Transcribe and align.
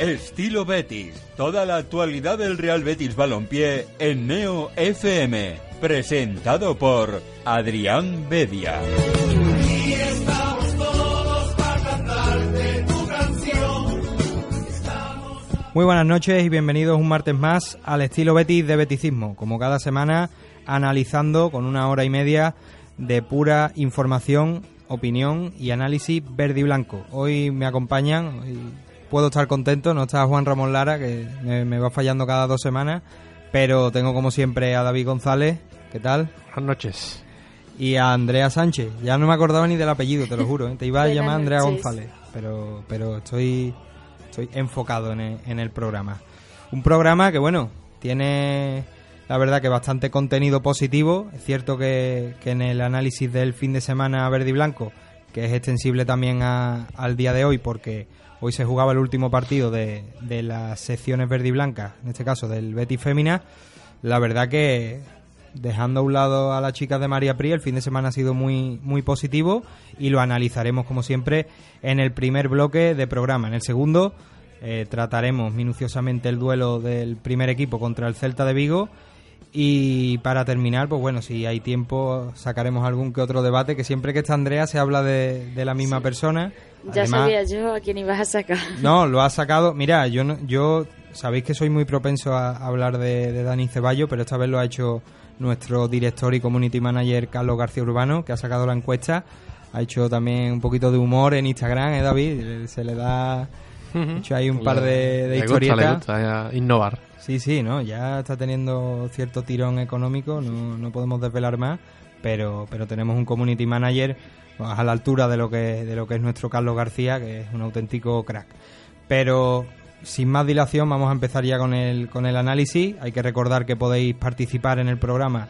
Estilo 0.00 0.64
Betis. 0.64 1.12
Toda 1.36 1.66
la 1.66 1.76
actualidad 1.76 2.38
del 2.38 2.56
Real 2.56 2.82
Betis 2.82 3.14
Balompié 3.14 3.86
en 3.98 4.26
Neo 4.26 4.70
FM. 4.74 5.58
Presentado 5.78 6.78
por 6.78 7.20
Adrián 7.44 8.26
Bedia. 8.30 8.80
Muy 15.74 15.84
buenas 15.84 16.06
noches 16.06 16.44
y 16.44 16.48
bienvenidos 16.48 16.98
un 16.98 17.06
martes 17.06 17.34
más 17.34 17.78
al 17.84 18.00
estilo 18.00 18.32
Betis 18.32 18.66
de 18.66 18.76
Beticismo, 18.76 19.36
como 19.36 19.58
cada 19.58 19.78
semana 19.78 20.30
analizando 20.64 21.50
con 21.50 21.66
una 21.66 21.86
hora 21.90 22.04
y 22.04 22.10
media 22.10 22.54
de 22.96 23.20
pura 23.20 23.72
información, 23.74 24.62
opinión 24.88 25.52
y 25.58 25.72
análisis 25.72 26.22
verde 26.34 26.60
y 26.60 26.62
blanco. 26.62 27.04
Hoy 27.10 27.50
me 27.50 27.66
acompañan, 27.66 28.40
puedo 29.10 29.26
estar 29.26 29.46
contento, 29.46 29.92
no 29.92 30.04
está 30.04 30.24
Juan 30.26 30.46
Ramón 30.46 30.72
Lara, 30.72 30.98
que 30.98 31.26
me, 31.42 31.78
va 31.78 31.90
fallando 31.90 32.26
cada 32.26 32.46
dos 32.46 32.60
semanas, 32.60 33.02
pero 33.52 33.90
tengo 33.90 34.14
como 34.14 34.30
siempre 34.30 34.76
a 34.76 34.82
David 34.82 35.06
González, 35.06 35.58
¿qué 35.92 36.00
tal? 36.00 36.30
Buenas 36.54 36.64
noches. 36.64 37.24
Y 37.78 37.96
a 37.96 38.12
Andrea 38.12 38.50
Sánchez, 38.50 38.90
ya 39.02 39.18
no 39.18 39.26
me 39.26 39.34
acordaba 39.34 39.66
ni 39.66 39.76
del 39.76 39.88
apellido, 39.88 40.26
te 40.26 40.36
lo 40.36 40.46
juro, 40.46 40.68
¿eh? 40.68 40.76
te 40.78 40.86
iba 40.86 41.02
a 41.02 41.08
llamar 41.08 41.36
Andrea 41.36 41.62
González, 41.62 42.10
pero, 42.32 42.84
pero 42.88 43.18
estoy 43.18 43.74
estoy 44.30 44.48
enfocado 44.54 45.12
en 45.12 45.58
el, 45.58 45.70
programa. 45.70 46.20
Un 46.72 46.82
programa 46.82 47.32
que, 47.32 47.38
bueno, 47.38 47.70
tiene 47.98 48.84
la 49.28 49.38
verdad 49.38 49.60
que 49.60 49.68
bastante 49.68 50.10
contenido 50.10 50.62
positivo. 50.62 51.30
Es 51.34 51.44
cierto 51.44 51.76
que, 51.76 52.34
en 52.44 52.62
el 52.62 52.80
análisis 52.80 53.32
del 53.32 53.54
fin 53.54 53.72
de 53.72 53.80
semana 53.80 54.28
verde 54.28 54.50
y 54.50 54.52
blanco, 54.52 54.92
que 55.32 55.44
es 55.44 55.52
extensible 55.52 56.04
también 56.04 56.42
al 56.42 57.16
día 57.16 57.32
de 57.32 57.44
hoy, 57.44 57.58
porque 57.58 58.06
hoy 58.40 58.52
se 58.52 58.64
jugaba 58.64 58.92
el 58.92 58.98
último 58.98 59.30
partido 59.30 59.70
de, 59.70 60.04
de 60.20 60.42
las 60.42 60.80
secciones 60.80 61.28
verde 61.28 61.48
y 61.48 61.52
blanca, 61.52 61.94
en 62.02 62.10
este 62.10 62.24
caso 62.24 62.48
del 62.48 62.74
Betis 62.74 63.00
Fémina, 63.00 63.42
la 64.02 64.18
verdad 64.18 64.48
que 64.48 65.00
dejando 65.54 66.00
a 66.00 66.02
un 66.02 66.12
lado 66.12 66.52
a 66.52 66.60
las 66.60 66.72
chicas 66.72 67.00
de 67.00 67.08
María 67.08 67.36
Pri, 67.36 67.52
el 67.52 67.60
fin 67.60 67.74
de 67.74 67.80
semana 67.80 68.08
ha 68.08 68.12
sido 68.12 68.34
muy, 68.34 68.78
muy 68.82 69.02
positivo 69.02 69.62
y 69.98 70.10
lo 70.10 70.20
analizaremos 70.20 70.86
como 70.86 71.02
siempre 71.02 71.46
en 71.82 72.00
el 72.00 72.12
primer 72.12 72.48
bloque 72.48 72.94
de 72.94 73.06
programa. 73.06 73.48
En 73.48 73.54
el 73.54 73.62
segundo 73.62 74.14
eh, 74.62 74.86
trataremos 74.88 75.52
minuciosamente 75.52 76.28
el 76.28 76.38
duelo 76.38 76.80
del 76.80 77.16
primer 77.16 77.48
equipo 77.48 77.78
contra 77.78 78.08
el 78.08 78.14
Celta 78.14 78.44
de 78.44 78.54
Vigo 78.54 78.88
y 79.52 80.18
para 80.18 80.44
terminar, 80.44 80.88
pues 80.88 81.00
bueno, 81.00 81.22
si 81.22 81.44
hay 81.46 81.60
tiempo 81.60 82.30
sacaremos 82.34 82.86
algún 82.86 83.12
que 83.12 83.20
otro 83.20 83.42
debate, 83.42 83.74
que 83.74 83.84
siempre 83.84 84.12
que 84.12 84.20
está 84.20 84.34
Andrea 84.34 84.66
se 84.66 84.78
habla 84.78 85.02
de, 85.02 85.50
la 85.56 85.74
misma 85.74 86.00
persona. 86.00 86.52
Ya 86.92 87.06
sabía 87.06 87.42
yo 87.44 87.74
a 87.74 87.80
quién 87.80 87.98
ibas 87.98 88.20
a 88.20 88.24
sacar. 88.24 88.58
No, 88.82 89.06
lo 89.06 89.20
ha 89.20 89.30
sacado. 89.30 89.74
Mira, 89.74 90.06
yo, 90.06 90.22
yo 90.46 90.86
sabéis 91.12 91.44
que 91.44 91.54
soy 91.54 91.70
muy 91.70 91.84
propenso 91.84 92.34
a 92.34 92.56
hablar 92.56 92.98
de, 92.98 93.32
de 93.32 93.42
Dani 93.42 93.68
Ceballo, 93.68 94.08
pero 94.08 94.22
esta 94.22 94.36
vez 94.36 94.48
lo 94.48 94.58
ha 94.58 94.64
hecho 94.64 95.02
nuestro 95.38 95.88
director 95.88 96.34
y 96.34 96.40
community 96.40 96.80
manager 96.80 97.28
Carlos 97.28 97.58
García 97.58 97.82
Urbano, 97.82 98.24
que 98.24 98.32
ha 98.32 98.36
sacado 98.36 98.66
la 98.66 98.72
encuesta. 98.72 99.24
Ha 99.72 99.82
hecho 99.82 100.08
también 100.08 100.52
un 100.52 100.60
poquito 100.60 100.90
de 100.90 100.98
humor 100.98 101.34
en 101.34 101.46
Instagram, 101.46 101.94
¿eh, 101.94 102.02
David? 102.02 102.66
Se 102.66 102.84
le 102.84 102.94
da... 102.94 103.48
Hecho 103.92 104.36
ahí 104.36 104.48
un 104.48 104.62
par 104.62 104.80
de, 104.80 105.26
de 105.26 105.38
historietas. 105.38 105.96
Gusta, 105.96 106.50
innovar. 106.52 107.00
Sí, 107.18 107.40
sí, 107.40 107.60
¿no? 107.60 107.82
Ya 107.82 108.20
está 108.20 108.36
teniendo 108.36 109.08
cierto 109.10 109.42
tirón 109.42 109.80
económico, 109.80 110.40
no, 110.40 110.78
no 110.78 110.92
podemos 110.92 111.20
desvelar 111.20 111.58
más, 111.58 111.80
pero, 112.22 112.68
pero 112.70 112.86
tenemos 112.86 113.16
un 113.16 113.24
community 113.24 113.66
manager 113.66 114.16
pues, 114.60 114.78
a 114.78 114.84
la 114.84 114.92
altura 114.92 115.26
de 115.26 115.38
lo 115.38 115.48
que 115.48 115.86
de 115.86 115.96
lo 115.96 116.06
que 116.06 116.16
es 116.16 116.20
nuestro 116.20 116.50
Carlos 116.50 116.76
García, 116.76 117.18
que 117.18 117.40
es 117.40 117.46
un 117.54 117.62
auténtico 117.62 118.22
crack. 118.24 118.46
Pero 119.08 119.64
sin 120.02 120.28
más 120.28 120.46
dilación, 120.46 120.86
vamos 120.86 121.08
a 121.08 121.12
empezar 121.12 121.44
ya 121.44 121.56
con 121.56 121.72
el, 121.72 122.10
con 122.10 122.26
el 122.26 122.36
análisis. 122.36 122.94
Hay 123.00 123.10
que 123.12 123.22
recordar 123.22 123.64
que 123.64 123.74
podéis 123.74 124.14
participar 124.16 124.78
en 124.78 124.88
el 124.88 124.98
programa 124.98 125.48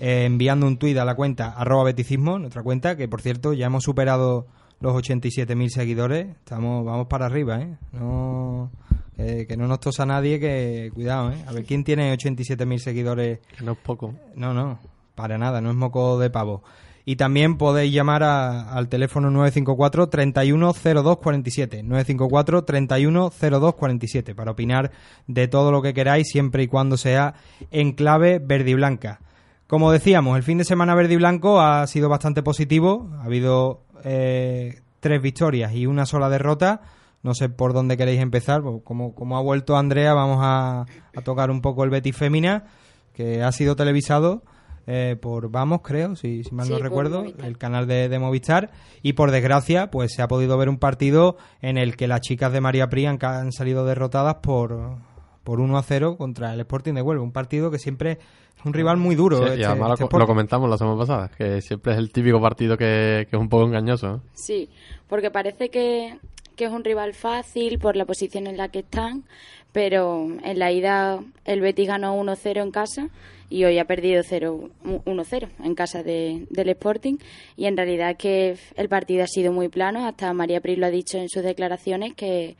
eh, 0.00 0.24
enviando 0.24 0.66
un 0.66 0.78
tuit 0.78 0.96
a 0.96 1.04
la 1.04 1.14
cuenta 1.14 1.50
arroba 1.50 1.84
beticismo, 1.84 2.38
nuestra 2.38 2.62
cuenta, 2.62 2.96
que 2.96 3.08
por 3.08 3.20
cierto 3.20 3.52
ya 3.52 3.66
hemos 3.66 3.84
superado 3.84 4.46
los 4.80 4.94
87.000 4.94 5.68
seguidores. 5.68 6.28
Estamos, 6.38 6.82
vamos 6.86 7.08
para 7.08 7.26
arriba, 7.26 7.60
¿eh? 7.60 7.76
No, 7.92 8.70
que 9.16 9.54
no 9.58 9.66
nos 9.66 9.80
tosa 9.80 10.06
nadie, 10.06 10.40
que 10.40 10.90
cuidado, 10.94 11.30
¿eh? 11.30 11.44
A 11.46 11.52
ver, 11.52 11.64
¿quién 11.66 11.84
tiene 11.84 12.10
87.000 12.14 12.78
seguidores? 12.78 13.40
Que 13.54 13.64
no 13.64 13.72
es 13.72 13.78
poco. 13.78 14.14
No, 14.34 14.54
no, 14.54 14.78
para 15.14 15.36
nada, 15.36 15.60
no 15.60 15.68
es 15.68 15.76
moco 15.76 16.18
de 16.18 16.30
pavo. 16.30 16.62
Y 17.08 17.14
también 17.14 17.56
podéis 17.56 17.92
llamar 17.92 18.24
al 18.24 18.88
teléfono 18.88 19.30
954 19.30 20.08
310247. 20.08 21.84
954 21.84 22.64
310247 22.64 24.34
para 24.34 24.50
opinar 24.50 24.90
de 25.28 25.46
todo 25.46 25.70
lo 25.70 25.82
que 25.82 25.94
queráis, 25.94 26.26
siempre 26.28 26.64
y 26.64 26.66
cuando 26.66 26.96
sea 26.96 27.34
en 27.70 27.92
clave 27.92 28.40
verde 28.40 28.72
y 28.72 28.74
blanca. 28.74 29.20
Como 29.68 29.92
decíamos, 29.92 30.36
el 30.36 30.42
fin 30.42 30.58
de 30.58 30.64
semana 30.64 30.96
verde 30.96 31.14
y 31.14 31.16
blanco 31.16 31.60
ha 31.60 31.86
sido 31.86 32.08
bastante 32.08 32.42
positivo. 32.42 33.08
Ha 33.20 33.26
habido 33.26 33.84
eh, 34.02 34.80
tres 34.98 35.22
victorias 35.22 35.74
y 35.74 35.86
una 35.86 36.06
sola 36.06 36.28
derrota. 36.28 36.80
No 37.22 37.34
sé 37.34 37.48
por 37.48 37.72
dónde 37.72 37.96
queréis 37.96 38.20
empezar. 38.20 38.62
Como, 38.82 39.14
como 39.14 39.36
ha 39.38 39.42
vuelto 39.42 39.76
Andrea, 39.76 40.12
vamos 40.12 40.40
a, 40.42 40.86
a 41.14 41.22
tocar 41.22 41.52
un 41.52 41.60
poco 41.60 41.84
el 41.84 41.90
Betis 41.90 42.16
Fémina, 42.16 42.64
que 43.12 43.44
ha 43.44 43.52
sido 43.52 43.76
televisado 43.76 44.42
eh, 44.86 45.16
por 45.20 45.50
Vamos, 45.50 45.80
creo, 45.82 46.14
si, 46.14 46.42
mal 46.52 46.68
no 46.68 46.78
recuerdo, 46.78 47.24
el 47.24 47.58
canal 47.58 47.86
de, 47.86 48.18
Movistar. 48.18 48.70
Y 49.02 49.14
por 49.14 49.30
desgracia, 49.30 49.90
pues 49.90 50.12
se 50.14 50.22
ha 50.22 50.28
podido 50.28 50.56
ver 50.56 50.68
un 50.68 50.78
partido 50.78 51.36
en 51.60 51.76
el 51.76 51.96
que 51.96 52.06
las 52.06 52.20
chicas 52.20 52.52
de 52.52 52.60
María 52.60 52.88
Pri 52.88 53.06
han, 53.06 53.52
salido 53.52 53.84
derrotadas 53.84 54.36
por, 54.36 54.98
por 55.42 55.60
1 55.60 55.76
a 55.76 55.82
0 55.82 56.16
contra 56.16 56.54
el 56.54 56.60
Sporting 56.60 56.94
de 56.94 57.02
Huelva. 57.02 57.24
Un 57.24 57.32
partido 57.32 57.70
que 57.70 57.78
siempre 57.78 58.18
es 58.58 58.64
un 58.64 58.72
rival 58.72 58.96
muy 58.96 59.16
duro. 59.16 59.40
y 59.42 59.50
este, 59.50 59.66
además 59.66 60.00
este 60.00 60.18
lo, 60.18 60.26
comentamos 60.26 60.70
la 60.70 60.78
semana 60.78 60.98
pasada, 60.98 61.30
que 61.36 61.60
siempre 61.60 61.92
es 61.92 61.98
el 61.98 62.12
típico 62.12 62.40
partido 62.40 62.76
que, 62.76 63.26
que 63.28 63.36
es 63.36 63.40
un 63.40 63.48
poco 63.48 63.66
engañoso. 63.66 64.22
Sí, 64.34 64.68
porque 65.08 65.30
parece 65.30 65.68
que, 65.68 66.18
que 66.54 66.64
es 66.64 66.70
un 66.70 66.84
rival 66.84 67.12
fácil 67.14 67.78
por 67.78 67.96
la 67.96 68.04
posición 68.04 68.46
en 68.46 68.56
la 68.56 68.68
que 68.68 68.80
están, 68.80 69.24
pero 69.72 70.26
en 70.44 70.58
la 70.58 70.70
ida 70.70 71.20
el 71.44 71.60
Betis 71.60 71.88
ganó 71.88 72.16
1-0 72.20 72.62
en 72.62 72.70
casa 72.70 73.08
y 73.48 73.64
hoy 73.64 73.78
ha 73.78 73.84
perdido 73.84 74.22
1-0 74.22 75.48
en 75.62 75.74
casa 75.74 76.02
de, 76.02 76.46
del 76.50 76.68
Sporting. 76.70 77.16
Y 77.56 77.66
en 77.66 77.76
realidad 77.76 78.16
que 78.16 78.56
el 78.76 78.88
partido 78.88 79.24
ha 79.24 79.28
sido 79.28 79.52
muy 79.52 79.68
plano, 79.68 80.06
hasta 80.06 80.32
María 80.32 80.60
Pris 80.60 80.78
lo 80.78 80.86
ha 80.86 80.90
dicho 80.90 81.18
en 81.18 81.28
sus 81.28 81.42
declaraciones 81.42 82.14
que, 82.14 82.56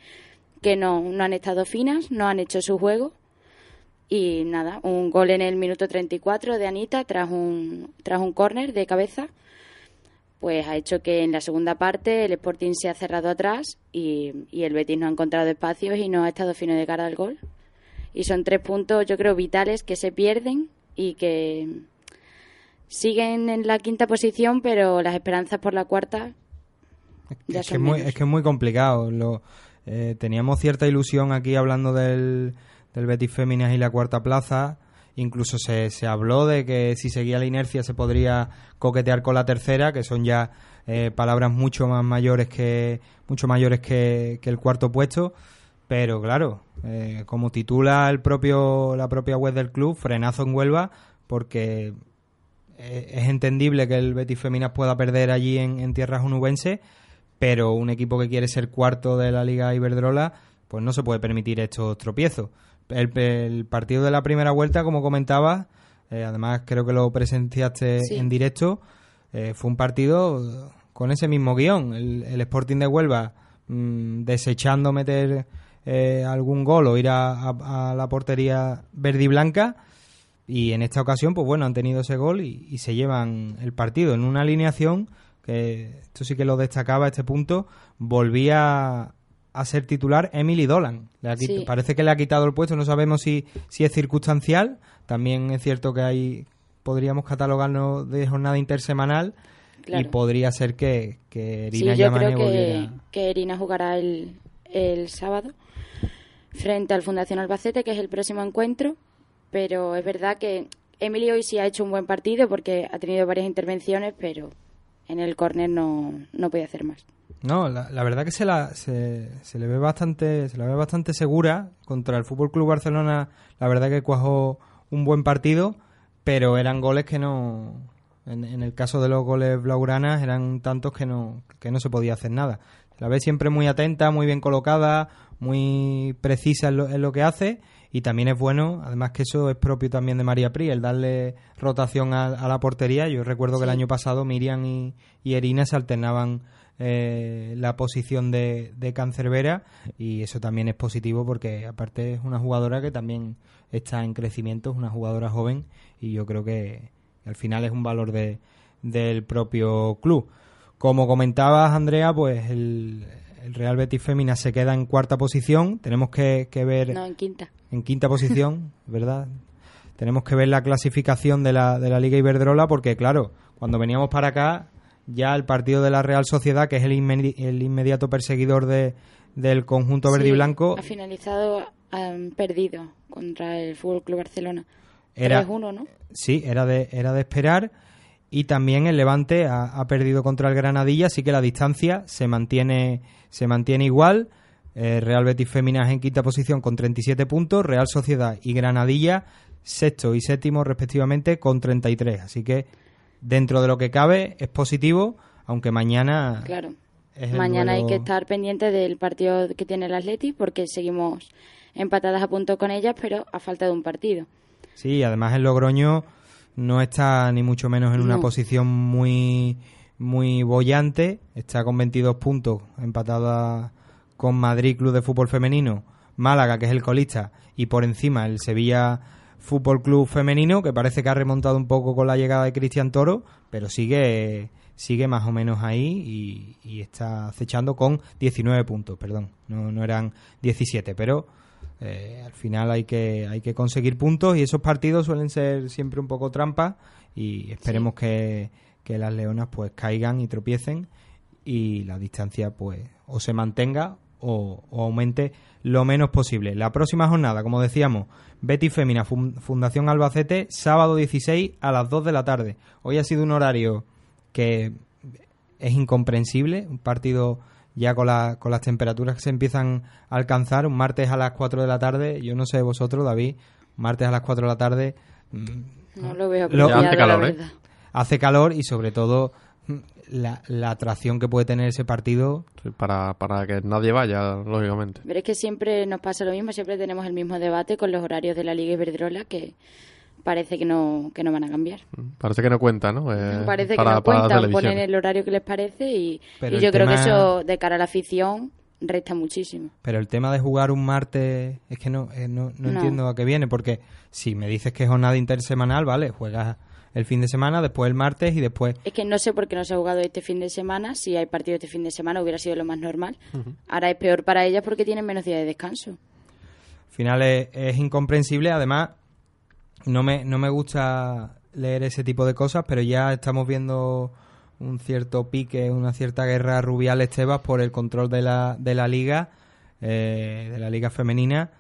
que 0.63 0.77
no, 0.77 1.01
no 1.01 1.25
han 1.25 1.33
estado 1.33 1.65
finas, 1.65 2.11
no 2.11 2.27
han 2.27 2.41
hecho 2.41 2.61
su 2.61 2.79
juego. 2.79 3.13
Y 4.09 4.45
nada, 4.45 4.79
un 4.83 5.11
gol 5.11 5.31
en 5.31 5.43
el 5.43 5.57
minuto 5.57 5.89
34 5.89 6.59
de 6.59 6.67
Anita 6.67 7.05
tras 7.05 7.29
un, 7.31 7.93
tras 8.03 8.21
un 8.21 8.33
córner 8.33 8.73
de 8.73 8.87
cabeza 8.87 9.29
pues 10.39 10.67
ha 10.69 10.77
hecho 10.77 11.03
que 11.03 11.23
en 11.23 11.33
la 11.33 11.41
segunda 11.41 11.77
parte 11.77 12.27
el 12.27 12.33
Sporting 12.33 12.73
se 12.75 12.89
ha 12.89 12.95
cerrado 12.95 13.29
atrás 13.29 13.79
y, 13.91 14.33
y 14.51 14.65
el 14.65 14.75
Betis 14.75 14.99
no 14.99 15.07
ha 15.07 15.11
encontrado 15.11 15.49
espacios 15.49 15.97
y 15.99 16.09
no 16.09 16.25
ha 16.25 16.29
estado 16.29 16.55
fino 16.55 16.75
de 16.75 16.87
cara 16.87 17.07
al 17.07 17.15
gol. 17.15 17.39
Y 18.17 18.25
son 18.25 18.45
tres 18.45 18.61
puntos, 18.61 19.05
yo 19.05 19.19
creo, 19.19 19.35
vitales 19.35 19.83
que 19.83 19.95
se 19.95 20.11
pierden 20.11 20.71
y 20.95 21.15
que 21.17 21.69
siguen 22.89 23.51
en 23.51 23.67
la 23.67 23.79
quinta 23.79 24.07
posición, 24.07 24.63
pero 24.63 25.03
las 25.03 25.15
esperanzas 25.15 25.61
por 25.61 25.75
la 25.75 25.85
cuarta 25.85 26.33
ya 27.47 27.61
es, 27.61 27.69
que 27.69 27.75
es, 27.75 27.81
muy, 27.81 28.01
es 28.01 28.15
que 28.15 28.23
es 28.23 28.29
muy 28.29 28.43
complicado. 28.43 29.11
Lo, 29.11 29.43
eh, 29.85 30.17
teníamos 30.19 30.61
cierta 30.61 30.87
ilusión 30.87 31.31
aquí 31.31 31.57
hablando 31.57 31.93
del, 31.93 32.55
del 32.95 33.05
Betis 33.05 33.31
Féminas 33.31 33.75
y 33.75 33.77
la 33.77 33.91
cuarta 33.91 34.23
plaza. 34.23 34.79
Incluso 35.17 35.59
se, 35.59 35.91
se 35.91 36.07
habló 36.07 36.47
de 36.47 36.65
que 36.65 36.95
si 36.97 37.11
seguía 37.11 37.39
la 37.39 37.45
inercia 37.45 37.83
se 37.83 37.93
podría 37.93 38.49
coquetear 38.79 39.21
con 39.21 39.35
la 39.35 39.45
tercera, 39.45 39.93
que 39.93 40.03
son 40.03 40.25
ya 40.25 40.53
eh, 40.87 41.11
palabras 41.11 41.51
mucho 41.51 41.87
más 41.87 42.03
mayores 42.03 42.49
que 42.49 43.03
mucho 43.29 43.47
mayores 43.47 43.81
que, 43.81 44.39
que 44.41 44.49
el 44.49 44.57
cuarto 44.57 44.91
puesto. 44.91 45.35
Pero 45.89 46.21
claro, 46.21 46.63
eh, 46.85 47.23
como 47.27 47.51
titula 47.51 48.11
el 48.11 48.21
propio, 48.21 48.97
la 48.97 49.09
propia 49.09 49.37
web 49.37 49.55
del 49.55 49.71
club, 49.71 49.97
frenazo 49.97 50.43
en 50.43 50.55
Huelva, 50.55 50.91
porque 51.27 51.95
eh, 52.79 53.11
es 53.13 53.29
entendible 53.29 53.89
que 53.89 53.97
el 53.97 54.15
Betis 54.15 54.39
Feminas 54.39 54.73
pueda 54.73 54.97
perder 54.97 55.31
allí 55.31 55.59
en, 55.59 55.95
tierras 55.95 56.25
unubenses, 56.25 56.81
pero 57.39 57.73
un 57.73 57.91
equipo 57.91 58.19
que 58.19 58.29
quiere 58.29 58.49
ser 58.49 58.71
cuarto 58.71 59.17
de 59.17 59.33
la 59.33 59.45
Liga 59.45 59.75
Iberdrola, 59.75 60.35
pues 60.69 60.83
no 60.83 60.93
se 60.93 61.03
puede 61.03 61.21
permitir 61.21 61.61
estos 61.61 61.97
tropiezos. 61.99 62.51
El, 62.89 63.67
partido 63.67 64.05
de 64.05 64.11
la 64.11 64.23
primera 64.23 64.53
vuelta, 64.53 64.85
como 64.85 65.03
comentaba, 65.03 65.69
eh, 66.11 66.25
además 66.25 66.63
creo 66.65 66.85
que 66.85 66.93
lo 66.93 67.11
presenciaste 67.11 68.01
en 68.11 68.29
directo, 68.29 68.81
eh, 69.33 69.55
fue 69.55 69.71
un 69.71 69.77
partido 69.77 70.73
con 70.93 71.11
ese 71.11 71.29
mismo 71.29 71.55
guion. 71.55 71.95
El, 71.95 72.41
Sporting 72.41 72.77
de 72.77 72.87
Huelva 72.87 73.35
mm, 73.69 74.25
desechando 74.25 74.93
meter 74.93 75.47
eh, 75.87 76.25
algún 76.25 76.65
gol 76.65 76.89
o 76.89 76.97
ir 76.97 77.09
a, 77.09 77.95
la 77.97 78.09
portería 78.09 78.83
verde 78.93 79.23
y 79.23 79.29
blanca. 79.29 79.77
Y 80.49 80.73
en 80.73 80.83
esta 80.83 81.01
ocasión, 81.01 81.33
pues 81.33 81.47
bueno, 81.47 81.65
han 81.65 81.75
tenido 81.75 82.01
ese 82.01 82.17
gol 82.17 82.41
y, 82.41 82.77
se 82.79 82.95
llevan 82.95 83.57
el 83.63 83.73
partido 83.73 84.13
en 84.13 84.25
una 84.25 84.43
alineación 84.43 85.09
que 85.43 86.01
esto 86.03 86.25
sí 86.25 86.35
que 86.35 86.45
lo 86.45 86.57
destacaba 86.57 87.07
este 87.07 87.23
punto, 87.23 87.69
volvía 87.99 89.13
a 89.53 89.65
ser 89.65 89.87
titular 89.87 90.29
Emily 90.33 90.67
Dolan. 90.67 91.09
Parece 91.67 91.95
que 91.95 92.03
le 92.03 92.11
ha 92.11 92.17
quitado 92.17 92.47
el 92.47 92.53
puesto, 92.53 92.75
no 92.75 92.85
sabemos 92.85 93.23
si, 93.23 93.47
si 93.69 93.85
es 93.85 93.93
circunstancial. 93.93 94.79
También 95.07 95.53
es 95.53 95.63
cierto 95.63 95.95
que 95.95 96.03
hay 96.03 96.47
podríamos 96.83 97.25
catalogarnos 97.25 98.11
de 98.11 98.27
jornada 98.27 98.59
intersemanal 98.59 99.35
y 99.87 100.05
podría 100.05 100.51
ser 100.51 100.75
que, 100.75 101.19
que 101.31 101.69
Erina 101.69 101.95
sí, 101.95 102.01
yo 102.01 102.13
creo 102.13 102.37
que, 102.39 102.89
que 103.13 103.31
Erina 103.31 103.57
jugará 103.57 103.99
el, 103.99 104.37
el 104.65 105.09
sábado 105.09 105.53
frente 106.51 106.95
al 106.95 107.03
Fundación 107.03 107.39
Albacete, 107.39 107.85
que 107.85 107.93
es 107.93 107.99
el 107.99 108.09
próximo 108.09 108.43
encuentro, 108.43 108.97
pero 109.51 109.97
es 109.97 110.05
verdad 110.05 110.39
que 110.39 110.69
Emily 111.01 111.31
hoy 111.31 111.43
sí 111.43 111.59
ha 111.59 111.67
hecho 111.67 111.85
un 111.85 111.91
buen 111.91 112.07
partido 112.07 112.49
porque 112.49 112.89
ha 112.91 112.99
tenido 112.99 113.27
varias 113.27 113.47
intervenciones, 113.47 114.15
pero 114.19 114.51
en 115.09 115.21
el 115.21 115.37
córner 115.37 115.71
no, 115.71 116.15
no 116.33 116.51
puede 116.51 116.65
hacer 116.65 116.85
más. 116.85 117.05
No, 117.43 117.69
la, 117.69 118.03
verdad 118.03 118.25
que 118.25 118.31
se, 118.31 118.45
la, 118.45 118.75
se, 118.75 119.29
le 119.55 119.67
ve 119.67 119.79
bastante 119.79 120.49
se 120.49 120.57
la 120.57 120.67
ve 120.67 120.75
bastante 120.75 121.13
segura 121.13 121.71
contra 121.85 122.17
el 122.17 122.25
Fútbol 122.25 122.51
Club 122.51 122.69
Barcelona. 122.69 123.29
La 123.61 123.69
verdad 123.69 123.89
que 123.89 124.03
cuajó 124.03 124.59
un 124.91 125.05
buen 125.05 125.23
partido, 125.23 125.77
pero 126.25 126.59
eran 126.59 126.81
goles 126.81 127.05
que 127.05 127.19
no 127.19 127.75
en, 128.25 128.63
el 128.63 128.75
caso 128.75 129.01
de 129.01 129.09
los 129.09 129.25
goles 129.25 129.61
blaugranas 129.63 130.23
eran 130.23 130.61
tantos 130.61 130.93
que 130.93 131.07
no 131.07 131.43
que 131.61 131.71
no 131.71 131.79
se 131.79 131.91
podía 131.91 132.15
hacer 132.15 132.31
nada. 132.31 132.59
La 132.99 133.09
ve 133.09 133.21
siempre 133.21 133.51
muy 133.51 133.67
atenta, 133.67 134.11
muy 134.11 134.27
bien 134.27 134.41
colocada, 134.41 135.09
muy 135.39 136.17
precisa 136.21 136.69
en 136.69 136.77
lo, 136.79 136.89
en 136.89 137.03
lo 137.03 137.13
que 137.13 137.23
hace 137.23 137.61
y 137.97 138.03
también 138.03 138.29
es 138.29 138.39
bueno, 138.39 138.83
además 138.85 139.13
que 139.13 139.23
eso 139.23 139.49
es 139.49 139.57
propio 139.57 139.89
también 139.89 140.19
de 140.19 140.25
María 140.25 140.53
Pri, 140.53 140.69
el 140.69 140.83
darle 140.83 141.35
rotación 141.57 142.13
a, 142.13 142.47
la 142.47 142.61
portería. 142.61 143.09
Yo 143.09 143.25
recuerdo 143.25 143.59
que 143.59 143.65
el 143.65 143.71
año 143.71 143.87
pasado 143.87 144.25
Miriam 144.25 144.65
y, 144.67 144.95
y 145.23 145.35
Erina 145.35 145.65
se 145.65 145.77
alternaban 145.77 146.43
eh, 146.79 147.55
la 147.57 147.77
posición 147.77 148.31
de, 148.31 148.75
de 148.77 148.93
Cancerbera 148.93 149.65
y 149.97 150.21
eso 150.21 150.41
también 150.41 150.69
es 150.69 150.75
positivo 150.75 151.25
porque 151.25 151.65
aparte 151.65 152.13
es 152.13 152.21
una 152.23 152.39
jugadora 152.39 152.83
que 152.83 152.91
también 152.91 153.37
está 153.73 154.05
en 154.05 154.13
crecimiento, 154.13 154.73
es 154.73 154.77
una 154.77 154.91
jugadora 154.91 155.31
joven 155.31 155.65
y 155.99 156.13
yo 156.13 156.27
creo 156.27 156.45
que 156.45 156.91
al 157.25 157.35
final 157.35 157.65
es 157.65 157.71
un 157.71 157.83
valor 157.83 158.13
de, 158.13 158.41
del 158.83 159.25
propio 159.25 159.99
club. 160.03 160.29
Como 160.87 161.09
comentabas, 161.09 161.73
Andrea, 161.73 162.15
pues 162.15 162.49
el, 162.49 163.05
el 163.45 163.55
Real 163.55 163.77
Betis 163.77 164.01
Fémina 164.01 164.37
se 164.37 164.53
queda 164.53 164.73
en 164.73 164.87
cuarta 164.87 165.19
posición. 165.19 165.81
Tenemos 165.81 166.11
que, 166.11 166.49
ver. 166.65 166.95
No, 166.95 167.05
en 167.05 167.17
quinta. 167.17 167.51
En 167.73 167.83
quinta 167.83 168.09
posición, 168.09 168.71
¿verdad? 168.87 169.27
Tenemos 169.97 170.23
que 170.23 170.37
ver 170.37 170.47
la 170.47 170.63
clasificación 170.63 171.43
de 171.43 171.53
la, 171.53 171.81
de 171.81 171.91
la 171.91 171.99
Liga 171.99 172.19
Iberdrola 172.19 172.69
porque, 172.69 172.97
claro, 172.97 173.33
cuando 173.59 173.81
veníamos 173.81 174.11
para 174.11 174.29
acá, 174.29 174.69
ya 175.09 175.35
el 175.35 175.45
partido 175.45 175.83
de 175.83 175.91
la 175.91 176.03
Real 176.03 176.25
Sociedad, 176.25 176.69
que 176.69 176.77
es 176.77 176.85
el, 176.85 176.93
el 176.93 177.63
inmediato 177.65 178.09
perseguidor 178.09 178.67
de, 178.67 178.95
del 179.35 179.67
conjunto 179.67 180.13
verde 180.13 180.29
y 180.29 180.33
blanco. 180.33 180.77
Ha 180.79 180.83
finalizado 180.83 181.65
perdido 182.37 182.93
contra 183.11 183.59
el 183.59 183.75
Fútbol 183.75 184.05
Club 184.05 184.19
Barcelona. 184.19 184.65
Era 185.17 185.45
3-1, 185.45 185.75
¿no? 185.75 185.87
Sí, 186.13 186.45
era 186.47 186.65
de, 186.65 186.89
era 186.93 187.13
de 187.13 187.23
esperar 187.23 187.73
y 188.31 188.45
también 188.45 188.87
el 188.87 188.97
Levante 188.97 189.47
ha, 189.47 189.85
perdido 189.87 190.23
contra 190.23 190.49
el 190.49 190.55
Granadilla, 190.55 191.07
así 191.07 191.23
que 191.23 191.33
la 191.33 191.41
distancia 191.41 192.03
se 192.07 192.27
mantiene, 192.27 193.03
se 193.31 193.47
mantiene 193.47 193.85
igual. 193.85 194.29
Eh, 194.75 195.01
Real 195.01 195.25
Betis 195.25 195.49
Féminas 195.49 195.91
en 195.91 196.01
quinta 196.01 196.23
posición 196.23 196.61
con 196.61 196.77
37 196.77 197.25
puntos, 197.25 197.65
Real 197.65 197.87
Sociedad 197.89 198.39
y 198.43 198.53
Granadilla 198.53 199.25
sexto 199.67 200.15
y 200.15 200.21
séptimo 200.21 200.63
respectivamente 200.65 201.39
con 201.39 201.61
33. 201.61 202.21
Así 202.21 202.45
que 202.45 202.67
dentro 203.21 203.61
de 203.61 203.69
lo 203.69 203.77
que 203.77 203.91
cabe 203.91 204.37
es 204.39 204.49
positivo, 204.49 205.17
aunque 205.45 205.73
mañana... 205.73 206.43
Claro. 206.45 206.73
mañana 207.37 207.73
hay 207.73 207.85
que 207.87 207.97
estar 207.97 208.27
pendiente 208.27 208.71
del 208.71 208.97
partido 208.97 209.49
que 209.57 209.67
tiene 209.67 209.87
el 209.87 209.95
Atleti 209.95 210.33
porque 210.33 210.67
seguimos 210.69 211.29
empatadas 211.75 212.23
a 212.23 212.29
punto 212.29 212.57
con 212.59 212.71
ellas, 212.71 212.95
pero 213.01 213.27
a 213.33 213.41
falta 213.41 213.67
de 213.67 213.73
un 213.73 213.83
partido. 213.83 214.27
Sí, 214.75 215.03
además 215.03 215.35
el 215.35 215.43
Logroño 215.43 216.05
no 216.57 216.81
está 216.81 217.31
ni 217.33 217.43
mucho 217.43 217.69
menos 217.69 217.95
en 217.95 218.01
una 218.01 218.19
posición 218.19 218.67
muy 218.67 219.59
muy 219.99 220.43
bollante, 220.43 221.21
está 221.35 221.65
con 221.65 221.77
22 221.79 222.17
puntos, 222.17 222.63
empatada 222.79 223.73
con 224.17 224.35
Madrid 224.35 224.77
Club 224.77 224.93
de 224.93 225.03
Fútbol 225.03 225.29
Femenino, 225.29 225.85
Málaga, 226.17 226.59
que 226.59 226.67
es 226.67 226.73
el 226.73 226.83
colista, 226.83 227.33
y 227.57 227.67
por 227.67 227.85
encima 227.85 228.27
el 228.27 228.39
Sevilla 228.41 229.01
Fútbol 229.39 229.83
Club 229.83 230.07
Femenino, 230.07 230.63
que 230.63 230.73
parece 230.73 231.03
que 231.03 231.09
ha 231.09 231.15
remontado 231.15 231.57
un 231.57 231.67
poco 231.67 231.95
con 231.95 232.07
la 232.07 232.17
llegada 232.17 232.45
de 232.45 232.53
Cristian 232.53 232.91
Toro, 232.91 233.25
pero 233.51 233.69
sigue 233.69 234.51
sigue 234.75 235.09
más 235.09 235.27
o 235.27 235.33
menos 235.33 235.63
ahí 235.63 236.03
y, 236.05 236.57
y 236.63 236.83
está 236.83 237.29
acechando 237.29 237.77
con 237.77 238.03
19 238.21 238.63
puntos, 238.65 238.99
perdón, 238.99 239.31
no, 239.49 239.73
no 239.73 239.83
eran 239.83 240.13
17, 240.43 240.95
pero 240.95 241.27
eh, 241.81 242.23
al 242.25 242.33
final 242.33 242.71
hay 242.71 242.85
que, 242.85 243.29
hay 243.29 243.41
que 243.41 243.55
conseguir 243.55 243.99
puntos 243.99 244.37
y 244.37 244.43
esos 244.43 244.61
partidos 244.61 245.07
suelen 245.07 245.29
ser 245.29 245.69
siempre 245.69 246.01
un 246.01 246.09
poco 246.09 246.31
trampa 246.31 246.79
y 247.15 247.51
esperemos 247.53 247.95
que, 247.95 248.51
las 248.87 249.13
leonas 249.13 249.49
pues 249.51 249.73
caigan 249.75 250.21
y 250.21 250.29
tropiecen 250.29 250.87
y 251.45 251.83
la 251.85 251.99
distancia 251.99 252.55
pues 252.55 252.89
o 253.07 253.19
se 253.19 253.33
mantenga 253.33 253.97
o, 254.21 254.63
aumente 254.71 255.33
lo 255.63 255.85
menos 255.85 256.11
posible. 256.11 256.55
La 256.55 256.71
próxima 256.73 257.09
jornada, 257.09 257.43
como 257.43 257.61
decíamos, 257.61 258.07
Betty 258.41 258.71
Fémina 258.71 259.05
Fundación 259.05 259.89
Albacete, 259.89 260.47
sábado 260.51 260.95
16 260.95 261.53
a 261.61 261.73
las 261.73 261.91
2 261.91 262.05
de 262.05 262.13
la 262.13 262.25
tarde. 262.25 262.57
Hoy 262.83 262.99
ha 262.99 263.05
sido 263.05 263.25
un 263.25 263.33
horario 263.33 263.85
que 264.33 264.73
es 265.59 265.73
incomprensible, 265.73 266.67
un 266.69 266.79
partido 266.79 267.41
ya 267.77 267.95
con, 267.95 268.07
la, 268.07 268.37
con 268.41 268.51
las 268.51 268.63
temperaturas 268.63 269.15
que 269.15 269.21
se 269.21 269.31
empiezan 269.31 269.85
a 270.09 270.17
alcanzar, 270.17 270.67
un 270.67 270.77
martes 270.77 271.11
a 271.11 271.17
las 271.17 271.33
4 271.33 271.61
de 271.61 271.69
la 271.69 271.79
tarde, 271.79 272.21
yo 272.23 272.35
no 272.35 272.47
sé 272.47 272.63
vosotros, 272.63 273.05
David, 273.05 273.37
martes 273.77 274.09
a 274.09 274.11
las 274.11 274.23
4 274.23 274.47
de 274.47 274.49
la 274.49 274.59
tarde... 274.59 274.95
Mm, 275.31 276.01
no 276.01 276.15
lo 276.15 276.29
veo, 276.29 276.47
hace 276.47 276.97
calor, 276.97 277.25
¿eh? 277.27 277.37
Hace 277.93 278.19
calor 278.19 278.53
y 278.53 278.63
sobre 278.63 278.93
todo 278.93 279.33
mm, 279.67 279.77
la, 280.09 280.43
la, 280.49 280.71
atracción 280.71 281.19
que 281.19 281.29
puede 281.29 281.47
tener 281.47 281.69
ese 281.69 281.85
partido. 281.85 282.45
para, 282.77 283.15
para 283.15 283.47
que 283.47 283.61
nadie 283.63 283.93
vaya, 283.93 284.37
lógicamente. 284.37 285.03
Pero 285.07 285.19
es 285.19 285.25
que 285.25 285.35
siempre 285.35 285.87
nos 285.87 286.01
pasa 286.01 286.25
lo 286.25 286.33
mismo, 286.33 286.53
siempre 286.53 286.79
tenemos 286.79 287.07
el 287.07 287.13
mismo 287.13 287.39
debate 287.39 287.77
con 287.77 287.93
los 287.93 288.03
horarios 288.03 288.37
de 288.37 288.45
la 288.45 288.55
Liga 288.55 288.75
Iberdrola 288.75 289.25
que 289.25 289.55
parece 290.27 290.59
que 290.59 290.65
no, 290.65 291.13
que 291.15 291.23
no 291.23 291.31
van 291.31 291.45
a 291.45 291.49
cambiar. 291.49 291.83
Parece 292.19 292.43
que 292.43 292.51
no 292.51 292.59
cuenta, 292.59 292.91
¿no? 292.91 293.13
Eh, 293.13 293.45
parece 293.47 293.77
que 293.77 293.85
no 293.85 294.03
cuentan, 294.03 294.51
ponen 294.51 294.77
el 294.77 294.93
horario 294.93 295.25
que 295.25 295.31
les 295.31 295.41
parece 295.41 295.89
y, 295.89 296.21
yo 296.61 296.73
creo 296.73 296.89
que 296.89 296.95
eso 296.95 297.45
de 297.45 297.57
cara 297.59 297.77
a 297.77 297.79
la 297.79 297.85
afición 297.85 298.51
resta 298.81 299.15
muchísimo. 299.15 299.71
Pero 299.83 300.01
el 300.01 300.09
tema 300.09 300.33
de 300.33 300.41
jugar 300.41 300.73
un 300.73 300.85
martes 300.85 301.61
es 301.71 301.79
que 301.79 301.91
no, 301.91 302.09
eh, 302.13 302.27
no, 302.27 302.53
no, 302.59 302.71
entiendo 302.71 303.07
a 303.07 303.15
qué 303.15 303.25
viene, 303.25 303.47
porque 303.47 303.79
si 304.11 304.35
me 304.35 304.49
dices 304.49 304.73
que 304.73 304.83
es 304.83 304.89
jornada 304.89 305.17
intersemanal, 305.17 305.85
vale, 305.85 306.11
juegas 306.11 306.57
el 306.93 307.05
fin 307.05 307.21
de 307.21 307.29
semana, 307.29 307.63
después 307.63 307.89
el 307.89 307.95
martes 307.95 308.35
y 308.35 308.41
después... 308.41 308.75
Es 308.85 308.93
que 308.93 309.05
no 309.05 309.21
sé 309.21 309.33
por 309.33 309.47
qué 309.47 309.55
no 309.55 309.65
se 309.65 309.75
ha 309.75 309.77
jugado 309.77 310.01
este 310.01 310.23
fin 310.23 310.41
de 310.41 310.51
semana, 310.51 310.97
si 310.97 311.17
hay 311.17 311.27
partido 311.27 311.55
este 311.55 311.69
fin 311.69 311.85
de 311.85 311.93
semana 311.93 312.21
hubiera 312.21 312.39
sido 312.39 312.57
lo 312.57 312.65
más 312.65 312.81
normal. 312.81 313.17
Ahora 313.69 313.91
es 313.91 313.97
peor 313.97 314.25
para 314.25 314.45
ellas 314.45 314.65
porque 314.65 314.85
tienen 314.85 315.07
menos 315.07 315.25
días 315.25 315.39
de 315.39 315.45
descanso. 315.45 315.93
Al 315.93 316.97
final 316.97 317.23
es 317.23 317.79
incomprensible, 317.79 318.51
además 318.51 318.91
no 319.87 320.03
me, 320.03 320.25
no 320.25 320.39
me 320.39 320.49
gusta 320.49 321.37
leer 321.55 321.83
ese 321.85 322.05
tipo 322.05 322.27
de 322.27 322.35
cosas, 322.35 322.65
pero 322.69 322.83
ya 322.83 323.13
estamos 323.13 323.47
viendo 323.47 324.13
un 324.59 324.79
cierto 324.79 325.31
pique, 325.31 325.71
una 325.71 325.93
cierta 325.93 326.25
guerra 326.25 326.61
rubial 326.61 327.01
Estebas 327.01 327.41
por 327.41 327.61
el 327.61 327.73
control 327.73 328.09
de 328.09 328.23
la, 328.23 328.57
de 328.59 328.75
la 328.75 328.89
liga, 328.89 329.31
eh, 329.81 330.49
de 330.53 330.59
la 330.59 330.71
liga 330.71 330.91
femenina, 330.91 331.51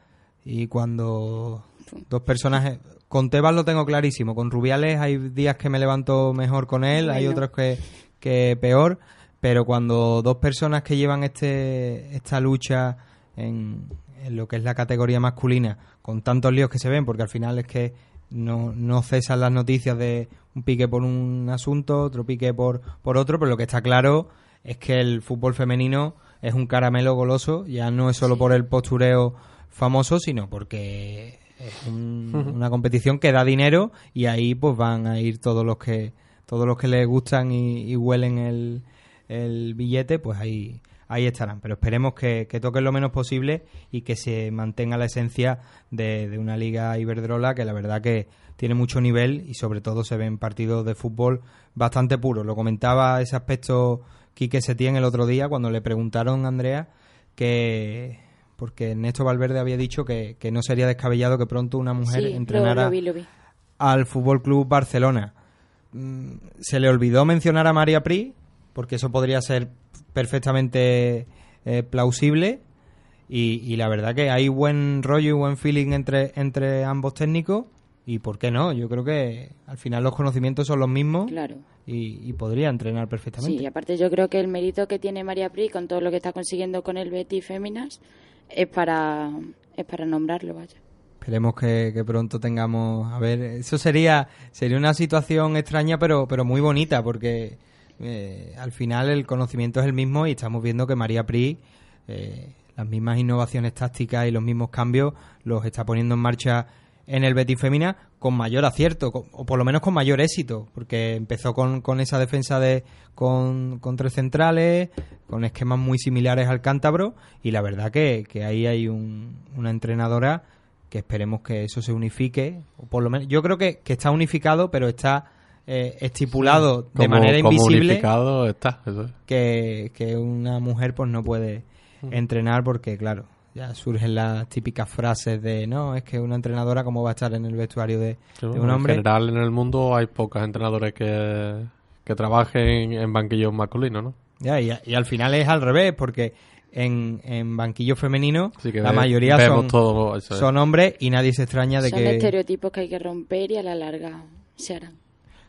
y 0.45 0.67
cuando 0.67 1.65
dos 2.09 2.23
personas... 2.23 2.79
Con 3.09 3.31
Tebas 3.31 3.55
lo 3.55 3.65
tengo 3.65 3.87
clarísimo, 3.87 4.35
con 4.35 4.51
Rubiales 4.51 4.99
hay 4.99 5.17
días 5.17 5.57
que 5.57 5.71
me 5.71 5.79
levanto 5.79 6.35
mejor 6.35 6.67
con 6.67 6.83
él, 6.83 7.09
hay 7.09 7.29
otros 7.29 7.51
que, 7.51 7.79
que 8.19 8.59
peor, 8.61 8.99
pero 9.39 9.65
cuando 9.65 10.23
dos 10.23 10.39
personas 10.39 10.83
que 10.83 10.97
llevan 10.97 11.23
este 11.23 12.17
esta 12.17 12.41
lucha 12.41 12.97
en, 13.37 13.87
en 14.25 14.35
lo 14.35 14.49
que 14.49 14.57
es 14.57 14.65
la 14.65 14.75
categoría 14.75 15.21
masculina, 15.21 15.79
con 16.03 16.23
tantos 16.23 16.53
líos 16.53 16.69
que 16.69 16.81
se 16.81 16.89
ven, 16.89 17.05
porque 17.05 17.23
al 17.23 17.29
final 17.29 17.61
es 17.61 17.67
que 17.69 17.95
no, 18.31 18.73
no 18.73 19.03
cesan 19.03 19.41
las 19.41 19.53
noticias 19.53 19.97
de 19.99 20.29
un 20.55 20.63
pique 20.63 20.89
por 20.89 21.03
un 21.03 21.49
asunto, 21.51 22.03
otro 22.03 22.25
pique 22.25 22.53
por, 22.55 22.81
por 23.03 23.19
otro, 23.19 23.39
pero 23.39 23.51
lo 23.51 23.57
que 23.57 23.65
está 23.65 23.83
claro 23.83 24.29
es 24.65 24.79
que 24.79 25.01
el 25.01 25.23
fútbol 25.23 25.55
femenino 25.55 26.17
es 26.43 26.55
un 26.55 26.67
caramelo 26.67 27.15
goloso, 27.15 27.67
ya 27.67 27.91
no 27.91 28.11
es 28.11 28.17
solo 28.17 28.37
por 28.37 28.53
el 28.53 28.65
postureo 28.65 29.35
famoso, 29.69 30.19
sino 30.19 30.49
porque 30.49 31.39
es 31.59 31.87
una 31.87 32.71
competición 32.71 33.19
que 33.19 33.33
da 33.33 33.45
dinero 33.45 33.93
y 34.13 34.27
ahí 34.27 34.55
pues 34.55 34.77
van 34.77 35.07
a 35.07 35.21
ir 35.21 35.39
todos 35.41 35.65
los 35.65 35.79
que 35.79 36.13
todos 36.47 36.67
los 36.67 36.79
que 36.79 36.87
les 36.89 37.07
gustan 37.07 37.51
y, 37.51 37.97
huelen 37.97 38.39
el, 38.39 38.83
el, 39.29 39.75
billete, 39.75 40.21
pues 40.21 40.39
ahí 40.39 40.81
ahí 41.09 41.27
estarán. 41.27 41.61
Pero 41.61 41.75
esperemos 41.75 42.15
que, 42.15 42.47
que, 42.49 42.61
toquen 42.61 42.85
lo 42.85 42.93
menos 42.93 43.11
posible 43.11 43.65
y 43.91 44.03
que 44.03 44.17
se 44.17 44.51
mantenga 44.51 44.97
la 44.97 45.07
esencia 45.07 45.61
de, 45.91 46.29
de 46.29 46.39
una 46.39 46.57
liga 46.57 46.99
Iberdrola 46.99 47.55
que 47.55 47.65
la 47.65 47.73
verdad 47.73 48.01
que 48.01 48.29
tiene 48.57 48.75
mucho 48.75 49.01
nivel 49.01 49.45
y 49.49 49.55
sobre 49.55 49.81
todo 49.81 50.05
se 50.05 50.17
ven 50.17 50.39
partidos 50.39 50.85
de 50.85 50.95
fútbol 50.95 51.43
bastante 51.75 52.19
puros. 52.19 52.45
Lo 52.47 52.55
comentaba 52.55 53.21
ese 53.21 53.37
aspecto 53.37 54.03
Quique 54.35 54.61
Setién 54.61 54.97
el 54.97 55.05
otro 55.05 55.27
día 55.27 55.49
cuando 55.49 55.71
le 55.71 55.81
preguntaron 55.81 56.45
a 56.45 56.49
Andrea 56.49 56.89
que 57.35 58.21
porque 58.57 58.95
Néstor 58.95 59.27
Valverde 59.27 59.59
había 59.59 59.77
dicho 59.77 60.05
que, 60.05 60.37
no 60.51 60.63
sería 60.63 60.87
descabellado 60.87 61.39
que 61.39 61.47
pronto 61.47 61.79
una 61.79 61.93
mujer 61.93 62.25
entrenara 62.27 62.91
al 63.79 64.07
Fútbol 64.07 64.43
Club 64.43 64.67
Barcelona. 64.67 65.35
Mm, 65.93 66.37
se 66.59 66.81
le 66.81 66.89
olvidó 66.89 67.25
mencionar 67.27 67.67
a 67.67 67.75
María 67.75 68.03
Pri, 68.03 68.35
porque 68.77 68.97
eso 68.97 69.11
podría 69.11 69.41
ser 69.41 69.69
perfectamente 70.13 71.27
eh, 71.65 71.83
plausible. 71.83 72.61
Y, 73.27 73.75
la 73.77 73.89
verdad 73.89 74.15
que 74.15 74.29
hay 74.29 74.49
buen 74.49 75.03
rollo 75.03 75.31
y 75.31 75.33
buen 75.33 75.57
feeling 75.57 75.93
entre, 75.93 76.33
entre 76.37 76.85
ambos 76.85 77.15
técnicos. 77.15 77.65
Y 78.05 78.19
por 78.19 78.39
qué 78.39 78.51
no, 78.51 78.75
yo 78.75 78.91
creo 78.91 79.03
que 79.03 79.53
al 79.67 79.79
final 79.79 80.05
los 80.05 80.15
conocimientos 80.15 80.67
son 80.67 80.79
los 80.81 80.91
mismos. 80.91 81.31
Claro. 81.31 81.57
Y, 81.87 82.31
podría 82.35 82.69
entrenar 82.69 83.09
perfectamente. 83.09 83.57
Sí, 83.57 83.65
y 83.65 83.67
aparte 83.67 83.97
yo 83.97 84.11
creo 84.11 84.29
que 84.29 84.41
el 84.41 84.49
mérito 84.49 84.87
que 84.87 84.99
tiene 84.99 85.25
María 85.25 85.49
Pri 85.49 85.71
con 85.71 85.89
todo 85.89 86.03
lo 86.03 86.11
que 86.11 86.17
está 86.17 86.35
consiguiendo 86.35 86.83
con 86.83 86.99
el 86.99 87.11
Betty 87.11 87.41
Féminas 87.41 88.03
es 88.51 88.69
para, 88.69 89.31
es 89.75 89.87
para 89.87 90.05
nombrarlo, 90.05 90.53
vaya. 90.53 90.77
Esperemos 91.15 91.55
que, 91.55 92.05
pronto 92.07 92.39
tengamos, 92.39 93.11
a 93.11 93.19
ver, 93.19 93.41
eso 93.41 93.79
sería 93.79 94.29
sería 94.53 94.77
una 94.77 94.93
situación 94.93 95.57
extraña 95.57 95.99
pero 95.99 96.29
pero 96.29 96.45
muy 96.45 96.61
bonita 96.61 97.03
porque 97.03 97.59
eh, 98.01 98.55
al 98.59 98.73
final 98.73 99.09
el 99.09 99.27
conocimiento 99.27 99.81
es 99.81 99.87
el 99.87 99.93
mismo 99.93 100.27
y 100.27 100.33
estamos 100.33 100.63
viendo 100.63 100.87
que 100.87 100.97
María 100.97 101.25
Pri 101.25 101.59
eh, 102.09 102.53
las 102.77 102.87
mismas 102.87 103.19
innovaciones 103.19 103.73
tácticas 103.75 104.27
y 104.27 104.31
los 104.31 104.43
mismos 104.43 104.71
cambios 104.71 105.15
los 105.45 105.65
está 105.65 105.85
poniendo 105.85 106.15
en 106.15 106.21
marcha 106.21 106.67
en 107.07 107.25
el 107.25 107.35
Betis 107.35 107.61
Femina 107.61 107.97
con 108.19 108.35
mayor 108.35 108.65
acierto, 108.65 109.13
o 109.31 109.47
por 109.47 109.59
lo 109.59 109.65
menos 109.65 109.81
con 109.81 109.95
mayor 109.95 110.21
éxito, 110.21 110.67
porque 110.75 111.15
empezó 111.15 111.55
con, 111.55 111.81
con 111.81 112.01
esa 112.01 112.19
defensa 112.19 112.59
de 112.59 112.85
con, 113.15 113.81
tres 113.97 114.15
centrales, 114.15 114.91
con 115.29 115.45
esquemas 115.45 115.79
muy 115.79 115.99
similares 115.99 116.49
al 116.49 116.61
cántabro, 116.61 117.15
y 117.43 117.53
la 117.53 117.63
verdad 117.63 117.93
que, 117.93 118.25
que 118.29 118.45
ahí 118.45 118.67
hay 118.67 118.89
una 118.89 119.71
entrenadora 119.71 120.45
que 120.89 120.99
esperemos 120.99 121.43
que 121.43 121.65
eso 121.65 121.83
se 121.83 121.93
unifique, 121.93 122.63
o 122.77 122.87
por 122.87 123.03
lo 123.03 123.11
menos, 123.11 123.29
yo 123.29 123.43
creo 123.43 123.59
que, 123.59 123.79
que 123.79 123.93
está 123.93 124.11
unificado, 124.11 124.71
pero 124.71 124.89
está 124.89 125.27
eh, 125.67 125.97
estipulado 126.01 126.89
de 126.95 127.09
manera 127.09 127.39
invisible 127.39 128.01
está, 128.49 128.83
Que, 129.27 129.91
que 129.95 130.17
una 130.17 130.61
mujer 130.61 130.95
pues 130.95 131.11
no 131.11 131.25
puede 131.25 131.65
mm. 132.03 132.13
entrenar 132.13 132.63
porque 132.63 132.97
claro 132.97 133.27
ya 133.57 133.75
surgen 133.75 134.15
las 134.15 134.49
típicas 134.49 134.89
frases 134.89 135.41
de 135.41 135.67
no, 135.67 135.97
es 135.97 136.05
que 136.05 136.21
una 136.21 136.35
entrenadora 136.35 136.85
cómo 136.85 137.03
va 137.03 137.11
a 137.11 137.13
estar 137.13 137.33
en 137.33 137.47
el 137.47 137.57
vestuario 137.57 137.99
de, 137.99 138.19
un 138.43 138.71
hombre. 138.71 138.93
En 138.93 138.99
general 138.99 139.31
en 139.31 139.39
el 139.39 139.51
mundo 139.51 139.97
hay 139.97 140.07
pocas 140.07 140.45
entrenadores 140.45 140.93
que, 140.93 141.65
que 142.05 142.15
trabajen 142.15 142.93
en 142.93 143.13
banquillos 143.15 143.55
masculinos, 143.55 144.05
¿no? 144.05 144.15
Ya, 144.41 144.61
y, 144.61 144.71
y, 144.85 144.95
al 144.95 145.07
final 145.07 145.33
es 145.33 145.49
al 145.49 145.63
revés, 145.63 145.95
porque 145.95 146.35
en, 146.71 147.23
en 147.25 147.57
banquillo 147.57 147.97
femenino 147.97 148.53
la 148.63 148.93
mayoría 148.93 149.39
son, 149.41 149.71
son 150.21 150.57
hombres 150.59 150.95
y 150.99 151.09
nadie 151.09 151.33
se 151.33 151.45
extraña 151.45 151.81
de 151.81 151.91
que... 151.91 151.97
Son 151.97 152.07
estereotipos 152.07 152.71
que 152.71 152.81
hay 152.81 152.89
que 152.91 152.99
romper 152.99 153.53
y 153.53 153.57
a 153.57 153.63
la 153.63 153.75
larga 153.75 154.25
se 154.57 154.75
harán. 154.75 155.06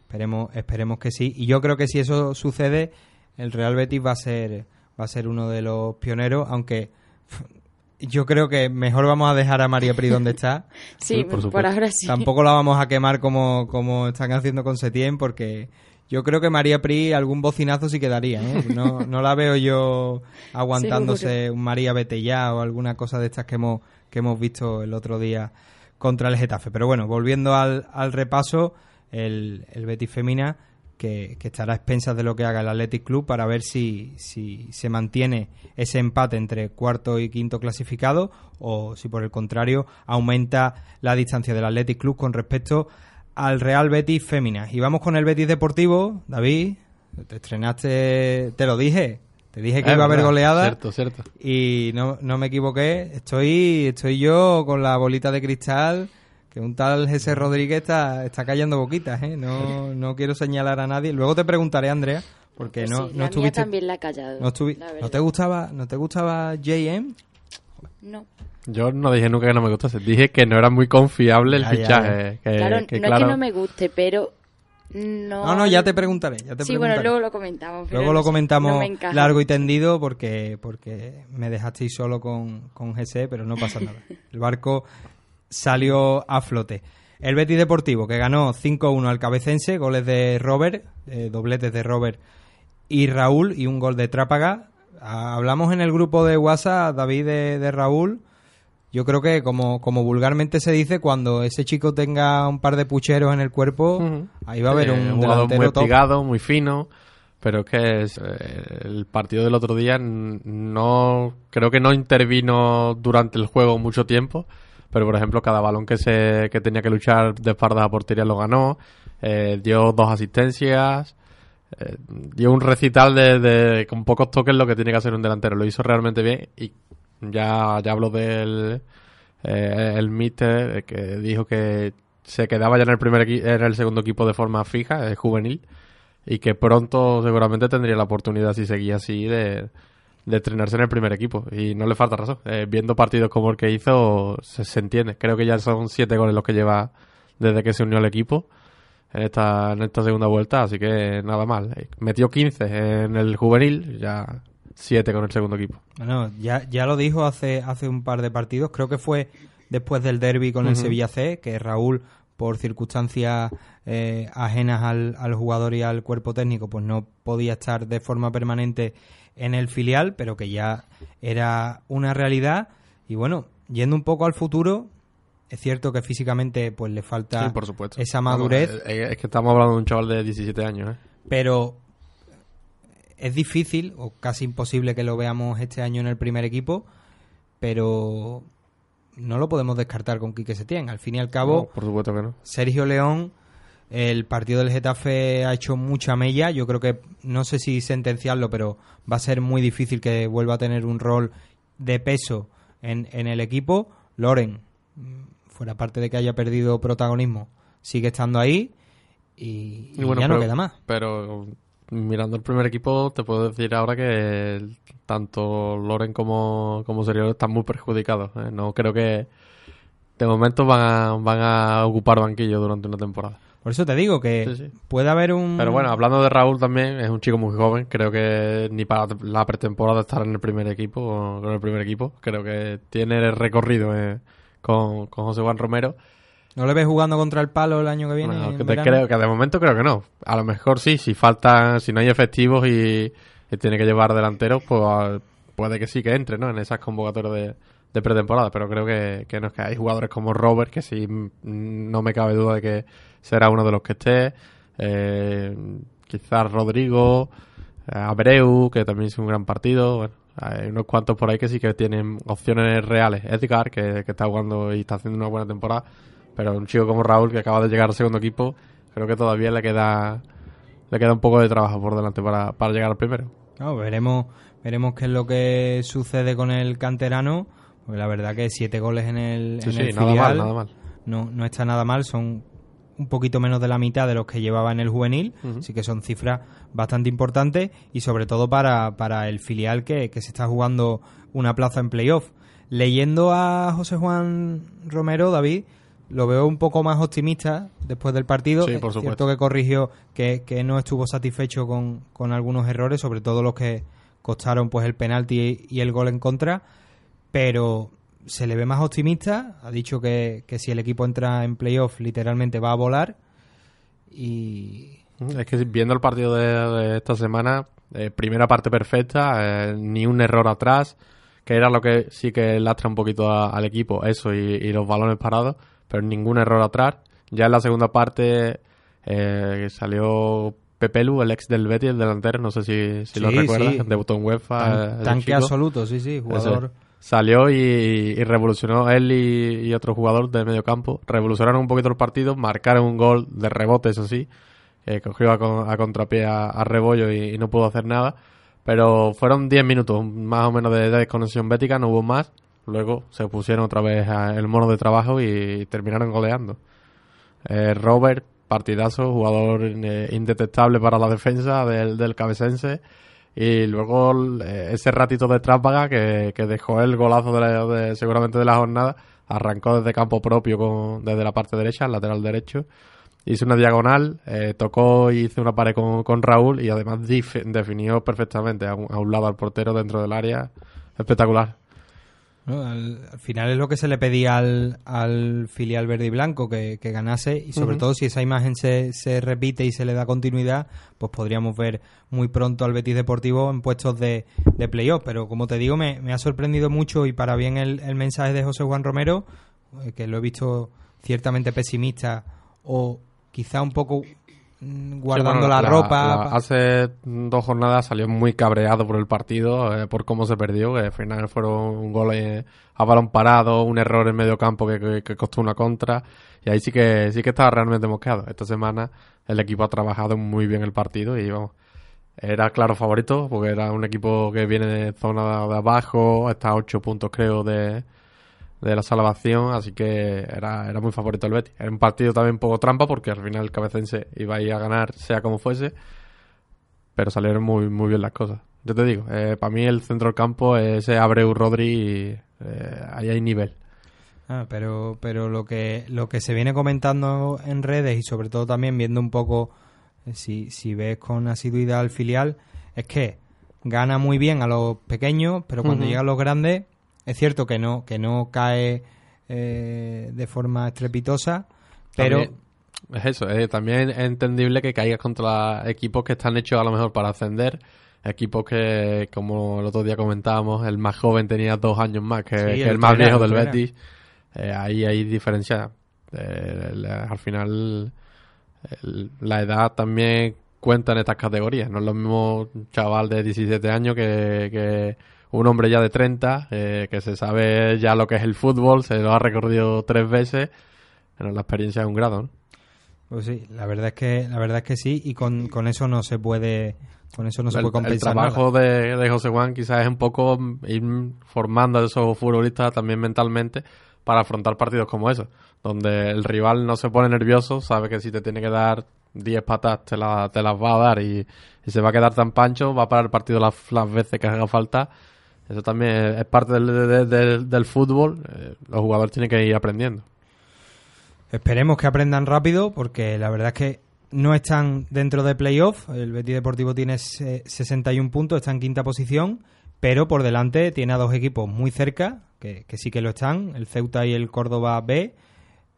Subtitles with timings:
[0.07, 1.33] Esperemos, esperemos que sí.
[1.35, 2.93] Y yo creo que si eso sucede,
[3.35, 4.65] el Real Betis va a ser,
[4.97, 6.91] va a ser uno de los pioneros, aunque
[7.99, 10.67] yo creo que mejor vamos a dejar a María Pri donde está.
[10.97, 12.07] sí, por, ahora sí.
[12.07, 15.67] Tampoco la vamos a quemar como, como están haciendo con Setién, porque
[16.07, 18.41] yo creo que María Pri algún bocinazo sí quedaría.
[18.41, 18.63] ¿eh?
[18.73, 20.21] No, no la veo yo
[20.53, 24.93] aguantándose un María Betellá o alguna cosa de estas que hemos, que hemos visto el
[24.93, 25.51] otro día
[25.97, 26.71] contra el Getafe.
[26.71, 28.73] Pero bueno, volviendo al, al repaso,
[29.11, 30.57] el, el Betis Femina
[30.97, 34.67] que, estará a expensas de lo que haga el Athletic Club para ver si, si
[34.71, 40.83] se mantiene ese empate entre cuarto y quinto clasificado o si por el contrario aumenta
[41.01, 42.87] la distancia del Athletic Club con respecto
[43.35, 44.73] al Real Betis Féminas.
[44.73, 46.75] Y vamos con el Betis Deportivo, David,
[47.27, 49.19] te estrenaste, te lo dije,
[49.51, 50.63] te dije que iba a haber goleada.
[50.63, 51.23] Cierto, cierto.
[51.39, 53.11] Y no, no me equivoqué.
[53.13, 56.09] Estoy, estoy yo con la bolita de cristal
[56.57, 59.37] que un tal Jesse Rodríguez está, está cayendo boquitas, ¿eh?
[59.37, 61.13] No, no quiero señalar a nadie.
[61.13, 62.23] Luego te preguntaré, Andrea,
[62.55, 63.61] porque pues no, no estuviste...
[63.61, 64.39] también la ha callado.
[64.39, 64.51] No,
[65.01, 67.13] ¿No te gustaba, no te gustaba JM?
[68.01, 68.25] No.
[68.65, 71.65] Yo no dije nunca que no me gustase, dije que no era muy confiable el
[71.67, 72.39] fichaje.
[72.41, 74.33] claro, no es que no me guste, pero
[74.93, 75.45] no...
[75.45, 76.37] No, no, ya te preguntaré.
[76.37, 77.91] Ya te sí, bueno, luego lo comentamos.
[77.91, 78.83] Luego lo comentamos
[79.13, 83.97] largo y tendido porque, porque me dejasteis solo con, con GC, pero no pasa nada.
[84.31, 84.85] El barco
[85.49, 86.83] salió a flote.
[87.19, 92.19] El Betis Deportivo, que ganó 5-1 al Cabecense, goles de Robert, eh, dobletes de Robert
[92.89, 94.69] y Raúl, y un gol de Trápaga.
[95.01, 98.21] Ah, hablamos en el grupo de WhatsApp, David, de, Raúl.
[98.91, 102.85] Yo creo que, como, como vulgarmente se dice, cuando ese chico tenga un par de
[102.85, 104.01] pucheros en el cuerpo,
[104.45, 106.87] ahí va a haber un, jugador muy pegado, muy fino.
[107.39, 112.95] Pero es que es, eh, el partido del otro día no creo que no intervino
[112.95, 114.47] durante el juego mucho tiempo
[114.91, 118.25] pero por ejemplo cada balón que se que tenía que luchar de espaldas a portería
[118.25, 118.77] lo ganó,
[119.21, 121.15] eh, dio dos asistencias,
[121.79, 125.55] eh, dio un recital de, con pocos toques lo que tiene que hacer un delantero,
[125.55, 126.71] lo hizo realmente bien y
[127.21, 128.81] ya, ya hablo del
[129.43, 134.01] eh, el míster que dijo que se quedaba ya en el primer en el segundo
[134.01, 135.61] equipo de forma fija, juvenil,
[136.25, 139.69] y que pronto seguramente tendría la oportunidad si seguía así de
[140.27, 141.45] de entrenarse en el primer equipo.
[141.51, 142.39] Y no le falta razón.
[142.43, 145.17] Eh, viendo partidos como el que hizo, se, entiende.
[145.17, 146.91] Creo que ya son siete goles los que lleva
[147.39, 148.49] desde que se unió al equipo
[149.13, 150.63] en esta, en esta segunda vuelta.
[150.63, 151.71] Así que nada mal.
[151.77, 154.43] Eh, metió 15 en el juvenil, ya
[154.75, 155.79] siete con el segundo equipo.
[155.97, 158.71] Bueno, ya, ya lo dijo hace, hace un par de partidos.
[158.71, 159.29] Creo que fue
[159.69, 162.03] después del derby con el Sevilla C, que Raúl
[162.35, 163.49] por circunstancias
[163.85, 168.31] eh, ajenas al, al, jugador y al cuerpo técnico, pues no podía estar de forma
[168.31, 168.93] permanente
[169.37, 170.85] en el filial, pero que ya
[171.21, 172.69] era una realidad.
[173.07, 174.87] Y bueno, yendo un poco al futuro,
[175.49, 178.01] es cierto que físicamente pues le falta por supuesto.
[178.01, 178.81] esa madurez.
[178.85, 180.99] es que estamos hablando de un chaval de 17 años, ¿eh?
[181.29, 181.75] Pero
[183.17, 186.85] es difícil o casi imposible que lo veamos este año en el primer equipo,
[187.59, 188.43] pero
[189.15, 190.89] no lo podemos descartar con Quique Setién.
[190.89, 192.35] Al fin y al cabo, por supuesto que no.
[192.43, 193.31] Sergio León,
[193.89, 196.51] el partido del Getafe ha hecho mucha mella.
[196.51, 198.77] Yo creo que, no sé si sentenciarlo, pero
[199.09, 201.31] va a ser muy difícil que vuelva a tener un rol
[201.77, 202.49] de peso
[202.81, 203.89] en, en el equipo.
[204.17, 204.61] Loren,
[205.47, 207.47] fuera parte de que haya perdido protagonismo,
[207.81, 208.71] sigue estando ahí
[209.35, 210.73] y, ya no queda más.
[210.85, 211.47] Pero
[211.91, 214.67] mirando el primer equipo, te puedo decir ahora que
[215.05, 218.31] tanto Loren como, como Sergio están muy perjudicados.
[218.35, 218.49] ¿eh?
[218.51, 219.27] No creo que
[220.17, 223.39] de momento van a, van a ocupar banquillo durante una temporada.
[223.67, 225.57] Por eso te digo que puede haber un...
[225.57, 227.85] Pero bueno, hablando de Raúl también, es un chico muy joven.
[227.89, 232.13] Creo que ni para la pretemporada estar en el primer equipo, con el primer equipo.
[232.21, 234.19] Creo que tiene el recorrido eh,
[234.61, 235.97] con, con José Juan Romero.
[236.55, 238.55] ¿No le ves jugando contra el palo el año que viene?
[238.57, 240.01] creo que de momento creo que no.
[240.25, 243.11] A lo mejor sí, si faltan, si no hay efectivos y,
[243.59, 245.21] tiene que llevar delanteros, pues
[245.57, 246.51] puede que sí que entre, ¿no?
[246.51, 247.57] En esas convocatorias
[247.91, 248.49] de, pretemporada.
[248.49, 251.05] Pero creo que, que no es que hay jugadores como Robert, que sí
[251.43, 252.85] no me cabe duda de que
[253.21, 254.33] será uno de los que esté.
[254.77, 255.55] Eh,
[256.07, 257.29] quizás Rodrigo,
[257.87, 259.97] eh, Abreu, que también es un gran partido.
[259.97, 263.23] Bueno, hay unos cuantos por ahí que sí que tienen opciones reales.
[263.25, 265.83] Edgar, que, que está jugando y está haciendo una buena temporada
[266.37, 268.55] pero un chico como Raúl, que acaba de llegar al segundo equipo,
[268.93, 270.21] creo que todavía le queda
[270.91, 273.29] le queda un poco de trabajo por delante para, llegar al primero.
[273.75, 274.27] veremos,
[274.63, 277.47] veremos qué es lo que sucede con el canterano.
[277.85, 280.69] Porque la verdad que siete goles en el, sí, sí, nada mal, nada mal.
[281.05, 282.43] No, no está nada mal, son
[282.97, 285.83] un poquito menos de la mitad de los que llevaba en el juvenil, así que
[285.83, 286.41] son cifras
[286.73, 291.01] bastante importantes y sobre todo para, para el filial que, que se está jugando
[291.33, 292.29] una plaza en playoff.
[292.69, 295.63] Leyendo a José Juan Romero, David,
[296.09, 298.65] lo veo un poco más optimista después del partido.
[298.65, 303.43] Sí, por es cierto que corrigió que, no estuvo satisfecho con, algunos errores, sobre todo
[303.43, 303.83] los que
[304.21, 306.63] costaron pues el penalti y el gol en contra,
[307.31, 307.91] pero
[308.27, 309.59] se le ve más optimista.
[309.63, 313.17] Ha dicho que, si el equipo entra en playoff literalmente va a volar
[314.11, 314.99] y...
[315.19, 320.21] Es que viendo el partido de, esta semana, eh, primera parte perfecta, eh, ni un
[320.21, 320.95] error atrás,
[321.43, 325.17] que era lo que sí que lastra un poquito al equipo, eso y los balones
[325.17, 325.55] parados
[325.87, 326.95] pero ningún error atrás.
[327.29, 328.59] Ya en la segunda parte
[329.05, 333.87] eh, salió Pepelu, el ex del Betis, el delantero, no sé si, si lo recuerdas,
[333.87, 335.03] debutó en UEFA.
[335.03, 336.71] tanque absoluto, sí, sí, jugador.
[336.99, 340.99] Salió y, revolucionó él y, otro jugador de medio campo.
[341.05, 344.27] Revolucionaron un poquito el partido, marcaron un gol de rebote, eso sí.
[345.03, 348.15] cogió a, contrapié a, Rebollo y, no pudo hacer nada.
[348.63, 352.31] Pero fueron 10 minutos más o menos de desconexión bética, no hubo más.
[352.65, 356.57] Luego se pusieron otra vez el mono de trabajo y terminaron goleando.
[357.47, 362.81] Eh, Robert, partidazo, jugador eh, indetectable para la defensa del, del cabecense.
[363.39, 368.55] Y luego eh, ese ratito de trápaga que, dejó el golazo de, seguramente de la
[368.55, 368.95] jornada,
[369.27, 372.65] arrancó desde campo propio con, desde la parte derecha, el lateral derecho.
[373.25, 374.21] Hizo una diagonal,
[374.57, 379.27] tocó y hizo una pared con, con Raúl y además definió perfectamente a un lado
[379.27, 380.49] al portero dentro del área.
[380.97, 381.66] Espectacular.
[382.47, 386.79] Al, final es lo que se le pedía al, al filial verde y blanco, que,
[386.81, 390.67] ganase y sobre todo si esa imagen se, se, repite y se le da continuidad,
[390.97, 395.03] pues podríamos ver muy pronto al Betis Deportivo en puestos de, de playoff.
[395.03, 398.43] Pero como te digo, me, ha sorprendido mucho y para bien el, el mensaje de
[398.43, 399.25] José Juan Romero,
[399.83, 400.71] eh, que lo he visto
[401.03, 402.23] ciertamente pesimista
[402.63, 404.03] o quizá un poco
[404.59, 406.35] Mm, guardando la, ropa.
[406.35, 410.79] hace dos jornadas salió muy cabreado por el partido, eh, por cómo se perdió, que
[410.81, 412.43] al final fueron un gol eh,
[412.73, 416.03] a balón parado, un error en medio campo que, costó una contra,
[416.43, 418.25] y ahí sí que sí que estaba realmente mosqueado.
[418.27, 418.89] Esta semana
[419.27, 421.51] el equipo ha trabajado muy bien el partido y vamos,
[422.17, 426.55] era claro favorito, porque era un equipo que viene de zona de abajo, está a
[426.55, 427.83] ocho puntos creo de,
[428.61, 431.53] de la salvación, así que era, era muy favorito el Betis.
[431.59, 434.53] Era un partido también un poco trampa porque al final el cabecense iba a ir
[434.53, 435.73] a ganar sea como fuese,
[436.95, 438.39] pero salieron muy, muy bien las cosas.
[438.63, 442.85] Yo te digo, eh, para mí el centro del campo es Abreu Rodri y eh,
[442.91, 443.55] ahí hay nivel.
[444.29, 448.45] Ah, pero pero lo que lo que se viene comentando en redes y sobre todo
[448.45, 449.51] también viendo un poco
[450.05, 452.35] eh, si, si ves con asiduidad al filial
[452.75, 453.19] es que
[453.63, 456.63] gana muy bien a los pequeños, pero cuando llegan los grandes
[457.07, 458.83] es cierto que no, que no cae
[459.29, 461.47] eh, de forma estrepitosa,
[461.95, 462.21] Pero...
[462.93, 466.71] es eso, eh, también es entendible que caigas contra equipos que están hechos a lo
[466.71, 467.59] mejor para ascender,
[468.03, 472.35] equipos que, como el otro día comentábamos, el más joven tenía dos años más que,
[472.35, 473.73] el, más viejo del Betis.
[474.35, 475.71] Eh, ahí hay diferencia.
[476.11, 476.71] Eh,
[477.09, 477.91] al final,
[479.21, 481.69] la edad también cuenta en estas categorías.
[481.69, 484.97] No es lo mismo un chaval de 17 años que,
[485.31, 488.83] un hombre ya de 30, eh, que se sabe ya lo que es el fútbol,
[488.83, 490.49] se lo ha recorrido tres veces.
[491.17, 492.29] Pero la experiencia es un grado,
[493.09, 495.87] Pues sí, la verdad es que la verdad es que sí y con, con eso
[495.87, 496.75] no se puede
[497.15, 498.11] con eso no se puede compensar.
[498.11, 500.37] El trabajo De, de, José Juan quizás es un poco
[500.67, 500.83] ir
[501.25, 503.63] formando a esos futbolistas también mentalmente
[504.03, 505.27] para afrontar partidos como esos,
[505.63, 509.43] donde el rival no se pone nervioso, sabe que si te tiene que dar 10
[509.43, 511.25] patas te, la, te, las va a dar y,
[511.65, 514.47] se va a quedar tan pancho, va a parar el partido las, veces que haga
[514.47, 514.89] falta.
[515.49, 518.21] Eso también es parte del, del, fútbol.
[518.27, 520.03] Eh, los jugadores tienen que ir aprendiendo.
[521.31, 523.79] Esperemos que aprendan rápido porque la verdad es que
[524.11, 525.89] no están dentro de playoff.
[525.89, 529.43] El Betis Deportivo tiene 61 puntos, está en quinta posición,
[529.79, 533.55] pero por delante tiene a dos equipos muy cerca, que, que sí que lo están,
[533.55, 535.15] el Ceuta y el Córdoba B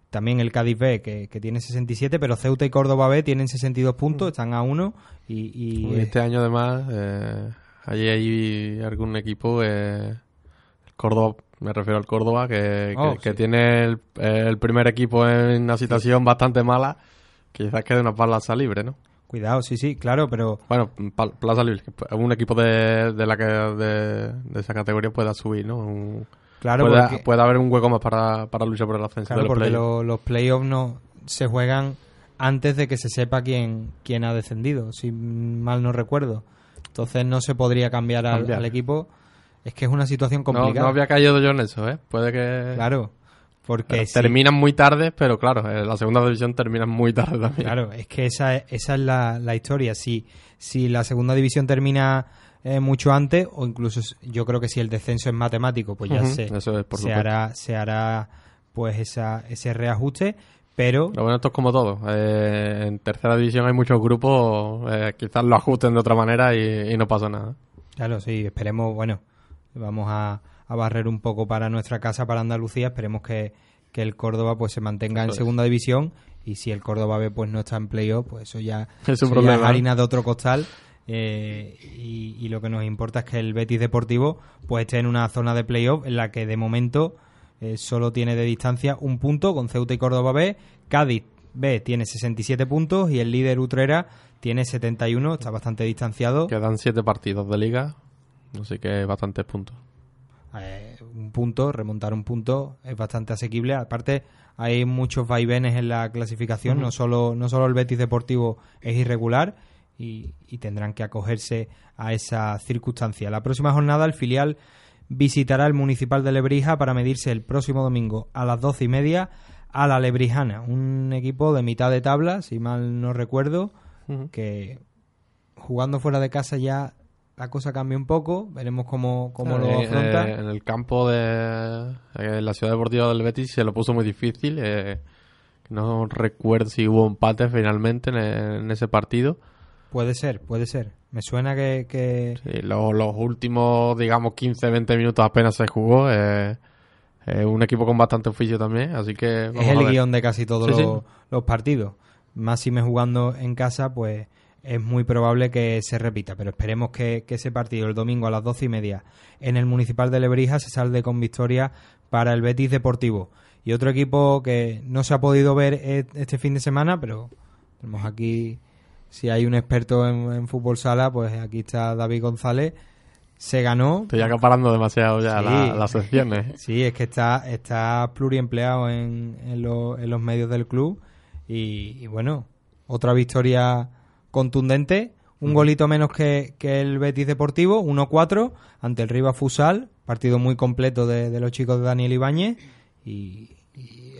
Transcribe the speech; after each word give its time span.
también 0.10 0.40
el 0.40 0.52
Cádiz 0.52 0.78
B, 0.78 1.02
que, 1.02 1.28
tiene 1.40 1.62
67, 1.62 2.20
pero 2.20 2.36
Ceuta 2.36 2.66
y 2.66 2.70
Córdoba 2.70 3.08
B 3.08 3.24
tienen 3.24 3.48
62 3.48 3.96
puntos, 3.96 4.28
mm. 4.28 4.32
están 4.32 4.54
a 4.54 4.62
uno. 4.62 4.94
Y, 5.28 5.94
este 5.96 6.20
año, 6.20 6.40
además, 6.40 6.84
eh, 6.92 7.50
allí 7.86 8.08
hay 8.08 8.82
algún 8.82 9.16
equipo, 9.16 9.62
eh, 9.64 10.16
Córdoba, 10.96 11.36
me 11.60 11.74
refiero 11.74 11.98
al 11.98 12.06
Córdoba, 12.06 12.48
que, 12.48 12.94
oh, 12.98 13.16
tiene 13.36 13.98
el, 14.16 14.58
primer 14.58 14.88
equipo 14.88 15.28
en 15.28 15.64
una 15.64 15.78
situación 15.78 16.24
bastante 16.24 16.64
mala, 16.64 16.98
quizás 17.52 17.84
quede 17.84 18.02
una 18.02 18.14
plaza 18.14 18.56
libre, 18.56 18.84
¿no? 18.84 18.96
Cuidado, 19.28 19.62
sí, 19.62 19.78
sí, 19.78 19.96
claro, 19.96 20.28
pero... 20.28 20.60
Bueno, 20.68 20.90
plaza 21.40 21.64
libre, 21.64 21.84
un 22.12 22.32
equipo 22.32 22.56
de, 22.56 23.14
de 23.14 23.26
la 23.28 23.38
que 23.38 23.44
de, 23.46 24.60
esa 24.60 24.74
categoría 24.74 25.12
pueda 25.12 25.34
subir, 25.34 25.66
¿no? 25.66 25.78
Un, 25.78 26.28
Claro, 26.60 26.88
puede, 27.24 27.42
haber 27.42 27.58
un 27.58 27.72
hueco 27.72 27.90
más 27.90 28.02
para, 28.02 28.48
para 28.48 28.66
luchar 28.66 28.86
por 28.86 28.98
el 28.98 29.06
ascenso. 29.06 29.34
Claro, 29.34 29.48
porque 29.48 29.70
los 29.70 30.20
playoffs 30.20 30.66
no 30.66 31.00
se 31.26 31.48
juegan 31.48 31.96
antes 32.38 32.76
de 32.76 32.88
que 32.88 32.98
se 32.98 33.10
sepa 33.10 33.44
quién, 33.44 33.92
quién 34.04 34.26
ha 34.26 34.34
descendido, 34.34 34.92
si 34.92 35.12
mal 35.12 35.82
no 35.82 35.92
recuerdo. 35.92 36.44
Entonces 37.00 37.26
no 37.26 37.40
se 37.40 37.56
podría 37.56 37.90
cambiar 37.90 38.28
al, 38.28 38.66
equipo. 38.66 39.08
Es 39.64 39.74
que 39.74 39.86
es 39.86 39.92
una 39.92 40.06
situación 40.06 40.44
complicada. 40.44 40.82
No, 40.82 40.88
había 40.88 41.08
caído 41.08 41.40
yo 41.40 41.50
en 41.50 41.62
eso, 41.62 41.88
¿eh? 41.88 41.98
Puede 42.10 42.32
que... 42.34 42.74
Claro, 42.76 43.12
porque... 43.66 44.06
Terminan 44.14 44.54
muy 44.54 44.74
tarde, 44.74 45.12
pero 45.12 45.40
claro, 45.40 45.62
la 45.62 45.96
segunda 45.96 46.24
división 46.24 46.54
termina 46.54 46.86
muy 46.86 47.14
tarde 47.14 47.40
también. 47.40 47.64
Claro, 47.64 47.92
es 47.94 48.08
que 48.08 48.26
esa, 48.26 48.56
esa 48.58 48.96
es 48.96 49.00
la, 49.00 49.40
la 49.40 49.56
historia. 49.56 49.96
Si, 49.96 50.26
si 50.58 50.90
la 50.90 51.06
segunda 51.06 51.36
división 51.36 51.68
termina 51.68 52.26
eh, 52.66 52.82
mucho 52.82 53.14
antes 53.14 53.48
o 53.50 53.66
incluso 53.66 54.02
yo 54.22 54.46
creo 54.46 54.60
que 54.60 54.68
si 54.68 54.82
el 54.82 54.90
descenso 54.90 55.30
es 55.30 55.36
matemático 55.36 55.96
pues 55.96 56.12
ya 56.12 56.26
se, 56.26 56.50
se 56.60 57.14
hará 57.14 57.56
se 57.56 57.74
hará 57.78 58.30
pues 58.74 59.00
esa, 59.00 59.46
ese 59.48 59.74
reajuste 59.74 60.36
pero 60.80 61.12
lo 61.14 61.24
bueno 61.24 61.36
esto 61.36 61.50
es 61.50 61.54
como 61.54 61.74
todo. 61.74 62.00
Eh, 62.08 62.86
en 62.88 63.00
tercera 63.00 63.36
división 63.36 63.68
hay 63.68 63.74
muchos 63.74 64.00
grupos 64.00 64.90
eh, 64.90 65.14
quizás 65.18 65.44
lo 65.44 65.54
ajusten 65.58 65.94
de 65.94 66.00
otra 66.00 66.16
manera 66.16 66.56
y, 66.56 66.96
no 66.96 67.06
pasa 67.06 67.28
nada. 67.28 67.54
Claro 67.98 68.22
sí 68.22 68.46
esperemos 68.46 68.96
bueno 68.96 69.20
vamos 69.76 70.06
a, 70.08 70.42
barrer 70.70 71.10
un 71.10 71.20
poco 71.20 71.48
para 71.48 71.70
nuestra 71.70 72.00
casa 72.00 72.26
para 72.26 72.40
Andalucía. 72.40 72.88
Esperemos 72.88 73.24
que, 73.24 73.52
el 73.94 74.16
Córdoba 74.16 74.58
pues 74.58 74.72
se 74.72 74.80
mantenga 74.80 75.26
en 75.26 75.34
segunda 75.34 75.64
división. 75.64 76.14
Y 76.46 76.56
si 76.56 76.72
el 76.72 76.80
Córdoba 76.80 77.18
B 77.18 77.30
pues 77.30 77.50
no 77.50 77.60
está 77.60 77.76
en 77.76 77.90
playoff 77.90 78.28
pues 78.30 78.44
eso 78.44 78.62
ya 78.62 78.88
es, 79.06 79.22
un 79.22 79.32
problema. 79.32 79.68
harina 79.68 79.98
de 79.98 80.02
otro 80.02 80.24
costal. 80.24 80.66
Eh, 81.08 81.78
y, 81.98 82.48
lo 82.48 82.62
que 82.62 82.70
nos 82.70 82.86
importa 82.86 83.20
es 83.20 83.26
que 83.26 83.40
el 83.40 83.54
Betis 83.54 83.82
Deportivo 83.82 84.40
pues 84.66 84.84
esté 84.84 85.00
en 85.00 85.08
una 85.08 85.28
zona 85.28 85.54
de 85.54 85.66
playoff 85.66 86.06
en 86.06 86.16
la 86.16 86.32
que 86.32 86.46
de 86.46 86.56
momento 86.56 87.18
eh, 87.62 87.78
solo 87.78 88.12
tiene 88.12 88.36
de 88.36 88.44
distancia 88.44 88.98
un 89.00 89.20
punto 89.20 89.54
con 89.54 89.70
Ceuta 89.70 89.94
y 89.94 89.98
Córdoba 89.98 90.32
B. 90.32 90.58
Cádiz 90.88 91.24
B 91.54 91.80
tiene 91.80 92.06
67 92.06 92.66
puntos 92.66 93.12
y 93.12 93.20
el 93.20 93.32
líder 93.32 93.60
Utrera 93.60 94.08
tiene 94.40 94.66
71, 94.66 95.34
está 95.34 95.52
bastante 95.52 95.84
distanciado. 95.84 96.48
Quedan 96.48 96.78
7 96.78 97.04
partidos 97.04 97.50
de 97.50 97.58
liga, 97.58 97.96
así 98.60 98.80
que 98.80 99.06
bastantes 99.06 99.46
puntos. 99.46 99.76
Eh, 100.58 100.98
un 101.14 101.32
punto, 101.32 101.72
remontar 101.72 102.14
un 102.14 102.24
punto 102.24 102.78
es 102.84 102.96
bastante 102.96 103.34
asequible. 103.34 103.76
Aparte, 103.76 104.24
hay 104.58 104.86
muchos 104.86 105.28
vaivenes 105.28 105.76
en 105.76 105.90
la 105.90 106.12
clasificación, 106.12 106.80
no, 106.80 106.92
solo, 106.92 107.36
no 107.36 107.50
solo 107.50 107.66
el 107.66 107.74
Betis 107.74 107.98
Deportivo 107.98 108.58
es 108.82 108.96
irregular, 108.96 109.56
y, 110.00 110.34
tendrán 110.60 110.94
que 110.94 111.04
acogerse 111.04 111.68
a 111.98 112.14
esa 112.14 112.58
circunstancia. 112.60 113.30
La 113.30 113.44
próxima 113.44 113.74
jornada 113.74 114.06
el 114.06 114.14
filial 114.14 114.58
visitará 115.10 115.66
el 115.68 115.74
Municipal 115.74 116.24
de 116.24 116.32
Lebrija 116.32 116.78
para 116.78 116.94
medirse 116.94 117.32
el 117.32 117.42
próximo 117.42 117.84
domingo 117.84 118.30
a 118.34 118.46
las 118.46 118.62
doce 118.62 118.86
y 118.86 118.88
media 118.88 119.30
a 119.72 119.88
la 119.88 120.00
Lebrijana, 120.00 120.62
un 120.62 121.14
equipo 121.14 121.54
de 121.54 121.62
mitad 121.62 121.92
de 121.92 122.02
tabla, 122.02 122.42
si 122.42 122.60
mal 122.60 123.02
no 123.02 123.14
recuerdo, 123.14 123.72
que 124.32 124.80
jugando 125.56 126.00
fuera 126.00 126.20
de 126.20 126.32
casa 126.32 126.58
ya 126.58 126.96
la 127.38 127.50
cosa 127.50 127.72
cambia 127.72 127.98
un 127.98 128.08
poco, 128.08 128.50
veremos 128.52 128.86
cómo, 128.86 129.32
cómo 129.34 129.58
lo 129.60 129.68
eh, 129.68 129.86
afronta. 129.86 130.28
Eh, 130.28 130.34
en 130.40 130.46
el 130.46 130.64
campo 130.64 131.08
de 131.08 131.96
la 132.16 132.54
ciudad 132.54 132.74
deportiva 132.74 133.08
del 133.10 133.22
Betis 133.22 133.52
se 133.54 133.64
lo 133.64 133.74
puso 133.74 133.94
muy 133.94 134.04
difícil. 134.04 134.60
Eh, 134.60 135.00
no 135.70 136.08
recuerdo 136.08 136.70
si 136.70 136.88
hubo 136.88 137.06
empate 137.06 137.48
finalmente 137.48 138.10
en 138.10 138.72
ese 138.72 138.88
partido 138.88 139.38
Puede 139.92 140.14
ser, 140.14 140.42
puede 140.42 140.68
ser. 140.68 140.94
Me 141.12 141.22
suena 141.22 141.56
que... 141.56 142.38
Sí, 142.44 142.62
los, 142.62 143.16
últimos, 143.16 143.98
digamos, 143.98 144.34
15, 144.34 144.70
20 144.70 144.98
minutos 144.98 145.26
apenas 145.26 145.56
se 145.56 145.68
jugó. 145.68 146.10
Eh, 146.12 146.58
un 147.46 147.62
equipo 147.62 147.86
con 147.86 147.98
bastante 147.98 148.30
oficio 148.30 148.58
también, 148.58 148.96
así 148.96 149.14
que... 149.14 149.48
es 149.48 149.68
el 149.68 149.88
guion 149.90 150.12
de 150.12 150.22
casi 150.22 150.46
todos 150.46 151.04
los, 151.30 151.44
partidos. 151.44 151.94
Más 152.34 152.60
si 152.60 152.72
me 152.72 152.82
jugando 152.82 153.36
en 153.36 153.56
casa, 153.56 153.94
pues 153.94 154.28
es 154.64 154.82
muy 154.82 155.04
probable 155.04 155.52
que 155.52 155.80
se 155.82 155.98
repita, 155.98 156.36
pero 156.36 156.52
esperemos 156.52 156.90
que, 156.90 157.26
ese 157.28 157.52
partido 157.52 157.88
el 157.88 157.94
domingo 157.94 158.28
a 158.28 158.32
las 158.32 158.44
doce 158.44 158.66
y 158.66 158.70
media 158.70 159.04
en 159.40 159.58
el 159.58 159.66
Municipal 159.66 160.12
de 160.12 160.20
Lebrija 160.20 160.60
se 160.60 160.70
salde 160.70 161.04
con 161.04 161.20
victoria 161.20 161.72
para 162.10 162.34
el 162.34 162.42
Betis 162.42 162.72
Deportivo. 162.72 163.30
Y 163.64 163.74
otro 163.74 163.90
equipo 163.90 164.42
que 164.42 164.82
no 164.86 165.04
se 165.04 165.14
ha 165.14 165.22
podido 165.22 165.54
ver 165.54 165.74
e, 165.74 166.08
este 166.16 166.38
fin 166.38 166.54
de 166.54 166.60
semana, 166.60 167.00
pero 167.00 167.30
tenemos 167.80 168.06
aquí 168.06 168.58
si 169.10 169.30
hay 169.30 169.46
un 169.46 169.56
experto 169.56 170.08
en, 170.08 170.48
fútbol 170.48 170.78
sala, 170.78 171.12
pues 171.12 171.34
aquí 171.34 171.60
está 171.60 171.96
David 171.96 172.22
González. 172.22 172.74
Se 173.38 173.62
ganó. 173.62 174.02
Estoy 174.04 174.22
acaparando 174.22 174.72
demasiado 174.72 175.22
ya 175.22 175.42
las 175.42 175.92
secciones. 175.92 176.54
Sí, 176.62 176.84
es 176.84 176.94
que 176.94 177.04
está, 177.04 177.50
está 177.50 178.12
pluriempleado 178.14 178.90
en, 178.90 179.38
en, 179.46 179.62
los 179.62 180.22
medios 180.22 180.50
del 180.50 180.68
club. 180.68 181.02
Y, 181.48 182.06
bueno, 182.08 182.46
otra 182.86 183.14
victoria 183.14 183.90
contundente. 184.30 185.16
Un 185.40 185.54
golito 185.54 185.88
menos 185.88 186.12
que, 186.12 186.54
el 186.60 187.00
Betis 187.00 187.26
Deportivo, 187.26 187.82
1-4, 187.82 188.52
ante 188.82 189.04
el 189.04 189.10
Riva 189.10 189.34
Fusal. 189.34 189.90
Partido 190.06 190.38
muy 190.38 190.56
completo 190.58 191.08
de, 191.08 191.40
los 191.40 191.52
chicos 191.52 191.80
de 191.80 191.86
Daniel 191.86 192.14
Ibáñez. 192.14 192.58
y 193.06 193.56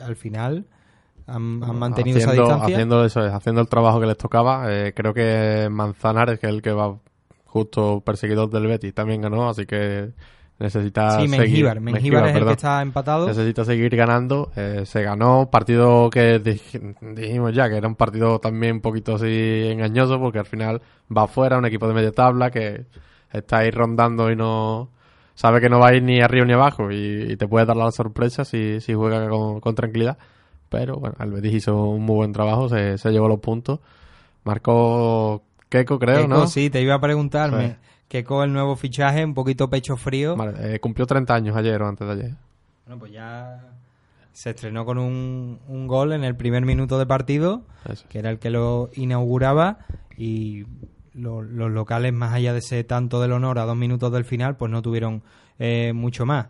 al 0.02 0.16
final 0.16 0.66
han, 1.32 1.60
mantenido 1.60 2.18
esa 2.18 2.32
distancia. 2.32 2.76
Haciendo, 2.76 3.06
eso, 3.06 3.22
haciendo 3.22 3.62
el 3.62 3.68
trabajo 3.68 4.00
que 4.00 4.08
les 4.08 4.18
tocaba. 4.18 4.66
Eh, 4.68 4.94
creo 4.96 5.14
que 5.14 5.68
Manzanares, 5.70 6.40
que 6.40 6.48
es 6.48 6.54
el 6.54 6.62
que 6.62 6.72
va 6.72 6.98
justo 7.46 8.02
perseguidor 8.02 8.50
del 8.50 8.68
Betis, 8.68 8.94
también 8.94 9.22
ganó, 9.22 9.50
así 9.50 9.66
que 9.66 10.12
necesita 10.60 11.22
sí, 11.22 11.28
seguir. 11.28 11.80
Mengíbar, 11.80 12.30
es 12.30 12.36
el 12.36 12.46
que 12.46 12.52
está 12.52 12.82
empatado. 12.82 13.28
Necesita 13.28 13.64
seguir 13.64 13.96
ganando. 13.96 14.52
Eh, 14.56 14.84
se 14.86 15.02
ganó 15.02 15.50
partido 15.50 16.10
que 16.10 16.40
dijimos 16.40 17.54
ya 17.54 17.70
que 17.70 17.78
era 17.78 17.88
un 17.88 17.96
partido 17.96 18.40
también 18.40 18.76
un 18.76 18.82
poquito 18.82 19.16
así 19.16 19.68
engañoso 19.70 20.20
porque 20.20 20.40
al 20.40 20.46
final 20.46 20.82
va 21.16 21.24
afuera, 21.24 21.58
un 21.58 21.66
equipo 21.66 21.88
de 21.88 21.94
media 21.94 22.12
tabla 22.12 22.52
que 22.52 22.86
está 23.32 23.60
ahí 23.60 23.72
rondando 23.72 24.32
y 24.32 24.36
no 24.36 24.90
sabe 25.34 25.62
que 25.62 25.70
no 25.70 25.80
va 25.80 25.90
a 25.90 25.96
ir 25.96 26.04
ni 26.04 26.20
arriba 26.20 26.46
ni 26.46 26.54
abajo 26.54 26.92
y, 26.92 27.38
te 27.38 27.48
puede 27.48 27.66
dar 27.66 27.78
la 27.78 27.92
sorpresa 27.92 28.44
si, 28.44 28.82
si 28.82 28.94
juega 28.94 29.30
con 29.30 29.76
tranquilidad 29.76 30.18
pero 30.70 30.98
bueno, 30.98 31.16
el 31.20 31.32
Betis 31.32 31.54
hizo 31.54 31.84
un 31.90 32.04
muy 32.04 32.16
buen 32.18 32.32
trabajo, 32.34 32.70
se, 32.70 32.98
se 32.98 33.12
llevó 33.12 33.28
los 33.28 33.40
puntos. 33.40 33.80
Marcó 34.44 35.44
Keco, 35.70 36.00
creo, 36.00 36.18
Keco, 36.24 36.28
¿no? 36.28 36.48
sí, 36.48 36.70
te 36.70 36.82
iba 36.82 36.96
a 36.96 37.02
preguntarme. 37.02 37.68
Sí. 37.70 37.76
Keco, 38.08 38.44
el 38.44 38.52
nuevo 38.52 38.76
fichaje, 38.76 39.24
un 39.24 39.34
poquito 39.36 39.70
pecho 39.70 39.96
frío. 39.96 40.36
Vale, 40.36 40.76
eh, 40.76 40.80
cumplió 40.80 41.06
30 41.06 41.36
años 41.36 41.56
ayer 41.56 41.80
o 41.82 41.88
antes 41.88 42.08
de 42.08 42.14
ayer. 42.14 42.32
Bueno, 42.86 43.00
pues 43.00 43.12
ya 43.12 43.68
se 44.34 44.50
estrenó 44.52 44.84
con 44.86 44.98
un, 44.98 45.60
un 45.68 45.86
gol 45.88 46.14
en 46.14 46.24
el 46.24 46.36
primer 46.36 46.66
minuto 46.66 46.98
de 46.98 47.06
partido, 47.06 47.62
Eso. 47.88 48.06
que 48.10 48.18
era 48.20 48.32
el 48.32 48.40
que 48.40 48.50
lo 48.50 48.90
inauguraba, 48.96 49.80
y 50.18 50.66
lo- 51.14 51.44
los 51.44 51.70
locales, 51.70 52.14
más 52.14 52.34
allá 52.34 52.54
de 52.54 52.60
ese 52.60 52.84
tanto 52.84 53.22
del 53.22 53.34
honor 53.34 53.60
a 53.60 53.66
dos 53.66 53.76
minutos 53.78 54.12
del 54.12 54.26
final, 54.26 54.56
pues 54.58 54.72
no 54.72 54.82
tuvieron 54.82 55.22
eh, 55.60 55.92
mucho 55.94 56.26
más. 56.26 56.48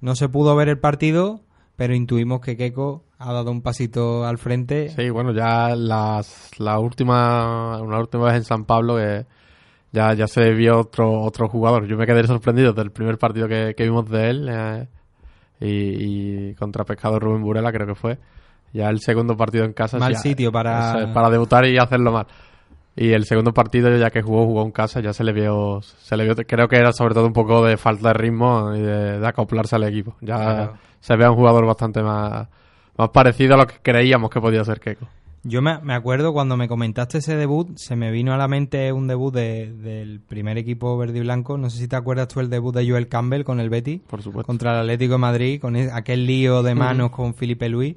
No 0.00 0.14
se 0.14 0.28
pudo 0.28 0.54
ver 0.54 0.68
el 0.68 0.78
partido, 0.78 1.40
pero 1.74 1.94
intuimos 1.94 2.40
que 2.42 2.56
Keco 2.56 3.02
ha 3.22 3.32
dado 3.32 3.50
un 3.50 3.62
pasito 3.62 4.24
al 4.26 4.38
frente. 4.38 4.88
Sí, 4.90 5.10
bueno, 5.10 5.32
ya 5.32 5.74
las, 5.76 6.50
la 6.58 6.78
última, 6.78 7.80
una 7.80 7.98
última 7.98 8.24
vez 8.26 8.34
en 8.34 8.44
San 8.44 8.64
Pablo 8.64 8.96
que 8.96 9.26
ya, 9.92 10.14
ya 10.14 10.26
se 10.26 10.50
vio 10.52 10.80
otro, 10.80 11.20
otro 11.22 11.48
jugador. 11.48 11.86
Yo 11.86 11.96
me 11.96 12.06
quedé 12.06 12.26
sorprendido 12.26 12.72
del 12.72 12.90
primer 12.90 13.18
partido 13.18 13.46
que, 13.48 13.74
que 13.76 13.84
vimos 13.84 14.08
de 14.10 14.30
él 14.30 14.48
eh, 14.50 14.88
y, 15.60 16.48
y 16.50 16.54
contra 16.54 16.84
Pescado 16.84 17.18
Rubén 17.20 17.42
Burela 17.42 17.72
creo 17.72 17.86
que 17.86 17.94
fue. 17.94 18.18
Ya 18.72 18.88
el 18.88 19.00
segundo 19.00 19.36
partido 19.36 19.64
en 19.64 19.72
casa. 19.74 19.98
Mal 19.98 20.14
ya- 20.14 20.18
sitio 20.18 20.50
para- 20.50 21.02
es, 21.02 21.06
para 21.14 21.28
debutar 21.30 21.66
y 21.66 21.76
hacerlo 21.78 22.10
mal. 22.12 22.26
Y 22.96 23.12
el 23.12 23.24
segundo 23.24 23.52
partido, 23.54 23.94
ya 23.96 24.10
que 24.10 24.20
jugó, 24.20 24.44
jugó 24.44 24.62
en 24.64 24.70
casa, 24.70 25.00
ya 25.00 25.12
se 25.14 25.24
le 25.24 25.32
vio, 25.32 25.80
se 25.80 26.14
le 26.16 26.24
vio, 26.24 26.34
creo 26.36 26.68
que 26.68 26.76
era 26.76 26.92
sobre 26.92 27.14
todo 27.14 27.26
un 27.26 27.32
poco 27.32 27.64
de 27.64 27.76
falta 27.78 28.08
de 28.08 28.14
ritmo 28.14 28.74
y 28.74 28.80
de, 28.80 29.18
de 29.18 29.26
acoplarse 29.26 29.76
al 29.76 29.84
equipo. 29.84 30.14
Ya 30.20 30.36
Claro. 30.36 30.72
se 31.00 31.16
ve 31.16 31.24
a 31.24 31.30
un 31.30 31.36
jugador 31.36 31.64
bastante 31.66 32.02
más, 32.02 32.48
más 32.96 33.10
parecido 33.10 33.54
a 33.54 33.56
lo 33.58 33.66
que 33.66 33.74
creíamos 33.82 34.30
que 34.30 34.40
podía 34.40 34.64
ser 34.64 34.80
Keiko. 34.80 35.06
Yo 35.44 35.60
me, 35.60 35.78
me 35.80 35.94
acuerdo 35.94 36.32
cuando 36.32 36.56
me 36.56 36.68
comentaste 36.68 37.18
ese 37.18 37.34
debut, 37.34 37.76
se 37.76 37.96
me 37.96 38.12
vino 38.12 38.32
a 38.32 38.36
la 38.36 38.46
mente 38.46 38.92
un 38.92 39.08
debut 39.08 39.34
de- 39.34 39.72
del 39.72 40.20
primer 40.20 40.56
equipo 40.56 40.96
verde 40.96 41.18
y 41.18 41.22
blanco. 41.22 41.58
No 41.58 41.68
sé 41.68 41.78
si 41.78 41.88
te 41.88 41.96
acuerdas 41.96 42.28
tú 42.28 42.38
el 42.38 42.48
debut 42.48 42.72
de 42.72 42.88
Joel 42.88 43.08
Campbell 43.08 43.42
con 43.42 43.58
el. 43.58 43.68
Por 44.06 44.22
supuesto. 44.22 44.46
contra 44.46 44.72
el 44.74 44.80
Atlético 44.82 45.14
de 45.14 45.18
Madrid, 45.18 45.60
con 45.60 45.74
e- 45.74 45.90
aquel 45.92 46.26
lío 46.26 46.62
de 46.62 46.76
manos 46.76 47.10
con 47.10 47.34
Felipe 47.34 47.68
Luis. 47.68 47.96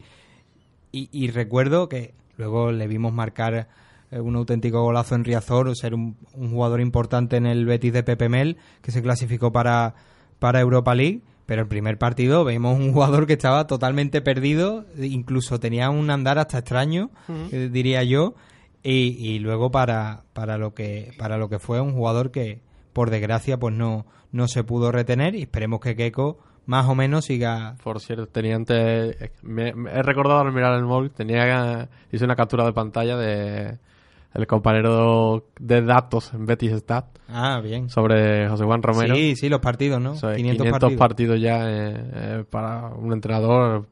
Y, 0.92 1.10
y 1.12 1.30
recuerdo 1.30 1.88
que 1.88 2.16
luego 2.38 2.72
le 2.72 2.88
vimos 2.88 3.14
marcar 3.14 3.68
eh, 4.10 4.20
un 4.20 4.36
auténtico 4.38 4.82
golazo 4.82 5.14
en 5.14 5.24
Riazor, 5.24 5.68
o 5.68 5.76
ser 5.76 5.94
un, 5.94 6.16
un 6.34 6.50
jugador 6.52 6.82
importante 6.82 7.38
en 7.38 7.46
el 7.46 7.66
Betis 7.66 7.94
de 7.94 8.02
Pepe 8.02 8.28
Mel, 8.28 8.58
que 8.82 8.90
se 8.92 9.04
clasificó 9.04 9.52
para, 9.52 9.94
para 10.40 10.62
Europa 10.62 10.96
League. 10.96 11.22
Pero 11.46 11.62
el 11.62 11.68
primer 11.68 11.98
partido 11.98 12.44
vimos 12.44 12.80
un 12.80 12.92
jugador 12.94 13.28
que 13.28 13.34
estaba 13.34 13.68
totalmente 13.68 14.22
perdido, 14.22 14.86
incluso 14.98 15.60
tenía 15.60 15.90
un 15.90 16.10
andar 16.10 16.40
hasta 16.40 16.60
extraño, 16.60 17.12
eh, 17.52 17.70
diría 17.72 18.04
yo. 18.04 18.34
Y, 18.84 19.18
y 19.20 19.40
luego 19.40 19.72
para, 19.72 20.24
para 20.34 20.58
lo 20.58 20.76
que 20.76 21.12
para 21.18 21.38
lo 21.38 21.50
que 21.50 21.58
fue 21.58 21.82
un 21.82 21.94
jugador 21.94 22.30
que 22.30 22.62
por 22.94 23.10
desgracia 23.10 23.58
pues 23.58 23.74
no 23.74 24.06
no 24.32 24.48
se 24.48 24.64
pudo 24.64 24.92
retener 24.92 25.34
y 25.34 25.42
esperemos 25.42 25.80
que 25.80 25.96
Keco 25.96 26.38
más 26.66 26.88
o 26.88 26.96
menos 26.96 27.26
siga 27.26 27.76
Por 27.84 28.00
cierto, 28.00 28.28
tenía 28.28 28.56
antes. 28.56 29.16
Me, 29.44 29.74
me 29.74 29.92
he 29.92 30.02
recordado 30.02 30.40
al 30.40 30.52
mirar 30.52 30.74
el 30.76 30.84
móvil, 30.84 31.12
tenía. 31.12 31.88
Hice 32.12 32.26
una 32.26 32.36
captura 32.36 32.66
de 32.66 32.74
pantalla 32.74 33.18
de. 33.18 33.78
El 34.36 34.48
compañero 34.48 35.46
de 35.60 35.82
datos 35.82 36.34
en 36.34 36.46
Betis 36.46 36.72
Stat 36.74 37.06
ah 37.30 37.60
bien 37.64 37.90
sobre 37.90 38.48
José 38.50 38.66
Juan 38.66 38.84
Romero. 38.84 39.16
sí 39.16 39.36
sí 39.36 39.50
los 39.50 39.62
partidos 39.62 40.00
no 40.02 40.14
Eso 40.14 40.30
es, 40.32 40.38
500, 40.38 40.64
500 40.66 40.80
partidos, 40.82 41.00
partidos, 41.00 41.42
ya 41.42 41.70
eh, 41.70 41.94
eh, 42.14 42.44
para 42.50 42.88
un 42.90 43.14
entrenador. 43.14 43.88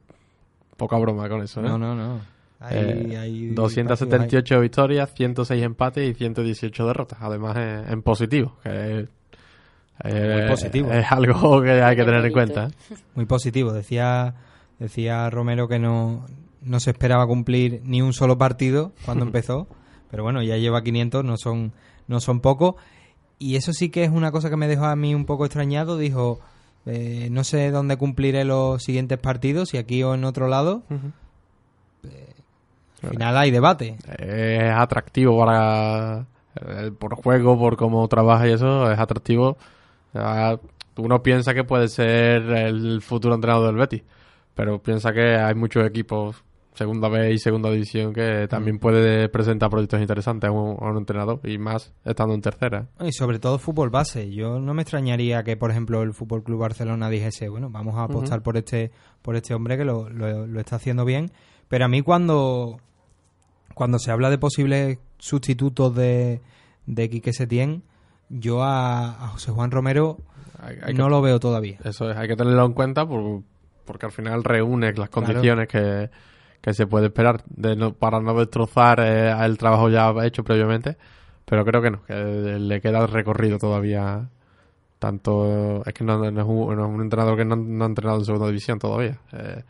Poca 0.76 0.98
broma 0.98 1.28
con 1.28 1.42
eso, 1.42 1.60
¿eh? 1.60 1.64
no 1.64 1.78
no 1.78 1.94
no 1.94 2.20
Hay- 2.60 2.76
Eh, 2.76 3.16
hay 3.18 3.46
278 3.54 4.60
victorias, 4.60 5.12
106 5.14 5.62
empates 5.62 6.08
y 6.10 6.14
118 6.14 6.86
derrotas. 6.86 7.18
Además, 7.22 7.56
en 7.88 8.02
positivo. 8.02 8.56
Que 8.62 9.06
Muy 10.04 10.48
positivo. 10.48 10.90
Es 10.92 11.10
algo 11.10 11.62
que 11.62 11.70
hay 11.82 11.96
que 11.96 12.04
tener 12.04 12.24
en 12.24 12.32
cuenta. 12.32 12.68
muy 13.14 13.26
positivo 13.26 13.72
decía 13.72 14.34
decía 14.78 15.30
Romero 15.30 15.68
que 15.68 15.78
no 15.78 16.26
no 16.62 16.80
se 16.80 16.90
esperaba 16.90 17.26
cumplir 17.26 17.80
ni 17.84 18.02
un 18.02 18.12
solo 18.12 18.36
partido 18.38 18.92
cuando 19.04 19.24
empezó 19.26 19.68
pero 20.14 20.22
bueno 20.22 20.44
ya 20.44 20.56
lleva 20.58 20.84
500 20.84 21.24
no 21.24 21.36
son 21.36 21.72
no 22.06 22.20
son 22.20 22.38
pocos. 22.38 22.76
Y 23.40 23.56
eso 23.56 23.72
sí 23.72 23.88
que 23.88 24.04
es 24.04 24.10
una 24.10 24.30
cosa 24.30 24.48
que 24.48 24.56
me 24.56 24.68
dejó 24.68 24.84
a 24.84 24.94
mí 24.94 25.12
un 25.12 25.24
poco 25.24 25.44
extrañado. 25.44 25.98
Dijo 25.98 26.38
eh, 26.86 27.26
no 27.32 27.42
sé 27.42 27.72
dónde 27.72 27.96
cumpliré 27.96 28.44
los 28.44 28.80
siguientes 28.80 29.18
partidos 29.18 29.70
si 29.70 29.76
aquí 29.76 30.04
o 30.04 30.14
en 30.14 30.24
otro 30.24 30.46
lado. 30.46 30.84
Al 33.02 33.10
final 33.10 33.36
hay 33.36 33.50
debate. 33.50 33.96
Es 34.16 34.70
atractivo 34.70 35.36
para 35.36 36.26
eh, 36.64 36.92
por 36.96 37.16
juego, 37.16 37.58
por 37.58 37.76
cómo 37.76 38.06
trabaja 38.06 38.46
y 38.46 38.52
eso, 38.52 38.92
es 38.92 38.98
atractivo. 39.00 39.56
Uno 40.96 41.24
piensa 41.24 41.54
que 41.54 41.64
puede 41.64 41.88
ser 41.88 42.42
el 42.52 43.02
futuro 43.02 43.34
entrenador 43.34 43.66
del 43.66 43.78
Betis, 43.78 44.04
pero 44.54 44.80
piensa 44.80 45.12
que 45.12 45.34
hay 45.34 45.56
muchos 45.56 45.84
equipos 45.84 46.44
segunda 46.74 47.08
B 47.08 47.32
y 47.32 47.38
segunda 47.38 47.70
división 47.70 48.12
que 48.12 48.46
también 48.48 48.78
puede 48.78 49.28
presentar 49.28 49.70
proyectos 49.70 50.00
interesantes 50.00 50.48
a 50.48 50.52
un, 50.52 50.76
a 50.80 50.90
un 50.90 50.96
entrenador 50.98 51.40
y 51.44 51.56
más 51.56 51.92
estando 52.04 52.34
en 52.34 52.40
tercera. 52.42 52.88
Y 53.00 53.12
sobre 53.12 53.38
todo 53.38 53.58
fútbol 53.58 53.90
base. 53.90 54.30
Yo 54.32 54.58
no 54.58 54.74
me 54.74 54.82
extrañaría 54.82 55.42
que, 55.44 55.56
por 55.56 55.70
ejemplo, 55.70 56.02
el 56.02 56.12
Fútbol 56.14 56.42
Club 56.42 56.58
Barcelona 56.60 57.08
dijese, 57.08 57.48
bueno, 57.48 57.70
vamos 57.70 57.94
a 57.96 58.02
apostar 58.04 58.42
por 58.42 58.56
este 58.56 58.90
por 59.22 59.36
este 59.36 59.54
hombre 59.54 59.76
que 59.78 59.84
lo, 59.84 60.10
lo- 60.10 60.46
lo 60.46 60.60
está 60.60 60.76
haciendo 60.76 61.04
bien. 61.04 61.30
Pero 61.68 61.84
a 61.84 61.88
mí 61.88 62.02
cuando 62.02 62.78
cuando 63.74 63.98
se 63.98 64.10
habla 64.10 64.30
de 64.30 64.38
posibles 64.38 64.98
sustitutos 65.18 65.94
de, 65.94 66.40
de 66.86 67.08
Quique 67.10 67.32
Setién, 67.32 67.82
yo 68.28 68.62
a, 68.62 69.10
a 69.24 69.28
José 69.28 69.50
Juan 69.52 69.70
Romero 69.70 70.18
Hay- 70.60 70.76
hay 70.82 70.94
no 70.94 71.04
que- 71.04 71.10
lo 71.10 71.22
veo 71.22 71.40
todavía. 71.40 71.78
Eso 71.84 72.10
es, 72.10 72.16
hay 72.16 72.28
que 72.28 72.36
tenerlo 72.36 72.64
en 72.66 72.72
cuenta 72.72 73.06
por- 73.06 73.42
porque 73.84 74.06
al 74.06 74.12
final 74.12 74.44
reúne 74.44 74.92
las 74.94 75.08
condiciones 75.10 75.68
que, 75.68 76.08
que 76.64 76.72
se 76.72 76.86
puede 76.86 77.08
esperar 77.08 77.42
de 77.46 77.76
no, 77.76 77.92
para 77.92 78.20
no 78.20 78.32
destrozar 78.32 78.98
eh, 79.00 79.30
el 79.44 79.58
trabajo 79.58 79.90
ya 79.90 80.14
hecho 80.24 80.42
previamente. 80.42 80.96
Pero 81.44 81.62
creo 81.66 81.82
que 81.82 81.90
no, 81.90 82.02
que 82.06 82.14
le 82.14 82.80
queda 82.80 83.06
recorrido 83.06 83.58
todavía. 83.58 84.30
Tanto 84.98 85.82
es 85.84 85.92
que 85.92 86.04
no, 86.04 86.16
no 86.30 86.40
es, 86.40 86.46
un, 86.46 86.76
no 86.76 86.86
es 86.86 86.90
un 86.94 87.02
entrenador 87.02 87.36
que 87.36 87.44
no, 87.44 87.84
ha 87.84 87.86
entrenado 87.86 88.18
en 88.20 88.24
segunda 88.24 88.46
división 88.46 88.78
todavía. 88.78 89.18
Eh, 89.32 89.62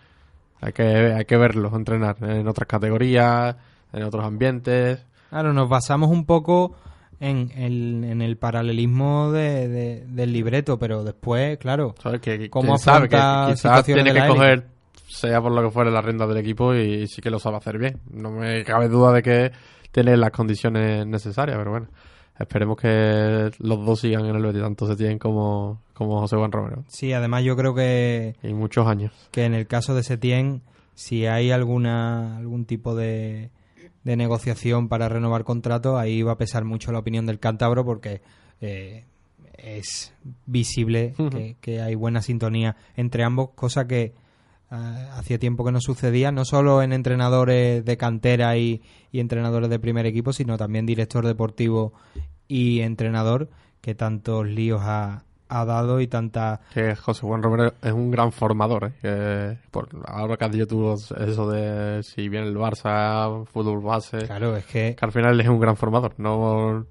hay 0.61 0.73
que 0.73 0.85
hay 0.85 1.25
que 1.25 1.37
verlo 1.37 1.75
entrenar 1.75 2.17
en 2.23 2.47
otras 2.47 2.69
categorías, 2.69 3.57
en 3.93 4.03
otros 4.05 4.25
ambientes. 4.25 5.05
Claro, 5.31 5.53
nos 5.53 5.69
basamos 5.69 6.11
un 6.11 6.25
poco 6.27 6.77
en, 7.19 7.51
el- 7.57 8.05
en 8.05 8.23
el 8.23 8.37
paralelismo 8.37 9.33
de- 9.33 9.67
de- 9.67 10.07
del 10.07 10.33
libreto, 10.33 10.79
pero 10.79 11.03
después, 11.03 11.59
claro, 11.59 11.97
¿Sabes? 12.01 12.21
Que, 12.21 12.39
que- 12.39 12.51
¿Cómo 12.51 12.69
quién 12.75 12.79
sabe 12.79 13.09
que 13.09 13.17
quizás 13.53 13.85
tiene 13.85 14.13
que 14.13 14.27
coger, 14.29 14.67
sea 15.15 15.41
por 15.41 15.53
lo 15.53 15.63
que 15.63 15.71
fuera, 15.71 15.91
la 15.91 16.03
rienda 16.03 16.27
del 16.27 16.39
equipo 16.39 16.75
y, 16.75 17.07
sí 17.07 17.23
que 17.23 17.31
lo 17.31 17.39
sabe 17.39 17.57
hacer 17.57 17.79
bien. 17.79 18.01
No 18.11 18.31
me 18.31 18.65
cabe 18.65 18.89
duda 18.89 19.13
de 19.13 19.23
que 19.23 19.53
tiene 19.93 20.17
las 20.17 20.31
condiciones 20.31 21.07
necesarias, 21.07 21.57
pero 21.57 21.71
bueno, 21.71 21.89
esperemos 22.39 22.77
que 22.77 23.51
los 23.59 23.87
dos 23.87 24.01
sigan 24.01 24.27
en 24.27 24.35
el 24.35 24.43
Betis, 24.43 24.63
tanto 24.63 24.87
Setién 24.87 25.19
como, 25.19 25.83
como 25.93 26.21
José 26.21 26.37
Juan 26.37 26.51
Romero. 26.51 26.85
sí, 26.89 27.13
además 27.13 27.45
yo 27.45 27.57
creo 27.57 27.75
que 27.75 28.35
Y 28.43 28.53
muchos 28.55 28.87
años. 28.89 29.13
que 29.31 29.45
en 29.45 29.55
el 29.55 29.67
caso 29.67 29.95
de 29.95 30.03
Setién, 30.03 30.63
si 30.95 31.27
hay 31.27 31.53
alguna 31.53 32.37
algún 32.37 32.65
tipo 32.65 32.97
de, 32.97 33.51
de 34.03 34.17
negociación 34.17 34.89
para 34.89 35.09
renovar 35.09 35.45
contrato, 35.45 35.97
ahí 35.97 36.23
va 36.23 36.33
a 36.33 36.39
pesar 36.39 36.65
mucho 36.65 36.91
la 36.91 36.99
opinión 36.99 37.25
del 37.25 37.39
cántabro 37.39 37.85
porque 37.85 38.21
eh, 38.61 39.05
es 39.57 40.13
visible 40.47 41.15
que, 41.31 41.57
que 41.61 41.81
hay 41.81 41.95
buena 41.95 42.21
sintonía 42.21 42.75
entre 42.97 43.23
ambos, 43.23 43.51
cosa 43.55 43.87
que 43.87 44.13
hacía 45.13 45.39
tiempo 45.39 45.65
que 45.65 45.73
no 45.73 45.81
sucedía, 45.81 46.33
no 46.33 46.45
solo 46.45 46.83
en 46.83 46.93
entrenadores 46.93 47.85
de 47.85 47.97
cantera 47.97 48.57
y, 48.57 48.83
y 49.13 49.21
entrenadores 49.21 49.71
de 49.71 49.79
primer 49.79 50.07
equipo, 50.07 50.33
sino 50.33 50.57
también 50.57 50.87
director 50.87 51.27
deportivo 51.27 51.93
y 52.49 52.81
entrenador, 52.81 53.49
que 53.81 53.95
tantos 53.95 54.47
líos 54.47 54.83
ha, 54.83 55.25
ha 55.49 55.65
dado 55.65 56.01
y 56.01 56.07
tanta 56.07 56.61
Que 56.73 56.97
José 56.97 57.21
Juan 57.23 57.43
Romero 57.43 57.75
es 57.83 57.93
un 57.93 58.11
gran 58.11 58.33
formador. 58.33 58.93
¿eh? 59.03 59.59
Por, 59.71 59.89
ahora 60.07 60.37
que 60.37 60.45
has 60.45 60.53
dicho 60.53 60.67
tú 60.67 60.93
eso 60.93 61.51
de 61.51 62.03
si 62.03 62.29
viene 62.29 62.49
el 62.49 62.57
Barça, 62.57 63.45
fútbol 63.47 63.81
base. 63.81 64.27
Claro, 64.27 64.57
es 64.57 64.65
que 64.67 64.97
que 64.99 65.05
al 65.05 65.13
final 65.13 65.41
es 65.41 65.49
un 65.49 65.61
gran 65.61 65.77
formador. 65.77 66.15
No, 66.19 66.87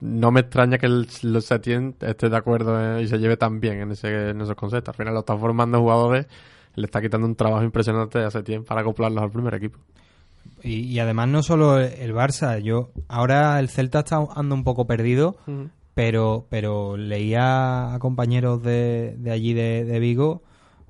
no 0.00 0.30
me 0.30 0.40
extraña 0.40 0.78
que 0.78 0.86
el, 0.86 1.08
el 1.22 1.42
Setién 1.42 1.96
esté 2.00 2.28
de 2.28 2.36
acuerdo 2.36 2.98
eh, 2.98 3.02
y 3.02 3.08
se 3.08 3.18
lleve 3.18 3.36
tan 3.36 3.60
bien 3.60 3.80
en, 3.80 3.92
ese, 3.92 4.30
en 4.30 4.40
esos 4.40 4.54
conceptos. 4.54 4.94
Al 4.94 4.96
final 4.96 5.14
lo 5.14 5.20
está 5.20 5.36
formando 5.36 5.80
jugadores, 5.80 6.26
le 6.78 6.86
está 6.86 7.00
quitando 7.00 7.26
un 7.26 7.34
trabajo 7.34 7.64
impresionante 7.64 8.18
a 8.20 8.30
Setién 8.30 8.64
para 8.64 8.80
acoplarlos 8.80 9.22
al 9.22 9.30
primer 9.30 9.54
equipo. 9.54 9.78
Y, 10.62 10.80
y 10.80 10.98
además 10.98 11.28
no 11.28 11.42
solo 11.42 11.78
el 11.78 12.14
Barça, 12.14 12.58
yo 12.60 12.90
ahora 13.08 13.58
el 13.60 13.68
Celta 13.68 14.00
está 14.00 14.26
anda 14.34 14.54
un 14.54 14.64
poco 14.64 14.86
perdido, 14.86 15.36
pero 15.94 16.46
pero 16.48 16.96
leía 16.96 17.94
a 17.94 17.98
compañeros 17.98 18.62
de, 18.62 19.14
de 19.18 19.30
allí 19.30 19.52
de, 19.52 19.84
de 19.84 20.00
Vigo 20.00 20.42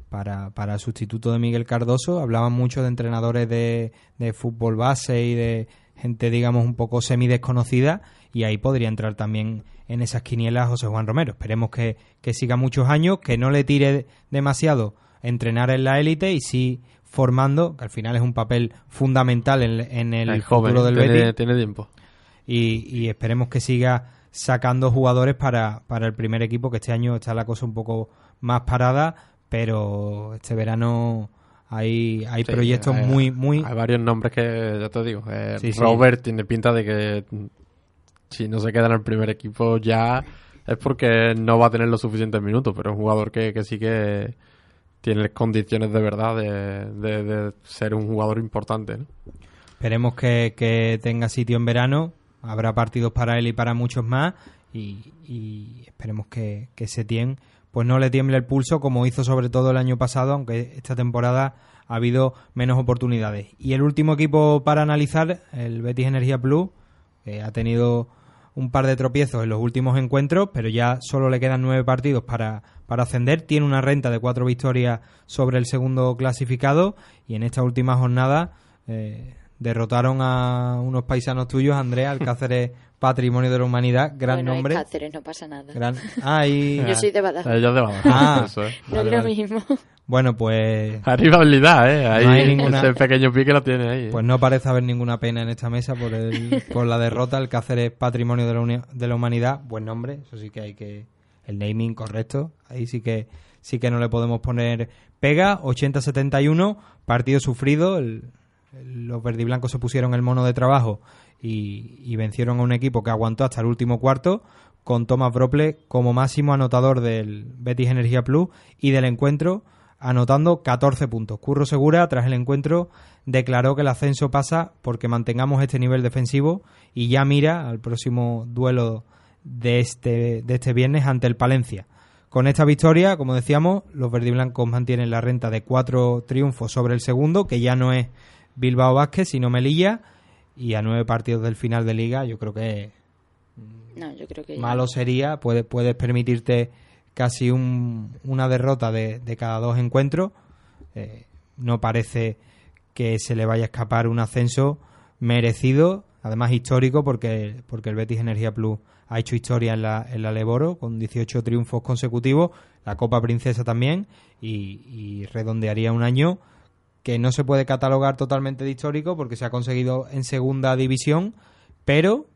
para, 0.08 0.50
para 0.50 0.78
sustituto 0.78 1.32
de 1.32 1.38
Miguel 1.38 1.66
Cardoso. 1.66 2.20
Hablaban 2.20 2.52
mucho 2.52 2.82
de 2.82 2.88
entrenadores 2.88 3.48
de, 3.48 3.92
de 4.18 4.32
fútbol 4.32 4.76
base 4.76 5.22
y 5.24 5.34
de 5.34 5.68
gente, 5.96 6.30
digamos, 6.30 6.64
un 6.64 6.74
poco 6.74 7.02
semi 7.02 7.26
desconocida 7.26 8.02
y 8.32 8.44
ahí 8.44 8.58
podría 8.58 8.88
entrar 8.88 9.16
también 9.16 9.64
en 9.88 10.02
esas 10.02 10.22
quinielas 10.22 10.68
José 10.68 10.86
Juan 10.86 11.06
Romero. 11.06 11.32
Esperemos 11.32 11.70
que, 11.70 11.96
que 12.20 12.34
siga 12.34 12.56
muchos 12.56 12.88
años, 12.88 13.18
que 13.18 13.38
no 13.38 13.50
le 13.50 13.64
tire 13.64 14.06
demasiado 14.30 14.94
entrenar 15.22 15.70
en 15.70 15.84
la 15.84 16.00
élite 16.00 16.32
y 16.32 16.40
sí 16.40 16.80
formando, 17.04 17.76
que 17.76 17.84
al 17.84 17.90
final 17.90 18.16
es 18.16 18.22
un 18.22 18.34
papel 18.34 18.74
fundamental 18.88 19.62
en, 19.62 20.14
el 20.14 20.42
futuro 20.42 20.84
del 20.84 20.96
tiene, 20.96 21.32
Tiene 21.32 21.56
tiempo. 21.56 21.88
Y, 22.46 22.84
y, 22.96 23.08
esperemos 23.08 23.48
que 23.48 23.60
siga 23.60 24.10
sacando 24.30 24.90
jugadores 24.90 25.34
para, 25.34 25.82
para 25.86 26.06
el 26.06 26.14
primer 26.14 26.42
equipo, 26.42 26.70
que 26.70 26.76
este 26.76 26.92
año 26.92 27.16
está 27.16 27.34
la 27.34 27.44
cosa 27.44 27.66
un 27.66 27.74
poco 27.74 28.08
más 28.40 28.62
parada, 28.62 29.14
pero 29.48 30.34
este 30.34 30.54
verano 30.54 31.30
hay, 31.68 32.24
hay 32.28 32.44
proyectos 32.44 32.94
muy, 32.94 33.30
muy... 33.30 33.62
Hay 33.64 33.74
varios 33.74 34.00
nombres 34.00 34.32
que, 34.32 34.78
ya 34.80 34.88
te 34.88 35.02
digo, 35.02 35.24
eh, 35.30 35.58
Robert 35.78 36.22
tiene 36.22 36.44
pinta 36.44 36.72
de 36.72 36.84
que 36.84 37.24
si 38.30 38.48
no 38.48 38.60
se 38.60 38.72
queda 38.72 38.86
en 38.86 38.92
el 38.92 39.02
primer 39.02 39.30
equipo 39.30 39.78
ya 39.78 40.22
es 40.66 40.76
porque 40.76 41.34
no 41.34 41.58
va 41.58 41.66
a 41.66 41.70
tener 41.70 41.88
los 41.88 42.00
suficientes 42.00 42.42
minutos, 42.42 42.74
pero 42.76 42.90
es 42.90 42.96
un 42.96 43.02
jugador 43.02 43.30
que, 43.30 43.52
que 43.52 43.64
sí 43.64 43.78
que 43.78 44.34
tiene 45.00 45.30
condiciones 45.30 45.92
de 45.92 46.00
verdad 46.00 46.36
de, 46.36 47.52
ser 47.64 47.94
un 47.94 48.06
jugador 48.06 48.38
importante. 48.38 48.98
Esperemos 49.70 50.14
que, 50.14 50.98
tenga 51.02 51.28
sitio 51.28 51.56
en 51.56 51.64
verano, 51.64 52.12
habrá 52.42 52.74
partidos 52.74 53.12
para 53.12 53.38
él 53.38 53.46
y 53.46 53.52
para 53.52 53.74
muchos 53.74 54.04
más 54.04 54.34
y, 54.72 55.12
esperemos 55.86 56.26
que, 56.28 56.68
que 56.74 56.86
Setien 56.86 57.38
pues 57.70 57.86
no 57.86 57.98
le 57.98 58.10
tiemble 58.10 58.36
el 58.36 58.44
pulso 58.44 58.80
como 58.80 59.06
hizo 59.06 59.24
sobre 59.24 59.50
todo 59.50 59.70
el 59.70 59.76
año 59.76 59.98
pasado, 59.98 60.32
aunque 60.32 60.72
esta 60.76 60.96
temporada 60.96 61.54
ha 61.86 61.94
habido 61.94 62.34
menos 62.54 62.78
oportunidades. 62.78 63.48
Y 63.58 63.72
el 63.72 63.82
último 63.82 64.14
equipo 64.14 64.62
para 64.64 64.82
analizar, 64.82 65.42
el 65.52 65.82
Betis 65.82 66.06
Energía 66.06 66.38
Plus, 66.38 66.70
que 67.24 67.42
ha 67.42 67.52
tenido 67.52 68.08
un 68.58 68.72
par 68.72 68.88
de 68.88 68.96
tropiezos 68.96 69.44
en 69.44 69.50
los 69.50 69.60
últimos 69.60 69.96
encuentros, 69.96 70.48
pero 70.52 70.68
ya 70.68 70.98
solo 71.00 71.30
le 71.30 71.38
quedan 71.38 71.62
nueve 71.62 71.84
partidos 71.84 72.24
para, 72.24 72.64
para 72.86 73.04
ascender. 73.04 73.42
Tiene 73.42 73.64
una 73.64 73.80
renta 73.80 74.10
de 74.10 74.18
cuatro 74.18 74.44
victorias 74.44 74.98
sobre 75.26 75.58
el 75.58 75.66
segundo 75.66 76.16
clasificado 76.16 76.96
y 77.28 77.36
en 77.36 77.44
esta 77.44 77.62
última 77.62 77.96
jornada 77.96 78.54
eh, 78.88 79.36
derrotaron 79.60 80.18
a 80.22 80.80
unos 80.82 81.04
paisanos 81.04 81.46
tuyos, 81.46 81.76
Andrea 81.76 82.10
Alcáceres 82.10 82.72
Patrimonio 82.98 83.48
de 83.48 83.60
la 83.60 83.64
Humanidad, 83.64 84.14
gran 84.16 84.38
bueno, 84.38 84.54
nombre. 84.54 84.74
Cáceres, 84.74 85.14
no 85.14 85.22
pasa 85.22 85.46
nada. 85.46 85.72
Gran... 85.72 85.94
Ah, 86.20 86.44
Yo 86.44 86.96
soy 86.96 87.12
de 87.12 87.20
Badajoz. 87.20 87.60
Yo 87.62 87.72
de 87.72 87.80
Badajoz. 87.80 88.12
Ah, 88.12 88.42
eso 88.44 88.64
es. 88.64 88.74
No 88.88 89.02
es 89.02 89.06
lo 89.12 89.22
mismo. 89.22 89.62
Bueno, 90.08 90.36
pues... 90.36 91.00
Rivabilidad, 91.04 91.88
¿eh? 91.88 92.06
Ahí, 92.06 92.24
no 92.24 92.32
hay 92.32 92.46
ninguna... 92.48 92.80
Ese 92.80 92.94
pequeño 92.94 93.30
pique 93.30 93.52
lo 93.52 93.62
tiene 93.62 93.88
ahí. 93.88 94.04
¿eh? 94.06 94.08
Pues 94.10 94.24
no 94.24 94.40
parece 94.40 94.68
haber 94.68 94.82
ninguna 94.82 95.20
pena 95.20 95.42
en 95.42 95.50
esta 95.50 95.70
mesa 95.70 95.94
por, 95.94 96.12
el, 96.12 96.64
por 96.72 96.86
la 96.86 96.98
derrota. 96.98 97.38
El 97.38 97.48
Cáceres 97.48 97.92
Patrimonio 97.92 98.46
de 98.46 98.54
la, 98.54 98.86
de 98.92 99.06
la 99.06 99.14
Humanidad, 99.14 99.60
buen 99.64 99.84
nombre, 99.84 100.20
eso 100.26 100.36
sí 100.36 100.50
que 100.50 100.60
hay 100.60 100.74
que... 100.74 101.06
El 101.44 101.58
naming 101.58 101.94
correcto, 101.94 102.52
ahí 102.68 102.86
sí 102.86 103.00
que 103.00 103.26
sí 103.62 103.78
que 103.78 103.90
no 103.90 103.98
le 103.98 104.10
podemos 104.10 104.40
poner 104.40 104.90
pega. 105.18 105.60
80-71, 105.62 106.76
partido 107.06 107.40
sufrido. 107.40 107.96
El, 107.96 108.24
los 108.72 109.22
verdiblancos 109.22 109.72
se 109.72 109.78
pusieron 109.78 110.14
el 110.14 110.22
mono 110.22 110.44
de 110.44 110.52
trabajo 110.52 111.00
y, 111.40 112.14
vencieron 112.16 112.60
a 112.60 112.62
un 112.62 112.72
equipo 112.72 113.02
que 113.02 113.10
aguantó 113.10 113.44
hasta 113.44 113.60
el 113.60 113.66
último 113.66 114.00
cuarto 114.00 114.42
con 114.84 115.06
Thomas 115.06 115.32
Brople 115.32 115.78
como 115.88 116.12
máximo 116.12 116.52
anotador 116.52 117.00
del 117.00 117.46
Betis 117.58 117.88
Energía 117.88 118.22
Plus 118.22 118.48
y 118.78 118.90
del 118.90 119.04
encuentro 119.04 119.64
anotando 119.98 120.62
14 120.62 121.08
puntos. 121.08 121.38
Curro 121.38 121.66
Segura, 121.66 122.06
tras 122.08 122.26
el 122.26 122.32
encuentro, 122.32 122.90
declaró 123.26 123.74
que 123.74 123.82
el 123.82 123.88
ascenso 123.88 124.30
pasa 124.30 124.72
porque 124.82 125.08
mantengamos 125.08 125.62
este 125.62 125.78
nivel 125.78 126.02
defensivo 126.02 126.62
y 126.94 127.08
ya 127.08 127.24
mira 127.24 127.68
al 127.68 127.80
próximo 127.80 128.44
duelo 128.48 129.04
de 129.44 129.80
este, 129.80 130.42
de 130.42 130.54
este 130.54 130.72
viernes 130.72 131.06
ante 131.06 131.26
el 131.26 131.36
Palencia. 131.36 131.86
Con 132.28 132.46
esta 132.46 132.64
victoria, 132.64 133.16
como 133.16 133.34
decíamos, 133.34 133.84
los 133.92 134.10
verdiblancos 134.10 134.68
mantienen 134.68 135.10
la 135.10 135.20
renta 135.20 135.50
de 135.50 135.62
cuatro 135.62 136.24
triunfos 136.26 136.72
sobre 136.72 136.94
el 136.94 137.00
segundo, 137.00 137.46
que 137.46 137.60
ya 137.60 137.74
no 137.74 137.92
es 137.92 138.08
Bilbao 138.54 138.94
Vázquez, 138.94 139.30
sino 139.30 139.48
Melilla, 139.48 140.02
y 140.54 140.74
a 140.74 140.82
nueve 140.82 141.04
partidos 141.06 141.42
del 141.42 141.56
final 141.56 141.86
de 141.86 141.94
liga, 141.94 142.24
yo 142.24 142.38
creo 142.38 142.52
que, 142.52 142.90
no, 143.96 144.12
yo 144.14 144.26
creo 144.26 144.44
que 144.44 144.58
malo 144.58 144.86
sería. 144.86 145.38
Puedes, 145.38 145.64
puedes 145.64 145.94
permitirte 145.94 146.70
casi 147.18 147.50
una 147.50 148.48
derrota 148.48 148.92
de, 148.92 149.36
cada 149.36 149.58
dos 149.58 149.76
encuentros. 149.76 150.30
Eh, 150.94 151.26
no 151.56 151.80
parece 151.80 152.36
que 152.94 153.18
se 153.18 153.34
le 153.34 153.44
vaya 153.44 153.64
a 153.64 153.64
escapar 153.64 154.06
un 154.06 154.20
ascenso 154.20 154.78
merecido, 155.18 156.04
además 156.22 156.52
histórico, 156.52 157.02
porque, 157.02 157.56
porque 157.66 157.90
el 157.90 157.96
Betis 157.96 158.20
Energía 158.20 158.54
Plus 158.54 158.78
ha 159.08 159.18
hecho 159.18 159.34
historia 159.34 159.74
en 159.74 159.82
la, 159.82 160.06
en 160.08 160.22
la 160.22 160.30
Leboro 160.30 160.76
con 160.76 161.00
18 161.00 161.42
triunfos 161.42 161.82
consecutivos, 161.82 162.52
la 162.84 162.96
Copa 162.96 163.20
Princesa 163.20 163.64
también, 163.64 164.06
y, 164.40 164.84
y 164.86 165.26
redondearía 165.26 165.92
un 165.92 166.04
año 166.04 166.38
que 167.02 167.18
no 167.18 167.32
se 167.32 167.42
puede 167.42 167.66
catalogar 167.66 168.16
totalmente 168.16 168.62
de 168.62 168.70
histórico 168.70 169.16
porque 169.16 169.34
se 169.34 169.44
ha 169.44 169.50
conseguido 169.50 170.06
en 170.12 170.22
segunda 170.22 170.76
división, 170.76 171.34
pero... 171.84 172.26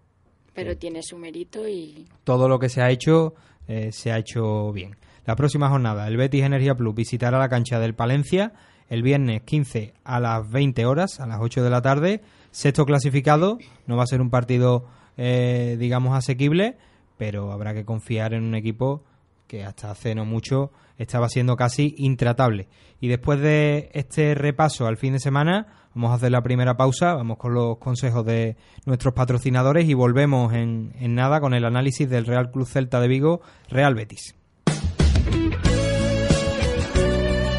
Pero 0.55 0.77
tiene 0.77 1.05
su 1.05 1.19
mérito 1.19 1.69
y... 1.69 2.09
Todo 2.25 2.49
lo 2.49 2.59
que 2.59 2.69
se 2.69 2.83
ha 2.83 2.91
hecho, 2.91 3.35
eh, 3.69 3.91
se 3.93 4.13
ha 4.13 4.19
hecho 4.19 4.73
bien. 4.73 4.97
La 5.25 5.37
próxima 5.37 5.69
jornada, 5.69 6.09
el 6.09 6.17
Betis 6.17 6.43
Energía 6.43 6.75
Plus 6.75 6.95
visitará 6.95 7.39
la 7.39 7.49
cancha 7.49 7.79
del 7.79 7.95
Palencia 7.95 8.53
el 8.93 9.03
viernes 9.03 9.41
15 9.45 9.95
a 10.05 10.21
las 10.21 10.51
20 10.51 10.85
horas, 10.85 11.19
a 11.19 11.27
las 11.27 11.39
8 11.41 11.65
de 11.65 11.71
la 11.71 11.81
tarde. 11.81 12.21
Sexto 12.51 12.85
clasificado, 12.85 13.57
no 13.87 13.97
va 13.97 14.03
a 14.03 14.07
ser 14.07 14.21
un 14.21 14.29
partido, 14.29 14.85
eh, 15.17 15.79
digamos, 15.79 16.15
asequible, 16.15 16.77
pero 17.17 17.53
habrá 17.53 17.73
que 17.73 17.87
confiar 17.87 18.35
en 18.35 18.45
un 18.45 18.55
equipo 18.55 19.03
que 19.47 19.65
hasta 19.65 19.91
hace 19.91 20.15
no 20.15 20.27
mucho 20.27 20.73
estaba 20.99 21.31
siendo 21.31 21.57
casi 21.57 21.95
intratable. 21.97 22.69
Y 23.01 23.09
después 23.09 23.41
de 23.41 23.89
este 23.95 24.35
repaso 24.35 24.87
al 24.87 24.99
fin 24.99 25.15
de 25.15 25.21
semana, 25.21 25.82
vamos 25.95 26.11
a 26.11 26.15
hacer 26.15 26.31
la 26.31 26.43
primera 26.43 26.77
pausa, 26.77 27.15
vamos 27.15 27.39
con 27.39 27.55
los 27.55 27.79
consejos 27.79 28.25
de 28.25 28.57
nuestros 28.87 29.15
patrocinadores 29.15 29.89
y 29.89 29.95
volvemos 29.95 30.53
en, 30.55 30.93
nada 31.15 31.41
con 31.41 31.55
el 31.55 31.65
análisis 31.65 32.09
del 32.09 32.27
Real 32.27 32.51
Club 32.51 32.67
Celta 32.67 33.01
de 33.01 33.09
Vigo, 33.09 33.41
Real 33.69 33.95
Betis. 33.95 34.35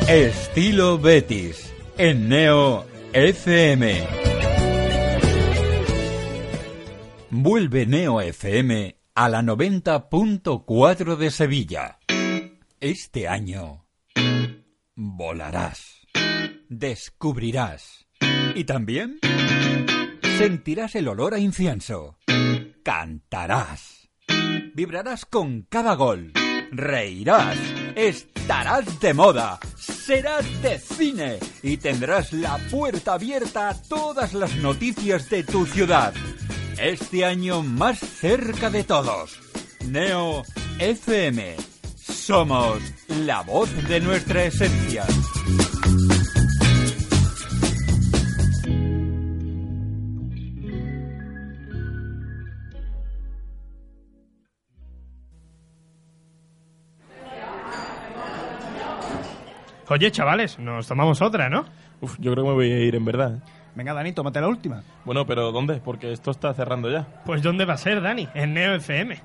Estilo 0.07 0.99
Betis, 0.99 1.73
en 1.97 2.29
Neo 2.29 2.85
FM. 3.13 4.03
Vuelve 7.29 7.85
Neo 7.85 8.21
FM 8.21 8.95
a 9.15 9.29
la 9.29 9.41
90.4 9.41 11.15
de 11.15 11.31
Sevilla. 11.31 11.99
Este 12.79 13.27
año 13.27 13.85
volarás, 14.95 16.01
descubrirás 16.69 18.02
y 18.55 18.63
también 18.65 19.19
sentirás 20.37 20.95
el 20.95 21.07
olor 21.07 21.33
a 21.33 21.39
incienso. 21.39 22.17
Cantarás, 22.83 24.09
vibrarás 24.73 25.25
con 25.25 25.63
cada 25.63 25.95
gol, 25.95 26.33
reirás, 26.71 27.57
estarás 27.95 28.99
de 28.99 29.13
moda, 29.13 29.59
serás 29.77 30.45
de 30.61 30.79
cine 30.79 31.39
y 31.61 31.77
tendrás 31.77 32.33
la 32.33 32.57
puerta 32.69 33.13
abierta 33.13 33.69
a 33.69 33.81
todas 33.81 34.33
las 34.33 34.55
noticias 34.57 35.29
de 35.29 35.43
tu 35.43 35.65
ciudad. 35.65 36.13
Este 36.77 37.25
año 37.25 37.61
más 37.61 37.99
cerca 37.99 38.69
de 38.69 38.83
todos. 38.83 39.39
Neo 39.87 40.43
FM 40.79 41.55
somos 41.95 42.79
la 43.07 43.41
voz 43.41 43.69
de 43.87 43.99
nuestra 43.99 44.45
esencia. 44.45 45.05
Oye, 59.93 60.09
chavales, 60.09 60.57
nos 60.57 60.87
tomamos 60.87 61.21
otra, 61.21 61.49
¿no? 61.49 61.65
Uf, 62.01 62.15
yo 62.17 62.31
creo 62.31 62.43
que 62.43 62.49
me 62.49 62.55
voy 62.55 62.71
a 62.71 62.79
ir 62.79 62.95
en 62.95 63.05
verdad. 63.05 63.35
¿eh? 63.35 63.39
Venga, 63.75 63.93
Dani, 63.93 64.11
tómate 64.11 64.41
la 64.41 64.47
última. 64.47 64.81
Bueno, 65.05 65.27
pero 65.27 65.51
¿dónde? 65.51 65.75
Porque 65.75 66.11
esto 66.11 66.31
está 66.31 66.51
cerrando 66.55 66.89
ya. 66.89 67.05
Pues 67.27 67.43
¿dónde 67.43 67.63
va 67.65 67.75
a 67.75 67.77
ser, 67.77 68.01
Dani? 68.01 68.27
En 68.33 68.55
Neo 68.55 68.73
FM. 68.73 69.21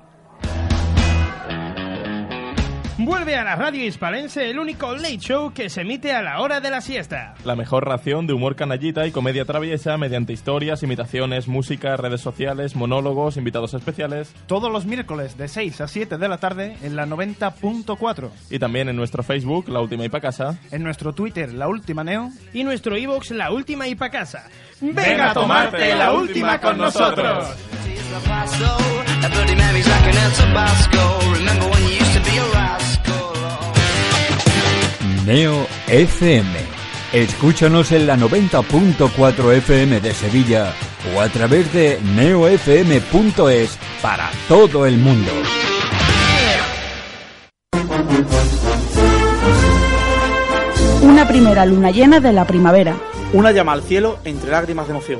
Vuelve 3.01 3.37
a 3.37 3.45
la 3.45 3.55
radio 3.55 3.85
hispalense 3.85 4.49
el 4.49 4.59
único 4.59 4.93
late 4.93 5.19
show 5.19 5.53
que 5.53 5.69
se 5.69 5.81
emite 5.81 6.11
a 6.11 6.21
la 6.21 6.41
hora 6.41 6.59
de 6.59 6.69
la 6.69 6.81
siesta. 6.81 7.33
La 7.45 7.55
mejor 7.55 7.87
ración 7.87 8.27
de 8.27 8.33
humor 8.33 8.57
canallita 8.57 9.07
y 9.07 9.11
comedia 9.11 9.45
traviesa 9.45 9.97
mediante 9.97 10.33
historias, 10.33 10.83
imitaciones, 10.83 11.47
música, 11.47 11.95
redes 11.95 12.19
sociales, 12.19 12.75
monólogos, 12.75 13.37
invitados 13.37 13.73
especiales. 13.73 14.33
Todos 14.47 14.69
los 14.69 14.85
miércoles 14.85 15.37
de 15.37 15.47
6 15.47 15.79
a 15.79 15.87
7 15.87 16.17
de 16.17 16.27
la 16.27 16.39
tarde 16.39 16.75
en 16.83 16.97
la 16.97 17.05
90.4. 17.05 18.31
Y 18.49 18.59
también 18.59 18.89
en 18.89 18.97
nuestro 18.97 19.23
Facebook, 19.23 19.69
La 19.69 19.79
Última 19.79 20.03
y 20.03 20.09
Pa' 20.09 20.19
Casa. 20.19 20.59
En 20.69 20.83
nuestro 20.83 21.13
Twitter, 21.13 21.53
La 21.53 21.69
Última 21.69 22.03
Neo. 22.03 22.31
Y 22.51 22.65
nuestro 22.65 22.97
iVoox, 22.97 23.31
La 23.31 23.53
Última 23.53 23.87
y 23.87 23.95
Pa' 23.95 24.09
Casa. 24.09 24.43
¡Ven 24.81 25.21
a 25.21 25.33
tomarte 25.33 25.95
la 25.95 26.11
última 26.11 26.59
con 26.59 26.77
nosotros! 26.77 27.47
Neo 35.25 35.67
FM. 35.87 36.49
Escúchanos 37.13 37.91
en 37.91 38.07
la 38.07 38.15
90.4 38.17 39.53
FM 39.53 39.99
de 39.99 40.13
Sevilla 40.13 40.73
o 41.15 41.21
a 41.21 41.29
través 41.29 41.71
de 41.73 41.99
neofm.es 42.15 43.77
para 44.01 44.29
todo 44.47 44.85
el 44.85 44.97
mundo. 44.97 45.31
Una 51.01 51.27
primera 51.27 51.65
luna 51.65 51.91
llena 51.91 52.19
de 52.19 52.31
la 52.31 52.45
primavera. 52.45 52.95
Una 53.33 53.51
llama 53.51 53.73
al 53.73 53.83
cielo 53.83 54.19
entre 54.23 54.51
lágrimas 54.51 54.87
de 54.87 54.91
emoción. 54.93 55.19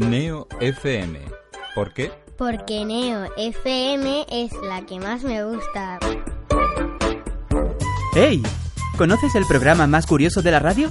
Neo 0.00 0.48
FM. 0.60 1.20
¿Por 1.74 1.92
qué? 1.92 2.10
Porque 2.38 2.84
Neo 2.86 3.28
FM 3.36 4.26
es 4.30 4.50
la 4.62 4.86
que 4.86 4.98
más 4.98 5.22
me 5.22 5.44
gusta. 5.44 5.98
¡Hey! 8.14 8.42
¿Conoces 8.96 9.34
el 9.34 9.44
programa 9.46 9.86
más 9.86 10.06
curioso 10.06 10.40
de 10.40 10.50
la 10.50 10.58
radio? 10.58 10.90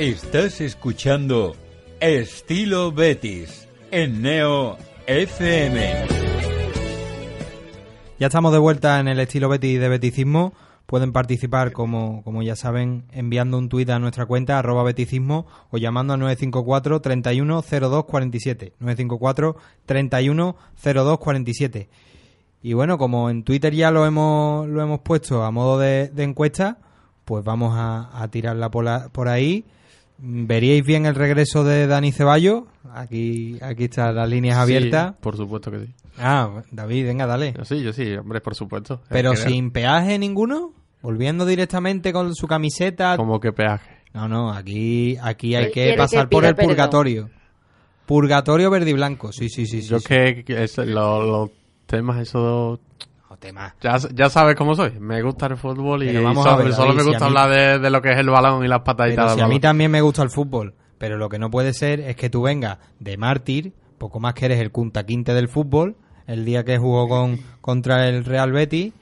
Estás 0.00 0.62
escuchando 0.62 1.54
Estilo 2.00 2.90
Betis 2.90 3.68
en 3.90 4.22
Neo 4.22 4.78
FM. 5.06 6.06
Ya 8.18 8.28
estamos 8.28 8.50
de 8.52 8.58
vuelta 8.58 8.98
en 8.98 9.08
el 9.08 9.20
estilo 9.20 9.50
Betis 9.50 9.78
de 9.78 9.90
Beticismo. 9.90 10.54
Pueden 10.86 11.12
participar, 11.12 11.72
como, 11.72 12.22
como 12.24 12.42
ya 12.42 12.56
saben, 12.56 13.04
enviando 13.12 13.58
un 13.58 13.68
tuit 13.68 13.90
a 13.90 13.98
nuestra 13.98 14.24
cuenta, 14.24 14.58
arroba 14.58 14.84
beticismo, 14.84 15.46
o 15.70 15.76
llamando 15.76 16.14
al 16.14 16.20
954 16.20 17.00
31 17.02 17.62
02 17.62 18.04
47. 18.06 18.72
954 18.80 19.56
31 19.84 20.56
02 20.82 21.18
47. 21.18 21.88
Y 22.62 22.72
bueno, 22.72 22.96
como 22.96 23.28
en 23.28 23.44
Twitter 23.44 23.74
ya 23.74 23.90
lo 23.90 24.06
hemos, 24.06 24.66
lo 24.66 24.80
hemos 24.80 25.00
puesto 25.00 25.44
a 25.44 25.50
modo 25.50 25.78
de, 25.78 26.10
encuesta, 26.16 26.78
pues 27.26 27.44
vamos 27.44 27.74
a, 27.76 28.26
tirarla 28.30 28.70
por, 28.70 28.84
la- 28.84 29.10
por 29.10 29.28
ahí. 29.28 29.66
¿Veríais 30.22 30.84
bien 30.84 31.06
el 31.06 31.14
regreso 31.14 31.64
de 31.64 31.86
Dani 31.86 32.12
Ceballos? 32.12 32.64
Aquí, 32.92 33.56
aquí 33.62 33.84
están 33.84 34.14
las 34.14 34.28
líneas 34.28 34.56
Sí, 34.56 34.62
abiertas. 34.62 35.14
por 35.20 35.36
supuesto 35.36 35.70
que 35.70 35.86
sí. 35.86 35.94
Ah, 36.18 36.62
David, 36.70 37.06
venga, 37.06 37.26
dale. 37.26 37.54
Yo 37.56 37.64
sí, 37.64 37.82
yo 37.82 37.92
sí, 37.92 38.12
hombre, 38.14 38.40
por 38.40 38.54
supuesto. 38.54 39.00
Pero 39.08 39.34
sin 39.36 39.70
peaje 39.70 40.18
ninguno, 40.18 40.72
volviendo 41.00 41.46
directamente 41.46 42.12
con 42.12 42.34
su 42.34 42.46
camiseta. 42.46 43.16
Como 43.16 43.40
que 43.40 43.52
peaje. 43.52 43.90
No, 44.12 44.28
no, 44.28 44.52
aquí, 44.52 45.16
aquí 45.22 45.54
hay 45.54 45.70
que 45.70 45.94
pasar 45.96 46.28
que 46.28 46.34
por 46.34 46.44
el 46.44 46.54
perdón. 46.54 46.70
purgatorio. 46.70 47.30
Purgatorio 48.06 48.70
verde 48.70 48.90
y 48.90 48.94
blanco, 48.94 49.32
sí, 49.32 49.48
sí, 49.48 49.66
sí. 49.66 49.82
sí, 49.82 49.88
Yo 49.88 50.00
sí. 50.00 50.06
que, 50.06 50.44
que 50.44 50.64
es- 50.64 50.76
lo- 50.78 51.24
los 51.24 51.50
temas 51.86 52.20
esos... 52.20 52.80
temas. 53.38 53.74
Ya, 53.80 53.96
ya 54.14 54.28
sabes 54.28 54.56
cómo 54.56 54.74
soy. 54.74 54.98
Me 54.98 55.22
gusta 55.22 55.46
el 55.46 55.56
fútbol 55.56 56.02
y 56.02 56.16
vamos 56.16 56.42
solo, 56.44 56.56
a 56.56 56.58
ver, 56.64 56.72
solo 56.72 56.86
David, 56.88 56.96
me 56.96 57.02
si 57.02 57.08
gusta 57.10 57.24
mí- 57.24 57.36
hablar 57.36 57.50
de, 57.50 57.78
de 57.78 57.90
lo 57.90 58.02
que 58.02 58.10
es 58.12 58.18
el 58.18 58.28
balón 58.30 58.64
y 58.64 58.68
las 58.68 58.80
pataditas 58.80 59.34
si 59.34 59.40
a 59.40 59.46
mí 59.46 59.60
también 59.60 59.90
me 59.90 60.00
gusta 60.00 60.22
el 60.22 60.30
fútbol, 60.30 60.74
pero 60.98 61.16
lo 61.16 61.28
que 61.28 61.38
no 61.38 61.50
puede 61.50 61.72
ser 61.72 62.00
es 62.00 62.16
que 62.16 62.28
tú 62.30 62.42
vengas 62.42 62.78
de 62.98 63.16
mártir, 63.16 63.72
poco 63.98 64.18
más 64.20 64.34
que 64.34 64.46
eres 64.46 64.58
el 64.60 64.70
Kunta 64.72 65.04
Quinte 65.04 65.32
del 65.34 65.48
fútbol, 65.48 65.96
el 66.26 66.44
día 66.44 66.64
que 66.64 66.78
jugó 66.78 67.08
con, 67.08 67.38
contra 67.60 68.08
el 68.08 68.24
Real 68.24 68.52
Betis, 68.52 68.92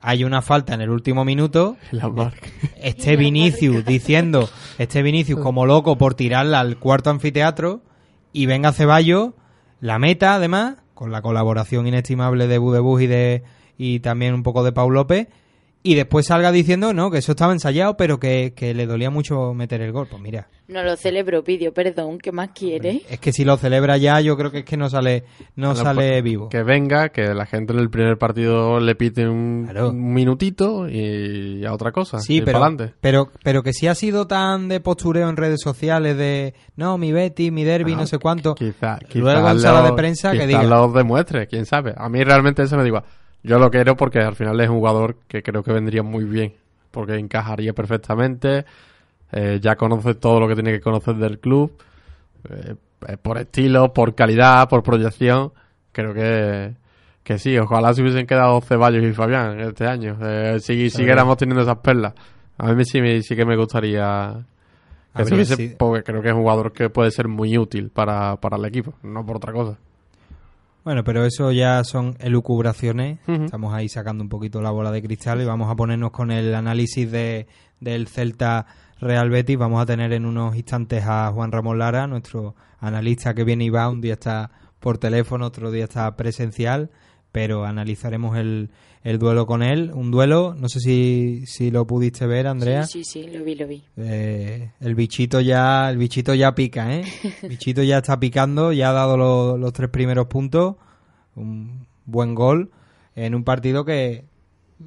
hay 0.00 0.22
una 0.24 0.42
falta 0.42 0.74
en 0.74 0.80
el 0.82 0.90
último 0.90 1.24
minuto, 1.24 1.76
La 1.90 2.08
marca. 2.08 2.46
este 2.76 3.16
Vinicius 3.16 3.84
diciendo, 3.84 4.48
este 4.78 5.02
Vinicius 5.02 5.40
como 5.40 5.64
loco 5.66 5.96
por 5.98 6.14
tirarla 6.14 6.60
al 6.60 6.78
cuarto 6.78 7.10
anfiteatro, 7.10 7.80
y 8.32 8.46
venga 8.46 8.72
Ceballos, 8.72 9.30
la 9.80 9.98
meta 9.98 10.34
además, 10.34 10.76
con 10.94 11.10
la 11.10 11.22
colaboración 11.22 11.86
inestimable 11.86 12.46
de 12.48 12.58
Budebus 12.58 13.02
y 13.02 13.06
de 13.06 13.42
y 13.78 14.00
también 14.00 14.34
un 14.34 14.42
poco 14.42 14.62
de 14.64 14.72
Pau 14.72 14.90
López, 14.90 15.28
y 15.86 15.96
después 15.96 16.24
salga 16.24 16.50
diciendo, 16.50 16.94
no, 16.94 17.10
que 17.10 17.18
eso 17.18 17.32
estaba 17.32 17.52
ensayado, 17.52 17.94
pero 17.98 18.18
que, 18.18 18.54
que 18.56 18.72
le 18.72 18.86
dolía 18.86 19.10
mucho 19.10 19.52
meter 19.52 19.82
el 19.82 19.92
gol. 19.92 20.06
Pues 20.10 20.22
mira, 20.22 20.48
No 20.66 20.82
lo 20.82 20.96
celebro, 20.96 21.44
pidió 21.44 21.74
perdón, 21.74 22.16
¿qué 22.16 22.32
más 22.32 22.52
quiere? 22.54 23.02
es 23.06 23.20
que 23.20 23.34
si 23.34 23.44
lo 23.44 23.58
celebra 23.58 23.98
ya, 23.98 24.18
yo 24.22 24.34
creo 24.38 24.50
que 24.50 24.60
es 24.60 24.64
que 24.64 24.78
no 24.78 24.88
sale, 24.88 25.24
no 25.56 25.74
Bueno, 25.74 25.82
sale 25.84 26.08
pues, 26.12 26.22
vivo. 26.24 26.48
Que 26.48 26.62
venga, 26.62 27.10
que 27.10 27.34
la 27.34 27.44
gente 27.44 27.74
en 27.74 27.80
el 27.80 27.90
primer 27.90 28.16
partido 28.16 28.80
le 28.80 28.94
pite 28.94 29.28
un, 29.28 29.70
un 29.78 30.14
minutito 30.14 30.88
y 30.88 31.66
a 31.66 31.74
otra 31.74 31.92
cosa. 31.92 32.18
Sí, 32.18 32.40
pero, 32.40 32.62
pero, 33.02 33.30
pero 33.42 33.62
que 33.62 33.74
si 33.74 33.86
ha 33.86 33.94
sido 33.94 34.26
tan 34.26 34.68
de 34.70 34.80
postureo 34.80 35.28
en 35.28 35.36
redes 35.36 35.60
sociales 35.60 36.16
de 36.16 36.54
no, 36.76 36.96
mi 36.96 37.12
Betty, 37.12 37.50
mi 37.50 37.62
derby, 37.62 37.92
Ah, 37.92 37.96
no 37.96 38.06
sé 38.06 38.16
cuánto. 38.18 38.54
Quizá, 38.54 38.98
Luego 39.12 39.40
quizás 39.40 39.52
en 39.56 39.60
sala 39.60 39.82
de 39.82 39.92
prensa 39.92 40.32
que 40.32 40.46
diga. 40.46 40.62
lo 40.62 40.90
demuestre, 40.92 41.46
quién 41.46 41.66
sabe. 41.66 41.92
A 41.94 42.08
mí 42.08 42.24
realmente 42.24 42.62
eso 42.62 42.78
me 42.78 42.84
digo, 42.84 43.02
yo 43.44 43.58
lo 43.60 43.70
quiero 43.70 43.96
porque 43.96 44.18
al 44.18 44.34
final 44.34 44.60
es 44.60 44.68
un 44.68 44.78
jugador 44.78 45.16
que 45.28 45.42
creo 45.42 45.62
que 45.62 45.72
vendría 45.72 46.02
muy 46.02 46.24
bien, 46.24 46.54
porque 46.90 47.14
encajaría 47.16 47.72
perfectamente, 47.72 48.64
eh, 49.32 49.58
ya 49.62 49.76
conoce 49.76 50.14
todo 50.14 50.40
lo 50.40 50.48
que 50.48 50.54
tiene 50.54 50.72
que 50.72 50.80
conocer 50.80 51.14
del 51.16 51.38
club, 51.38 51.72
eh, 52.50 52.74
por 53.22 53.38
estilo, 53.38 53.92
por 53.92 54.14
calidad, 54.14 54.68
por 54.68 54.82
proyección, 54.82 55.52
creo 55.92 56.12
que, 56.14 56.72
que 57.22 57.38
sí, 57.38 57.56
ojalá 57.58 57.92
se 57.94 58.02
hubiesen 58.02 58.26
quedado 58.26 58.60
Ceballos 58.60 59.04
y 59.04 59.12
Fabián 59.12 59.60
este 59.60 59.86
año, 59.86 60.16
eh, 60.22 60.58
si 60.60 60.88
siguiéramos 60.90 61.36
teniendo 61.36 61.62
esas 61.62 61.78
perlas. 61.78 62.14
A 62.58 62.72
mí 62.72 62.84
sí, 62.84 63.00
me- 63.00 63.20
sí 63.22 63.34
que 63.36 63.44
me 63.44 63.56
gustaría 63.56 64.44
Habría 65.12 65.38
dice 65.38 65.56
sido- 65.56 65.76
porque 65.78 66.02
creo 66.02 66.22
que 66.22 66.28
es 66.28 66.34
un 66.34 66.40
jugador 66.40 66.72
que 66.72 66.88
puede 66.90 67.10
ser 67.10 67.28
muy 67.28 67.56
útil 67.58 67.90
para, 67.90 68.36
para 68.36 68.56
el 68.56 68.64
equipo, 68.64 68.94
no 69.02 69.24
por 69.24 69.36
otra 69.36 69.52
cosa. 69.52 69.76
Bueno, 70.84 71.02
pero 71.02 71.24
eso 71.24 71.50
ya 71.50 71.82
son 71.82 72.14
elucubraciones. 72.20 73.18
Estamos 73.26 73.72
ahí 73.72 73.88
sacando 73.88 74.22
un 74.22 74.28
poquito 74.28 74.60
la 74.60 74.70
bola 74.70 74.92
de 74.92 75.02
cristal 75.02 75.40
y 75.40 75.46
vamos 75.46 75.70
a 75.70 75.76
ponernos 75.76 76.10
con 76.10 76.30
el 76.30 76.54
análisis 76.54 77.10
de, 77.10 77.46
del 77.80 78.06
Celta 78.06 78.66
Real 79.00 79.30
Betis. 79.30 79.56
Vamos 79.56 79.80
a 79.80 79.86
tener 79.86 80.12
en 80.12 80.26
unos 80.26 80.54
instantes 80.56 81.04
a 81.06 81.32
Juan 81.32 81.52
Ramón 81.52 81.78
Lara, 81.78 82.06
nuestro 82.06 82.54
analista 82.80 83.32
que 83.32 83.44
viene 83.44 83.64
y 83.64 83.70
va. 83.70 83.88
Un 83.88 84.02
día 84.02 84.12
está 84.12 84.50
por 84.78 84.98
teléfono, 84.98 85.46
otro 85.46 85.70
día 85.70 85.84
está 85.84 86.14
presencial, 86.16 86.90
pero 87.32 87.64
analizaremos 87.64 88.36
el, 88.36 88.68
el 89.04 89.18
duelo 89.20 89.46
con 89.46 89.62
él. 89.62 89.92
Un 89.94 90.10
duelo, 90.10 90.56
no 90.58 90.68
sé 90.68 90.80
si, 90.80 91.44
si 91.46 91.70
lo 91.70 91.86
pudiste 91.86 92.26
ver, 92.26 92.46
Andrea. 92.48 92.84
Sí, 92.86 93.04
sí, 93.04 93.22
sí, 93.24 93.30
lo 93.30 93.44
vi, 93.44 93.54
lo 93.54 93.66
vi. 93.68 93.84
Eh, 93.96 94.70
el 94.80 94.94
bichito 94.96 95.40
ya 95.40 95.88
el 95.90 95.98
bichito 95.98 96.34
ya 96.34 96.54
pica, 96.56 96.92
¿eh? 96.96 97.04
El 97.42 97.50
bichito 97.50 97.82
ya 97.82 97.98
está 97.98 98.18
picando, 98.18 98.72
ya 98.72 98.90
ha 98.90 98.92
dado 98.92 99.16
lo- 99.16 99.56
los 99.58 99.72
tres 99.72 99.90
primeros 99.90 100.26
puntos, 100.26 100.74
un 101.36 101.86
buen 102.06 102.34
gol 102.34 102.70
en 103.14 103.34
un 103.34 103.44
partido 103.44 103.84
que 103.84 104.24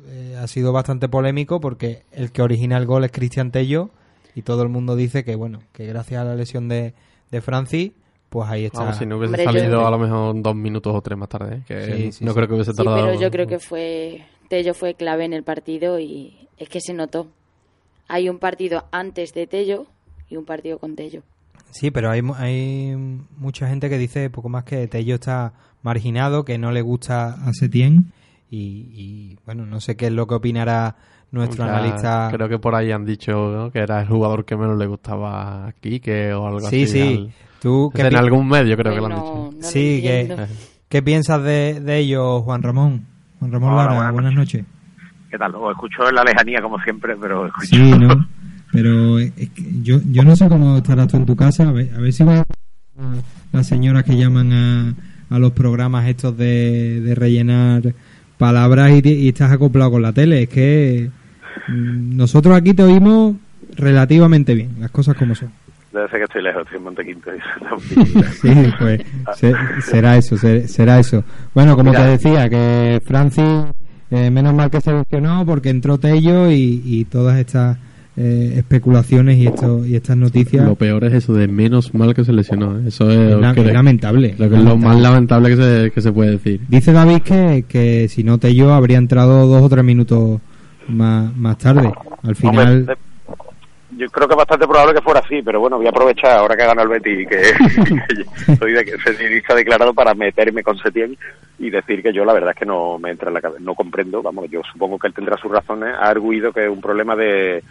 eh, 0.08 0.36
ha 0.38 0.48
sido 0.48 0.74
bastante 0.74 1.08
polémico 1.10 1.60
porque 1.62 2.04
el 2.12 2.32
que 2.32 2.42
origina 2.42 2.78
el 2.78 2.86
gol 2.86 3.04
es 3.06 3.12
Cristian 3.12 3.52
Tello 3.52 3.90
y 4.36 4.42
todo 4.42 4.62
el 4.64 4.70
mundo 4.70 4.96
dice 4.96 5.24
que 5.24 5.36
bueno 5.36 5.62
que 5.72 5.86
gracias 5.88 6.22
a 6.22 6.26
la 6.26 6.36
lesión 6.36 6.68
de, 6.68 6.94
de 7.32 7.42
Francis 7.42 7.92
pues 8.30 8.50
ahí 8.50 8.66
está. 8.66 8.80
Vamos, 8.82 8.98
si 8.98 9.06
no 9.06 9.18
hubiese 9.18 9.36
Hombre, 9.36 9.44
yo- 9.46 9.60
salido 9.60 9.88
a 9.88 9.92
lo 9.92 9.98
mejor 10.00 10.42
dos 10.42 10.56
minutos 10.56 10.94
o 10.96 11.02
tres 11.02 11.18
más 11.18 11.30
tarde, 11.30 11.56
¿eh? 11.58 11.62
que 11.68 11.82
Sí, 11.82 12.12
sí, 12.12 12.26
no 12.26 12.32
sí. 12.32 12.36
creo 12.36 12.48
que 12.48 12.54
hubiese 12.56 12.72
Sí, 12.72 12.78
tardado. 12.78 13.06
pero 13.08 13.20
yo 13.20 13.32
creo 13.32 13.48
que 13.48 13.60
fue 13.60 14.26
Tello 14.50 14.74
fue 14.74 14.94
clave 14.96 15.26
en 15.26 15.34
el 15.34 15.44
partido 15.44 16.00
y 16.00 16.48
es 16.58 16.70
que 16.70 16.80
se 16.82 16.94
notó. 16.94 17.28
Hay 18.08 18.30
un 18.30 18.40
partido 18.40 18.86
antes 18.92 19.34
de 19.34 19.48
Tello 19.48 19.86
y 20.30 20.38
un 20.38 20.46
partido 20.46 20.80
con 20.80 20.96
Tello. 20.96 21.24
Sí, 21.72 21.92
pero 21.92 22.10
hay, 22.10 22.22
mu- 22.22 22.36
hay 22.36 22.96
mucha 23.38 23.68
gente 23.68 23.90
que 23.90 23.98
dice 23.98 24.30
poco 24.30 24.48
más 24.50 24.64
que 24.64 24.88
Tello 24.88 25.16
está 25.16 25.54
marginado, 25.84 26.44
que 26.46 26.58
no 26.58 26.72
le 26.72 26.82
gusta 26.82 27.34
a 27.34 27.54
Setién 27.54 28.14
y, 28.50 28.88
y, 28.94 29.38
bueno, 29.46 29.66
no 29.66 29.82
sé 29.82 29.96
qué 29.98 30.08
es 30.08 30.14
lo 30.14 30.26
que 30.28 30.36
opinará 30.36 30.96
nuestro 31.32 31.66
Ya, 31.66 31.76
analista. 31.78 32.30
Creo 32.32 32.48
que 32.48 32.58
por 32.60 32.74
ahí 32.76 32.92
han 32.94 33.04
dicho 33.06 33.34
¿no? 33.52 33.72
que 33.72 33.80
era 33.80 34.00
el 34.02 34.08
jugador 34.08 34.46
que 34.46 34.56
menos 34.56 34.78
le 34.78 34.88
gustaba 34.88 35.68
a 35.68 35.72
Quique 35.74 36.34
o 36.34 36.48
algo 36.48 36.62
Sí, 36.62 36.84
así. 36.84 36.88
sí. 36.88 37.02
al- 37.02 37.32
Tú, 37.62 37.92
Es 37.94 38.06
en 38.06 38.16
algún 38.16 38.48
medio 38.48 38.78
creo 38.78 38.94
que 38.94 39.00
lo 39.00 39.06
han 39.08 39.12
dicho. 39.16 39.52
no, 39.56 39.62
sí, 39.62 40.02
que, 40.02 40.20
entiendo. 40.22 40.46
¿qué 40.90 41.02
piensas 41.02 41.42
de, 41.44 41.80
de 41.82 41.98
ello, 42.00 42.42
Juan 42.42 42.62
Ramón? 42.62 43.06
Juan 43.40 43.52
Ramón 43.52 43.74
Hola, 43.74 43.84
Lara, 43.84 43.94
buenas 43.96 44.14
buenas 44.14 44.34
noches. 44.34 44.66
¿Qué 45.30 45.38
tal? 45.38 45.56
Os 45.56 45.72
escucho 45.72 46.08
en 46.10 46.16
la 46.16 46.24
lejanía 46.24 46.62
como 46.62 46.80
siempre, 46.82 47.16
pero 47.20 47.48
escucho. 47.48 47.68
Sí, 47.68 47.92
¿no? 47.98 48.28
Pero 48.72 49.20
es 49.20 49.32
que 49.32 49.64
yo, 49.82 50.00
yo 50.12 50.24
no 50.24 50.36
sé 50.36 50.48
cómo 50.50 50.78
estarás 50.78 51.08
tú 51.08 51.18
en 51.18 51.26
tu 51.26 51.36
casa. 51.36 51.68
A 51.68 51.72
ver, 51.72 51.90
a 51.96 52.00
ver 52.00 52.14
si 52.14 52.24
va 52.24 52.44
las 53.52 53.68
señoras 53.68 54.04
que 54.04 54.16
llaman 54.18 54.54
a, 54.54 54.94
a 55.30 55.40
los 55.40 55.52
programas 55.52 56.08
estos 56.08 56.38
de, 56.38 57.02
de 57.02 57.16
rellenar 57.16 57.94
palabras 58.38 58.92
y, 58.92 59.08
y 59.10 59.28
estás 59.30 59.52
acoplado 59.52 59.92
con 59.92 60.02
la 60.02 60.14
tele. 60.14 60.44
Es 60.44 60.50
que 60.50 61.10
mm, 61.68 62.16
nosotros 62.16 62.56
aquí 62.56 62.74
te 62.74 62.84
oímos 62.84 63.36
relativamente 63.76 64.54
bien, 64.54 64.76
las 64.80 64.92
cosas 64.92 65.16
como 65.16 65.36
son. 65.36 65.52
Debe 65.98 66.10
ser 66.10 66.20
que 66.20 66.24
estoy 66.26 66.42
lejos, 66.44 66.62
estoy 66.64 66.78
en 66.78 66.84
Montequinto. 66.84 67.30
Sí, 68.42 68.50
pues 68.80 69.02
se- 69.38 69.54
será 69.82 70.18
eso, 70.18 70.38
se- 70.38 70.68
será 70.68 71.00
eso. 71.00 71.24
Bueno, 71.54 71.76
como 71.76 71.92
Mira. 71.92 72.04
te 72.04 72.10
decía, 72.12 72.50
que 72.50 73.02
Francis, 73.06 73.44
eh, 74.12 74.30
menos 74.32 74.54
mal 74.54 74.70
que 74.70 74.80
se 74.82 74.94
lesionó 74.94 75.46
porque 75.46 75.70
entró 75.70 75.98
Tello 75.98 76.52
y, 76.52 76.82
y 76.86 77.06
todas 77.06 77.38
estas 77.40 77.78
eh, 78.16 78.54
especulaciones 78.58 79.38
y, 79.38 79.48
esto, 79.48 79.86
y 79.86 79.96
estas 79.96 80.18
noticias. 80.18 80.66
Lo 80.66 80.76
peor 80.76 81.04
es 81.04 81.14
eso 81.14 81.34
de 81.34 81.48
menos 81.48 81.94
mal 81.94 82.14
que 82.16 82.24
se 82.24 82.34
lesionó. 82.34 82.78
¿eh? 82.80 82.84
Eso 82.88 83.10
es, 83.12 83.18
Es 83.34 83.40
la- 83.40 83.54
que- 83.54 83.62
es 83.62 83.74
lamentable. 83.74 84.36
Lo, 84.38 84.50
que 84.50 84.56
es 84.56 84.64
lo 84.64 84.78
más 84.78 85.00
lamentable 85.00 85.50
que 85.50 85.56
se, 85.58 85.92
que 85.92 86.02
se 86.02 86.12
puede 86.12 86.32
decir. 86.32 86.62
Dice 86.68 86.92
David 86.94 87.22
que, 87.24 87.66
que 87.68 88.08
si 88.10 88.24
no 88.24 88.38
Tello 88.38 88.74
habría 88.74 88.98
entrado 88.98 89.46
dos 89.48 89.64
o 89.64 89.70
tres 89.70 89.84
minutos 89.84 90.40
más, 90.88 91.36
más 91.36 91.58
tarde. 91.58 91.92
Al 92.24 92.36
final, 92.36 92.80
Hombre, 92.80 92.96
yo 93.98 94.08
creo 94.10 94.28
que 94.28 94.34
es 94.34 94.38
bastante 94.38 94.68
probable 94.68 94.94
que 94.94 95.02
fuera 95.02 95.20
así, 95.20 95.42
pero 95.42 95.60
bueno, 95.60 95.78
voy 95.78 95.88
a 95.88 95.90
aprovechar 95.90 96.38
ahora 96.38 96.56
que 96.56 96.64
ha 96.64 96.68
ganado 96.68 96.94
el 96.94 97.00
Betis 97.00 97.20
y 97.20 97.26
que, 97.26 98.56
soy 98.60 98.72
de, 98.74 99.56
declarado 99.56 99.94
para 99.94 100.14
meterme 100.14 100.64
con 100.64 100.78
Setién 100.78 101.18
y 101.60 101.70
decir 101.70 102.04
que 102.04 102.14
yo 102.14 102.24
la 102.24 102.34
verdad 102.34 102.52
es 102.52 102.58
que 102.58 102.66
no 102.66 103.00
me 103.00 103.12
entra 103.12 103.30
en 103.30 103.34
la 103.34 103.42
cabeza, 103.42 103.64
no 103.64 103.76
comprendo, 103.76 104.22
vamos, 104.22 104.50
yo 104.50 104.62
supongo 104.72 105.00
que 105.00 105.08
él 105.08 105.14
tendrá 105.14 105.38
sus 105.38 105.52
razones, 105.52 105.94
ha 105.96 106.10
arguido 106.10 106.54
que 106.54 106.66
es 106.66 106.70
un 106.70 106.82
problema 106.82 107.16
de, 107.16 107.64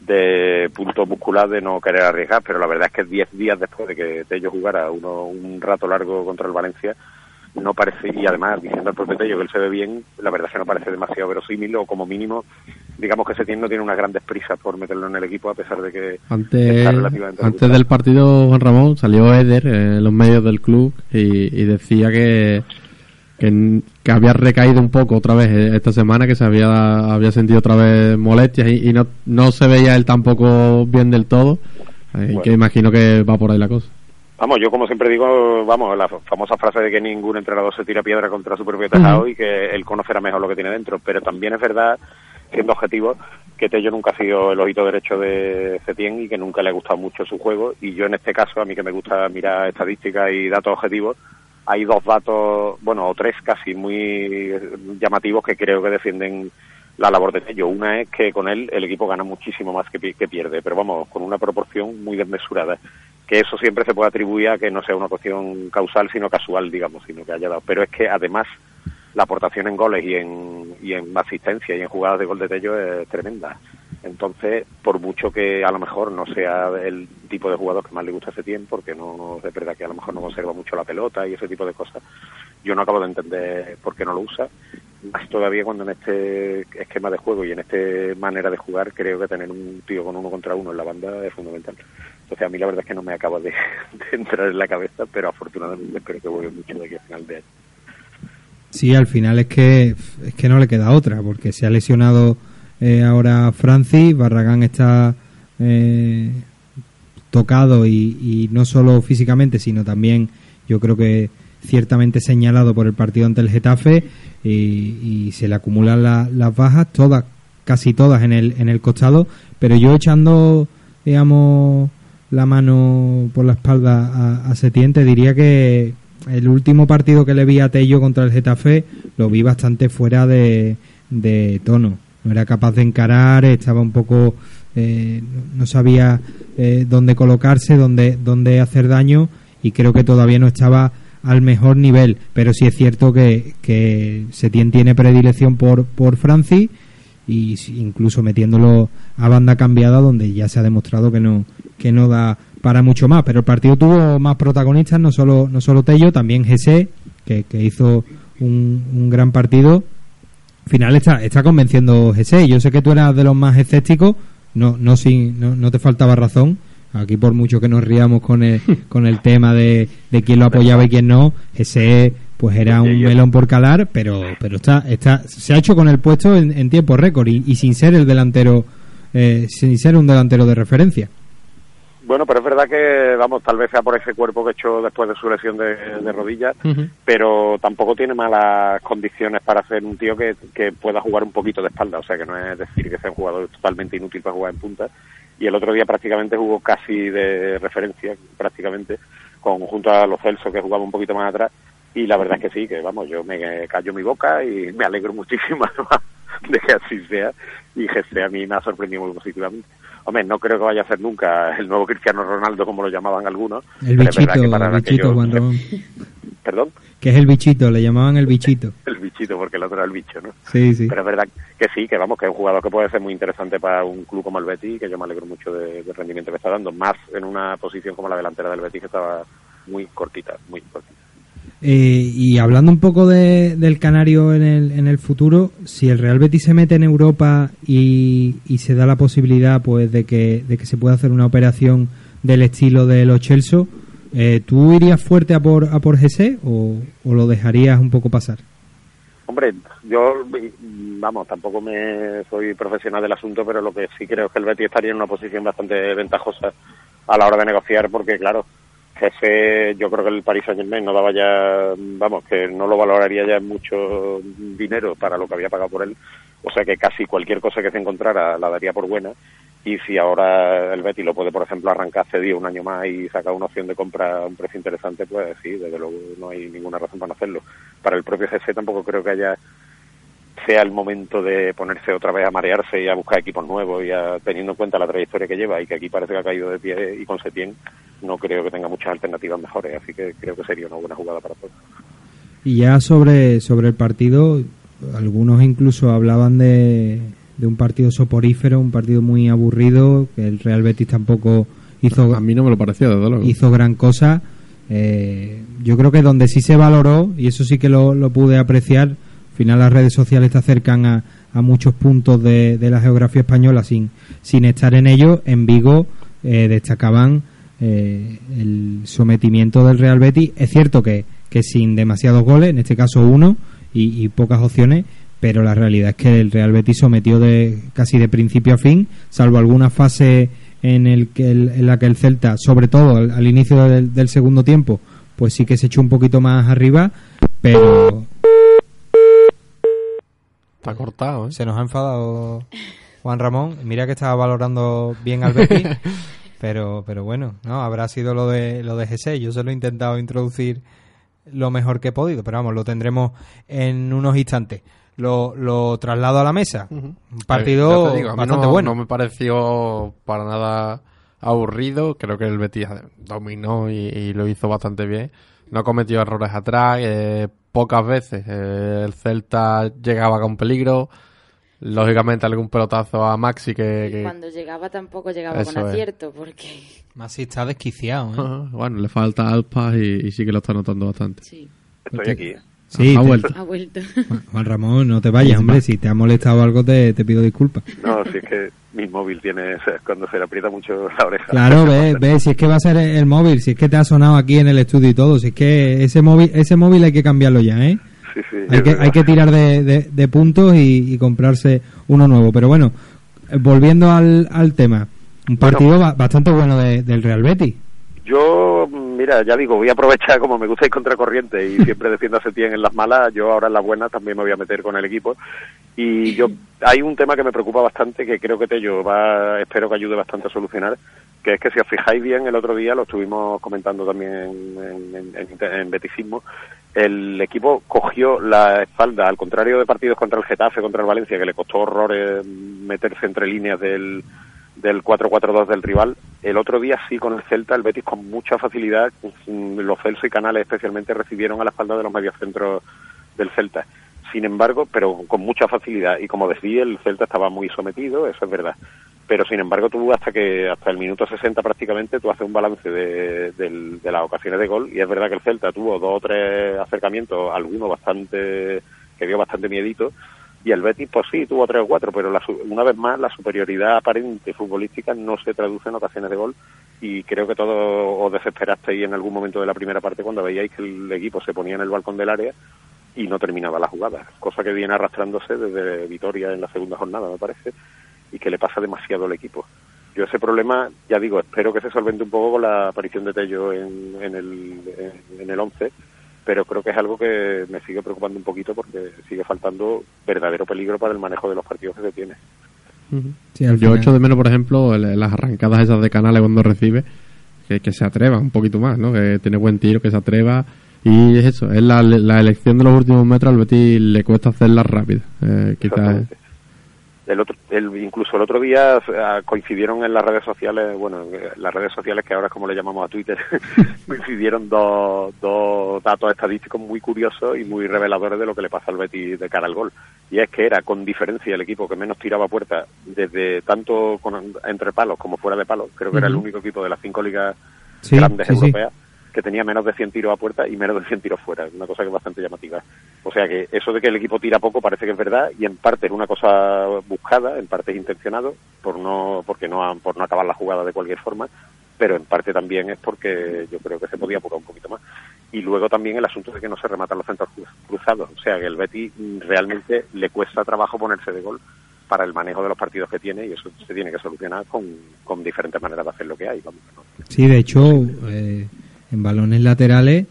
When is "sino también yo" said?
109.58-110.80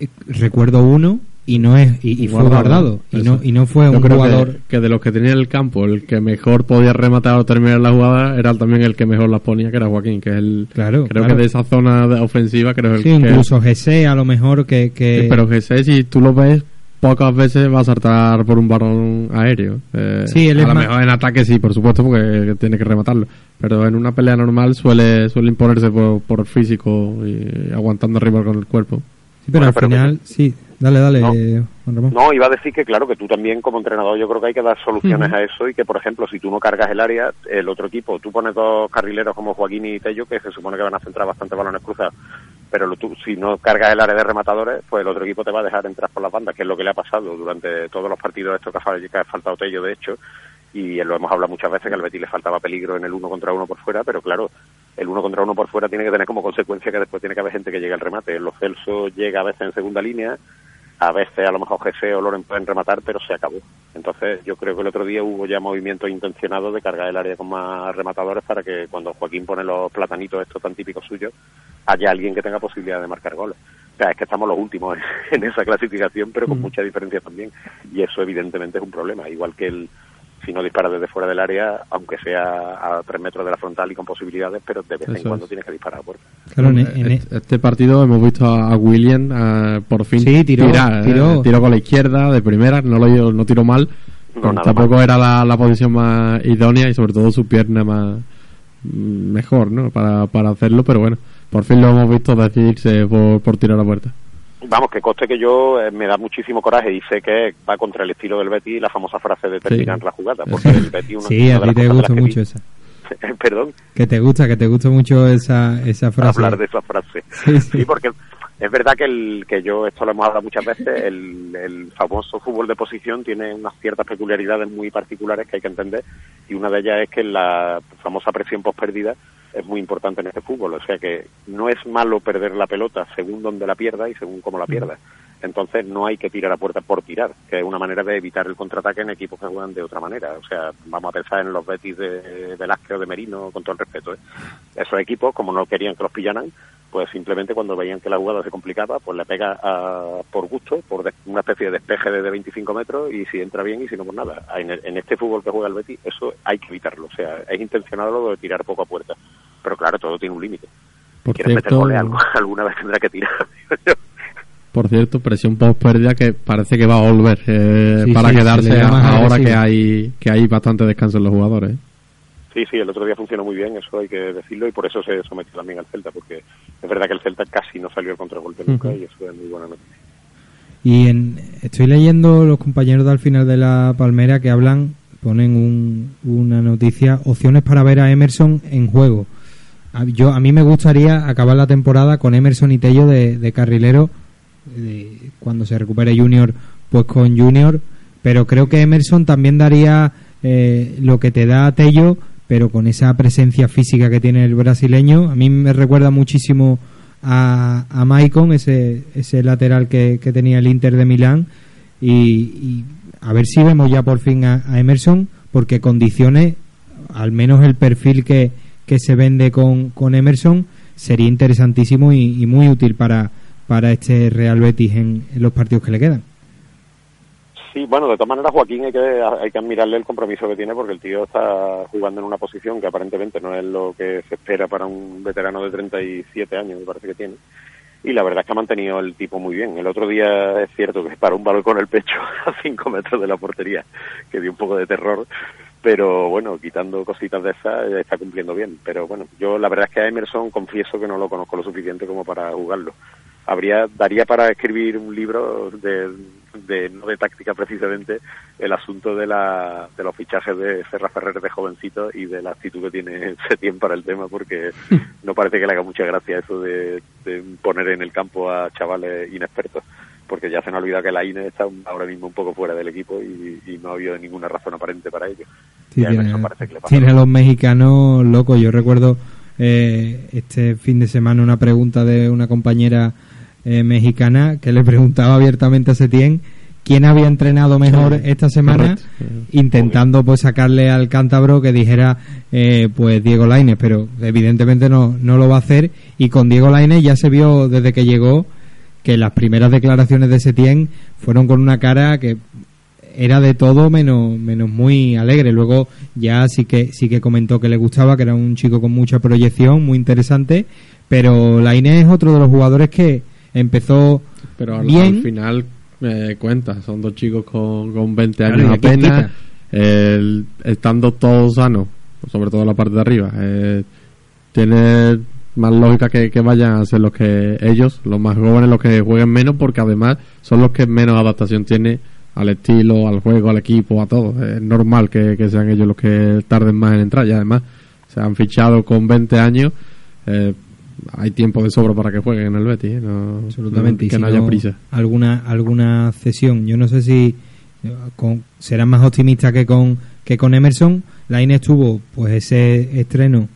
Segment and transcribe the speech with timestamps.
[0.00, 3.86] eh, recuerdo uno y no es y, y fue guardado y no y no fue
[3.86, 6.64] Yo un que- jugador Que, de los que tenía en el campo, el que mejor
[6.64, 9.88] podía rematar o terminar la jugada era también el que mejor las ponía, que era
[9.88, 10.68] Joaquín, que es el.
[10.72, 11.34] Claro, creo claro.
[11.36, 13.10] que de esa zona de- ofensiva, creo sí, que.
[13.10, 16.62] incluso Gese a lo mejor que, que Sí, pero sé, si tú lo ves,
[17.02, 19.80] pocas veces va a saltar por un balón aéreo.
[19.92, 22.78] Eh, Sí, él a es lo más- mejor en ataque sí, por supuesto, porque tiene
[22.78, 23.26] que rematarlo.
[23.60, 28.56] Pero en una pelea normal suele, suele imponerse por, por físico y aguantando arriba con
[28.56, 29.02] el cuerpo.
[29.44, 32.12] sí, pero al final sí dale dale eh, Juan Ramón.
[32.14, 34.54] No, iba a decir que claro, que tú también como entrenador yo creo que hay
[34.54, 37.32] que dar soluciones a eso y que, por ejemplo, si tú no cargas el área,
[37.50, 40.82] el otro equipo, tú pones dos carrileros como Joaquín y Tello, que se supone que
[40.84, 42.14] van a centrar bastante balones cruzados,
[42.72, 45.52] pero lo- tú, si no cargas el área de rematadores, pues el otro equipo te
[45.52, 47.88] va a dejar entrar por las bandas, que es lo que le ha pasado durante
[47.90, 50.16] todos los partidos estos que ha, que ha faltado Tello, de hecho,
[50.72, 53.28] y lo hemos hablado muchas veces que al Betis le faltaba peligro en el uno
[53.28, 54.50] contra uno por fuera, pero claro,
[54.96, 57.40] el uno contra uno por fuera tiene que tener como consecuencia que después tiene que
[57.40, 58.40] haber gente que llegue al remate.
[58.40, 60.38] Los Celso llega a veces en segunda línea,
[61.06, 63.58] a veces a lo mejor GC o Loren pueden rematar, pero se acabó.
[63.92, 67.36] Entonces yo creo que el otro día hubo ya movimientos intencionados de cargar el área
[67.36, 71.32] con más rematadores para que cuando Joaquín pone los platanitos estos tan típicos suyos,
[71.86, 73.56] haya alguien que tenga posibilidad de marcar goles.
[73.94, 74.96] O sea, es que estamos los últimos
[75.32, 77.50] en esa clasificación, pero con mucha diferencia también.
[77.92, 79.28] Y eso evidentemente es un problema.
[79.28, 79.88] Igual que el
[80.44, 83.90] si no dispara desde fuera del área, aunque sea a tres metros de la frontal
[83.92, 85.48] y con posibilidades, pero de vez en cuando es.
[85.48, 86.22] tienes que disparar a puerta.
[86.54, 90.66] Claro, en- en- Este, este partido hemos visto a, William eh, por fin Sí, tiró,
[90.66, 91.42] tirar, eh, tiró.
[91.42, 93.88] tiró con la izquierda de primera, no lo no tiró mal,
[94.34, 98.16] No, tampoco era la, la posición más idónea y sobre todo su pierna más
[98.84, 99.90] mm, mejor, ¿no?
[99.90, 101.18] Para, para hacerlo, pero bueno,
[101.50, 104.10] por fin lo hemos visto decidirse por, por tirar a puerta.
[104.68, 108.04] Vamos, que coste que yo eh, me da muchísimo coraje y sé que va contra
[108.04, 110.04] el estilo del Betis la famosa frase de terminar Sí.
[110.04, 112.60] la jugada, porque el Betis una, sí a ti te gusta mucho esa
[113.40, 117.22] Perdón, que te gusta que te gusta mucho esa esa frase hablar de esa frase.
[117.30, 117.84] Sí, sí.
[117.84, 118.10] porque
[118.60, 122.38] es verdad que el que yo esto lo hemos hablado muchas veces, el, el famoso
[122.38, 126.04] fútbol de posición tiene unas ciertas peculiaridades muy particulares que hay que entender
[126.48, 129.14] y una de ellas es que la famosa presión post pérdida
[129.54, 133.06] es muy importante en este fútbol, o sea que no es malo perder la pelota
[133.14, 134.98] según donde la pierda y según cómo la pierda.
[135.42, 138.46] Entonces no hay que tirar a puerta por tirar, que es una manera de evitar
[138.46, 140.34] el contraataque en equipos que juegan de otra manera.
[140.38, 143.72] O sea, vamos a pensar en los Betis de Velázquez o de Merino, con todo
[143.72, 144.14] el respeto.
[144.14, 144.18] ¿eh?
[144.76, 146.52] Esos equipos, como no querían que los pillaran,
[146.92, 150.80] pues simplemente cuando veían que la jugada se complicaba, pues le pega a- por gusto,
[150.88, 153.88] por des- una especie de despeje de, de 25 metros y si entra bien y
[153.88, 154.46] si no, pues nada.
[154.56, 157.06] En, el- en este fútbol que juega el Betis, eso hay que evitarlo.
[157.06, 159.14] O sea, es intencionado lo de tirar poco a puerta.
[159.62, 160.66] Pero claro, todo tiene un límite.
[160.66, 163.30] Si Por quieres meter cierto- algo- alguna vez tendrá que tirar.
[164.72, 168.36] Por cierto, presión post pérdida que parece que va a volver eh, Sí, para sí,
[168.36, 171.72] quedarse ahora que hay que hay bastante descanso en los jugadores.
[171.72, 171.76] ¿eh?
[172.54, 175.02] Sí, sí, el otro día funcionó muy bien, eso hay que decirlo, y por eso
[175.02, 176.36] se sometió también al Celta, porque
[176.82, 179.46] es verdad que el Celta casi no salió al contragolpe nunca, y eso es muy
[179.48, 179.96] buena noticia.
[180.84, 185.54] Y en, estoy leyendo los compañeros de al final de la Palmera que hablan ponen
[185.56, 189.26] un, una noticia, opciones para ver a Emerson en juego.
[189.92, 194.10] A, yo, a mí me gustaría acabar la temporada con Emerson y Tello de, carrilero,
[195.38, 196.54] cuando se recupere Junior,
[196.90, 197.80] pues con Junior,
[198.22, 200.12] pero creo que Emerson también daría
[200.42, 202.16] eh, lo que te da Tello,
[202.46, 205.30] pero con esa presencia física que tiene el brasileño.
[205.30, 206.78] A mí me recuerda muchísimo
[207.22, 211.46] a, a Maicon, ese, ese lateral que, que tenía el Inter de Milán,
[212.00, 212.84] y, y
[213.20, 216.54] a ver si vemos ya por fin a, a Emerson, porque condiciones,
[217.12, 218.50] al menos el perfil que,
[218.92, 220.66] que se vende con, con Emerson,
[220.96, 223.30] sería interesantísimo y, muy útil para,
[223.66, 226.22] para este Real Betis en, en, los partidos que le quedan.
[227.72, 230.74] Sí, bueno, de todas maneras, Joaquín hay que, hay que admirarle el compromiso que tiene
[230.74, 234.34] porque el tío está jugando en una posición que aparentemente no es lo que se
[234.34, 237.36] espera para un veterano de 37 años, me parece que tiene
[238.04, 239.78] y la verdad es que ha mantenido el tipo muy bien.
[239.78, 243.20] El otro día es cierto que paró un balón con el pecho a 5 metros
[243.20, 243.84] de la portería,
[244.30, 245.26] que dio un poco de terror,
[245.82, 248.78] pero bueno, quitando cositas de esas, está cumpliendo bien.
[248.84, 251.64] Pero bueno, yo la verdad es que a Emerson confieso que no lo conozco lo
[251.64, 252.94] suficiente como para jugarlo.
[253.44, 256.08] Habría, daría para escribir un libro de,
[256.54, 258.20] de no de táctica precisamente,
[258.60, 262.52] el asunto de, la, de los fichajes de Serra Ferrer de jovencito y de la
[262.52, 264.70] actitud que tiene Setién para el tema, porque
[265.24, 268.70] no parece que le haga mucha gracia eso de, de poner en el campo a
[268.70, 269.82] chavales inexpertos
[270.26, 272.74] porque ya se me ha olvidado que la INE está ahora mismo un poco fuera
[272.74, 275.44] del equipo y, y no ha habido ninguna razón aparente para ello.
[275.90, 278.60] Sí, tiene, que tiene a los mexicanos locos.
[278.60, 279.16] Yo recuerdo
[279.58, 283.12] eh, este fin de semana una pregunta de una compañera
[283.64, 286.40] eh, mexicana que le preguntaba abiertamente a Setién
[286.84, 288.96] quién había entrenado mejor esta semana
[289.52, 292.18] intentando pues sacarle al cántabro que dijera
[292.50, 296.70] eh, pues Diego Lainez pero evidentemente no, no lo va a hacer y con Diego
[296.70, 298.46] Lainez ya se vio desde que llegó
[299.02, 300.88] que las primeras declaraciones de Setién
[301.18, 302.36] fueron con una cara que
[303.14, 305.52] era de todo menos menos muy alegre.
[305.52, 308.92] Luego ya sí que sí que comentó que le gustaba que era un chico con
[308.92, 310.66] mucha proyección muy interesante
[311.12, 313.22] pero Lainez es otro de los jugadores que
[313.52, 314.22] empezó
[314.56, 315.16] pero al, bien.
[315.16, 315.64] al final
[316.00, 319.30] me cuenta son dos chicos con, con 20 años claro, apenas
[319.70, 321.86] el, estando todos sanos
[322.30, 323.84] sobre todo la parte de arriba eh,
[324.52, 325.18] tiene
[325.56, 329.00] más lógica que, que, vayan a ser los que ellos, los más jóvenes, los que
[329.00, 332.00] jueguen menos, porque además son los que menos adaptación tiene
[332.34, 334.34] al estilo, al juego, al equipo, a todo.
[334.44, 337.62] Es normal que, que sean ellos los que tarden más en entrar y además
[338.08, 339.72] se han fichado con 20 años.
[340.26, 340.54] Eh,
[341.12, 343.00] hay tiempo de sobra para que jueguen en el Betis, ¿eh?
[343.02, 344.04] no, absolutamente.
[344.04, 344.78] No, que no haya prisa.
[344.90, 346.66] Alguna alguna cesión.
[346.66, 347.34] Yo no sé si
[348.14, 351.02] con, serán más optimistas que con que con Emerson.
[351.28, 353.48] La INE estuvo pues ese estreno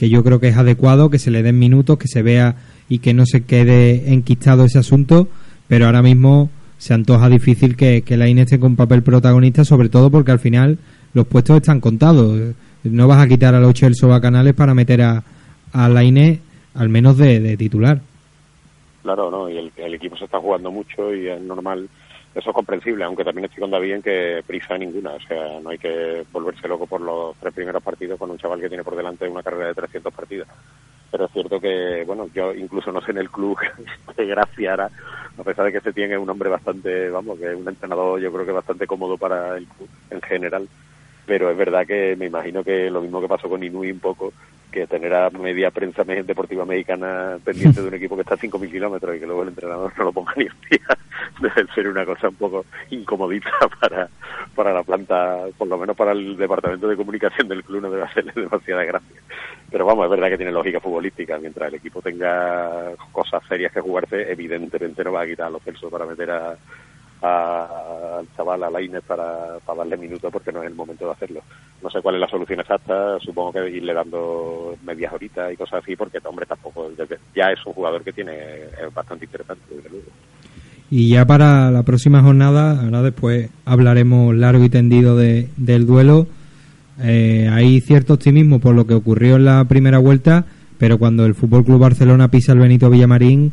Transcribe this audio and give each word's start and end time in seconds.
que 0.00 0.08
yo 0.08 0.24
creo 0.24 0.40
que 0.40 0.48
es 0.48 0.56
adecuado, 0.56 1.10
que 1.10 1.18
se 1.18 1.30
le 1.30 1.42
den 1.42 1.58
minutos, 1.58 1.98
que 1.98 2.08
se 2.08 2.22
vea 2.22 2.56
y 2.88 3.00
que 3.00 3.12
no 3.12 3.26
se 3.26 3.44
quede 3.44 4.14
enquistado 4.14 4.64
ese 4.64 4.78
asunto, 4.78 5.28
pero 5.68 5.84
ahora 5.84 6.00
mismo 6.00 6.48
se 6.78 6.94
antoja 6.94 7.28
difícil 7.28 7.76
que, 7.76 8.00
que 8.00 8.16
la 8.16 8.26
INE 8.26 8.40
esté 8.40 8.58
con 8.58 8.76
papel 8.76 9.02
protagonista, 9.02 9.62
sobre 9.62 9.90
todo 9.90 10.10
porque 10.10 10.30
al 10.30 10.38
final 10.38 10.78
los 11.12 11.26
puestos 11.26 11.58
están 11.58 11.80
contados. 11.80 12.54
No 12.82 13.08
vas 13.08 13.22
a 13.22 13.28
quitar 13.28 13.54
a 13.54 13.60
los 13.60 13.74
Chelsea 13.74 14.08
Bacanales 14.08 14.54
para 14.54 14.72
meter 14.72 15.02
a, 15.02 15.22
a 15.74 15.88
la 15.90 16.02
INE 16.02 16.40
al 16.72 16.88
menos 16.88 17.18
de, 17.18 17.38
de 17.38 17.58
titular. 17.58 18.00
Claro, 19.02 19.30
no, 19.30 19.50
y 19.50 19.58
el, 19.58 19.70
el, 19.76 19.92
equipo 19.92 20.16
se 20.16 20.24
está 20.24 20.40
jugando 20.40 20.70
mucho 20.70 21.14
y 21.14 21.28
es 21.28 21.42
normal, 21.42 21.90
eso 22.34 22.50
es 22.50 22.54
comprensible, 22.54 23.04
aunque 23.04 23.24
también 23.24 23.46
estoy 23.46 23.60
con 23.60 23.70
David 23.70 23.94
en 23.94 24.02
que 24.02 24.44
prisa 24.46 24.78
ninguna, 24.78 25.14
o 25.14 25.20
sea, 25.20 25.58
no 25.60 25.70
hay 25.70 25.78
que 25.78 26.24
volverse 26.30 26.68
loco 26.68 26.86
por 26.86 27.00
los 27.00 27.36
tres 27.38 27.52
primeros 27.52 27.82
partidos 27.82 28.18
con 28.18 28.30
un 28.30 28.38
chaval 28.38 28.60
que 28.60 28.68
tiene 28.68 28.84
por 28.84 28.94
delante 28.94 29.28
una 29.28 29.42
carrera 29.42 29.66
de 29.66 29.74
300 29.74 30.14
partidos. 30.14 30.48
Pero 31.10 31.24
es 31.24 31.32
cierto 31.32 31.60
que, 31.60 32.04
bueno, 32.06 32.28
yo 32.32 32.54
incluso 32.54 32.92
no 32.92 33.00
sé 33.00 33.10
en 33.10 33.18
el 33.18 33.30
club 33.30 33.58
que 34.16 34.26
Gracia 34.26 34.74
hará, 34.74 34.90
a 35.38 35.42
pesar 35.42 35.64
de 35.64 35.72
que 35.72 35.80
se 35.80 35.92
tiene 35.92 36.16
un 36.16 36.30
hombre 36.30 36.48
bastante, 36.48 37.10
vamos, 37.10 37.36
que 37.36 37.50
es 37.50 37.56
un 37.56 37.68
entrenador 37.68 38.20
yo 38.20 38.32
creo 38.32 38.46
que 38.46 38.52
bastante 38.52 38.86
cómodo 38.86 39.18
para 39.18 39.56
el 39.56 39.66
club 39.66 39.88
en 40.10 40.22
general, 40.22 40.68
pero 41.26 41.50
es 41.50 41.56
verdad 41.56 41.84
que 41.84 42.14
me 42.16 42.26
imagino 42.26 42.62
que 42.62 42.90
lo 42.90 43.00
mismo 43.00 43.20
que 43.20 43.28
pasó 43.28 43.48
con 43.48 43.64
Inui 43.64 43.90
un 43.90 43.98
poco, 43.98 44.32
que 44.70 44.86
tener 44.86 45.12
a 45.14 45.30
media 45.30 45.70
prensa 45.70 46.04
deportiva 46.04 46.64
mexicana 46.64 47.38
pendiente 47.44 47.82
de 47.82 47.88
un 47.88 47.94
equipo 47.94 48.16
que 48.16 48.22
está 48.22 48.34
a 48.34 48.38
5.000 48.38 48.70
kilómetros 48.70 49.16
y 49.16 49.20
que 49.20 49.26
luego 49.26 49.42
el 49.42 49.48
entrenador 49.48 49.92
no 49.98 50.04
lo 50.04 50.12
ponga 50.12 50.32
ni 50.36 50.44
un 50.44 50.56
día, 50.70 50.98
debe 51.40 51.72
ser 51.74 51.88
una 51.88 52.04
cosa 52.04 52.28
un 52.28 52.36
poco 52.36 52.64
incomodita 52.90 53.50
para, 53.80 54.08
para 54.54 54.72
la 54.72 54.82
planta, 54.82 55.46
por 55.56 55.68
lo 55.68 55.78
menos 55.78 55.96
para 55.96 56.12
el 56.12 56.36
departamento 56.36 56.88
de 56.88 56.96
comunicación 56.96 57.48
del 57.48 57.64
club, 57.64 57.82
no 57.82 57.90
debe 57.90 58.04
hacerle 58.04 58.32
demasiada 58.34 58.84
gracia. 58.84 59.20
Pero 59.70 59.86
vamos, 59.86 60.04
es 60.04 60.10
verdad 60.10 60.28
que 60.28 60.36
tiene 60.36 60.50
lógica 60.52 60.80
futbolística. 60.80 61.38
Mientras 61.38 61.68
el 61.68 61.76
equipo 61.76 62.02
tenga 62.02 62.92
cosas 63.12 63.42
serias 63.48 63.72
que 63.72 63.80
jugarse, 63.80 64.30
evidentemente 64.30 65.04
no 65.04 65.12
va 65.12 65.22
a 65.22 65.26
quitar 65.26 65.46
a 65.46 65.50
los 65.50 65.62
Celsos 65.62 65.90
para 65.90 66.06
meter 66.06 66.30
a, 66.30 66.56
al 67.22 68.26
chaval, 68.36 68.64
a 68.64 68.70
la 68.70 68.82
Inés, 68.82 69.02
para, 69.06 69.58
para 69.64 69.78
darle 69.78 69.96
minutos 69.96 70.32
porque 70.32 70.52
no 70.52 70.62
es 70.62 70.68
el 70.68 70.74
momento 70.74 71.06
de 71.06 71.12
hacerlo. 71.12 71.40
No 71.82 71.90
sé 71.90 72.00
cuál 72.00 72.16
es 72.16 72.20
la 72.20 72.28
solución 72.28 72.60
exacta, 72.60 73.18
supongo 73.20 73.52
que 73.52 73.70
irle 73.70 73.92
dando 73.92 74.76
medias 74.84 75.12
horitas 75.12 75.52
y 75.52 75.56
cosas 75.56 75.82
así, 75.82 75.96
porque 75.96 76.18
hombre 76.24 76.46
tampoco, 76.46 76.90
ya 77.34 77.46
es 77.50 77.64
un 77.66 77.72
jugador 77.72 78.02
que 78.02 78.12
tiene 78.12 78.32
es 78.32 78.94
bastante 78.94 79.24
interesante, 79.26 79.62
desde 79.74 79.90
luego. 79.90 80.06
Y 80.90 81.10
ya 81.10 81.24
para 81.24 81.70
la 81.70 81.84
próxima 81.84 82.20
jornada, 82.20 82.82
ahora 82.82 83.02
después 83.02 83.48
hablaremos 83.64 84.34
largo 84.34 84.64
y 84.64 84.68
tendido 84.68 85.16
de, 85.16 85.48
del 85.56 85.86
duelo. 85.86 86.26
Eh, 87.02 87.48
hay 87.50 87.80
cierto 87.80 88.14
optimismo 88.14 88.58
por 88.58 88.74
lo 88.74 88.86
que 88.86 88.94
ocurrió 88.94 89.36
en 89.36 89.44
la 89.44 89.64
primera 89.66 89.98
vuelta, 89.98 90.46
pero 90.78 90.98
cuando 90.98 91.24
el 91.26 91.34
Fútbol 91.34 91.64
Club 91.64 91.78
Barcelona 91.78 92.28
pisa 92.28 92.52
el 92.52 92.58
Benito 92.58 92.90
Villamarín, 92.90 93.52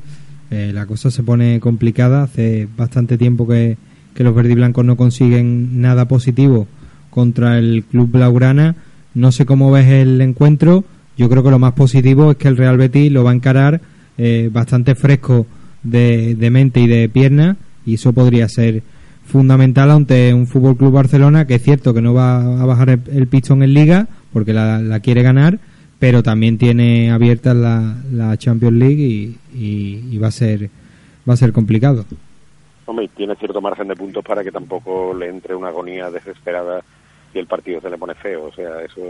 eh, 0.49 0.71
la 0.73 0.85
cosa 0.85 1.11
se 1.11 1.23
pone 1.23 1.59
complicada. 1.59 2.23
Hace 2.23 2.67
bastante 2.77 3.17
tiempo 3.17 3.47
que, 3.47 3.77
que 4.13 4.23
los 4.23 4.35
verdiblancos 4.35 4.85
no 4.85 4.95
consiguen 4.95 5.81
nada 5.81 6.07
positivo 6.07 6.67
contra 7.09 7.57
el 7.57 7.83
Club 7.89 8.11
Blaugrana. 8.11 8.75
No 9.13 9.31
sé 9.31 9.45
cómo 9.45 9.71
ves 9.71 9.87
el 9.87 10.21
encuentro. 10.21 10.83
Yo 11.17 11.29
creo 11.29 11.43
que 11.43 11.49
lo 11.49 11.59
más 11.59 11.73
positivo 11.73 12.31
es 12.31 12.37
que 12.37 12.47
el 12.47 12.57
Real 12.57 12.77
Betis 12.77 13.11
lo 13.11 13.23
va 13.23 13.31
a 13.31 13.35
encarar 13.35 13.81
eh, 14.17 14.49
bastante 14.51 14.95
fresco 14.95 15.47
de, 15.83 16.35
de, 16.35 16.49
mente 16.49 16.79
y 16.79 16.87
de 16.87 17.09
pierna 17.09 17.57
y 17.85 17.95
eso 17.95 18.13
podría 18.13 18.47
ser 18.49 18.83
fundamental 19.25 19.91
ante 19.91 20.33
un 20.33 20.47
Fútbol 20.47 20.77
Club 20.77 20.93
Barcelona 20.93 21.45
que 21.45 21.55
es 21.55 21.63
cierto 21.63 21.93
que 21.93 22.01
no 22.01 22.13
va 22.13 22.61
a 22.61 22.65
bajar 22.65 22.89
el, 22.89 23.01
el 23.11 23.27
pistón 23.27 23.63
en 23.63 23.73
Liga 23.73 24.07
porque 24.33 24.53
la, 24.53 24.79
la 24.79 24.99
quiere 24.99 25.21
ganar 25.21 25.59
pero 25.99 26.21
también 26.23 26.57
tiene 26.57 27.11
abierta 27.11 27.53
la, 27.53 27.95
la 28.11 28.37
Champions 28.37 28.73
League 28.73 29.01
y, 29.01 29.37
y, 29.53 30.17
va 30.17 30.27
a 30.27 30.31
ser 30.31 30.69
va 31.27 31.33
a 31.33 31.37
ser 31.37 31.51
complicado. 31.51 32.05
Hombre, 32.85 33.09
tiene 33.15 33.35
cierto 33.35 33.61
margen 33.61 33.87
de 33.87 33.95
puntos 33.95 34.23
para 34.23 34.43
que 34.43 34.51
tampoco 34.51 35.13
le 35.13 35.27
entre 35.27 35.55
una 35.55 35.69
agonía 35.69 36.09
desesperada 36.09 36.81
y 37.33 37.39
el 37.39 37.47
partido 37.47 37.81
se 37.81 37.89
le 37.89 37.97
pone 37.97 38.13
feo. 38.15 38.45
O 38.45 38.53
sea, 38.53 38.81
eso 38.81 39.01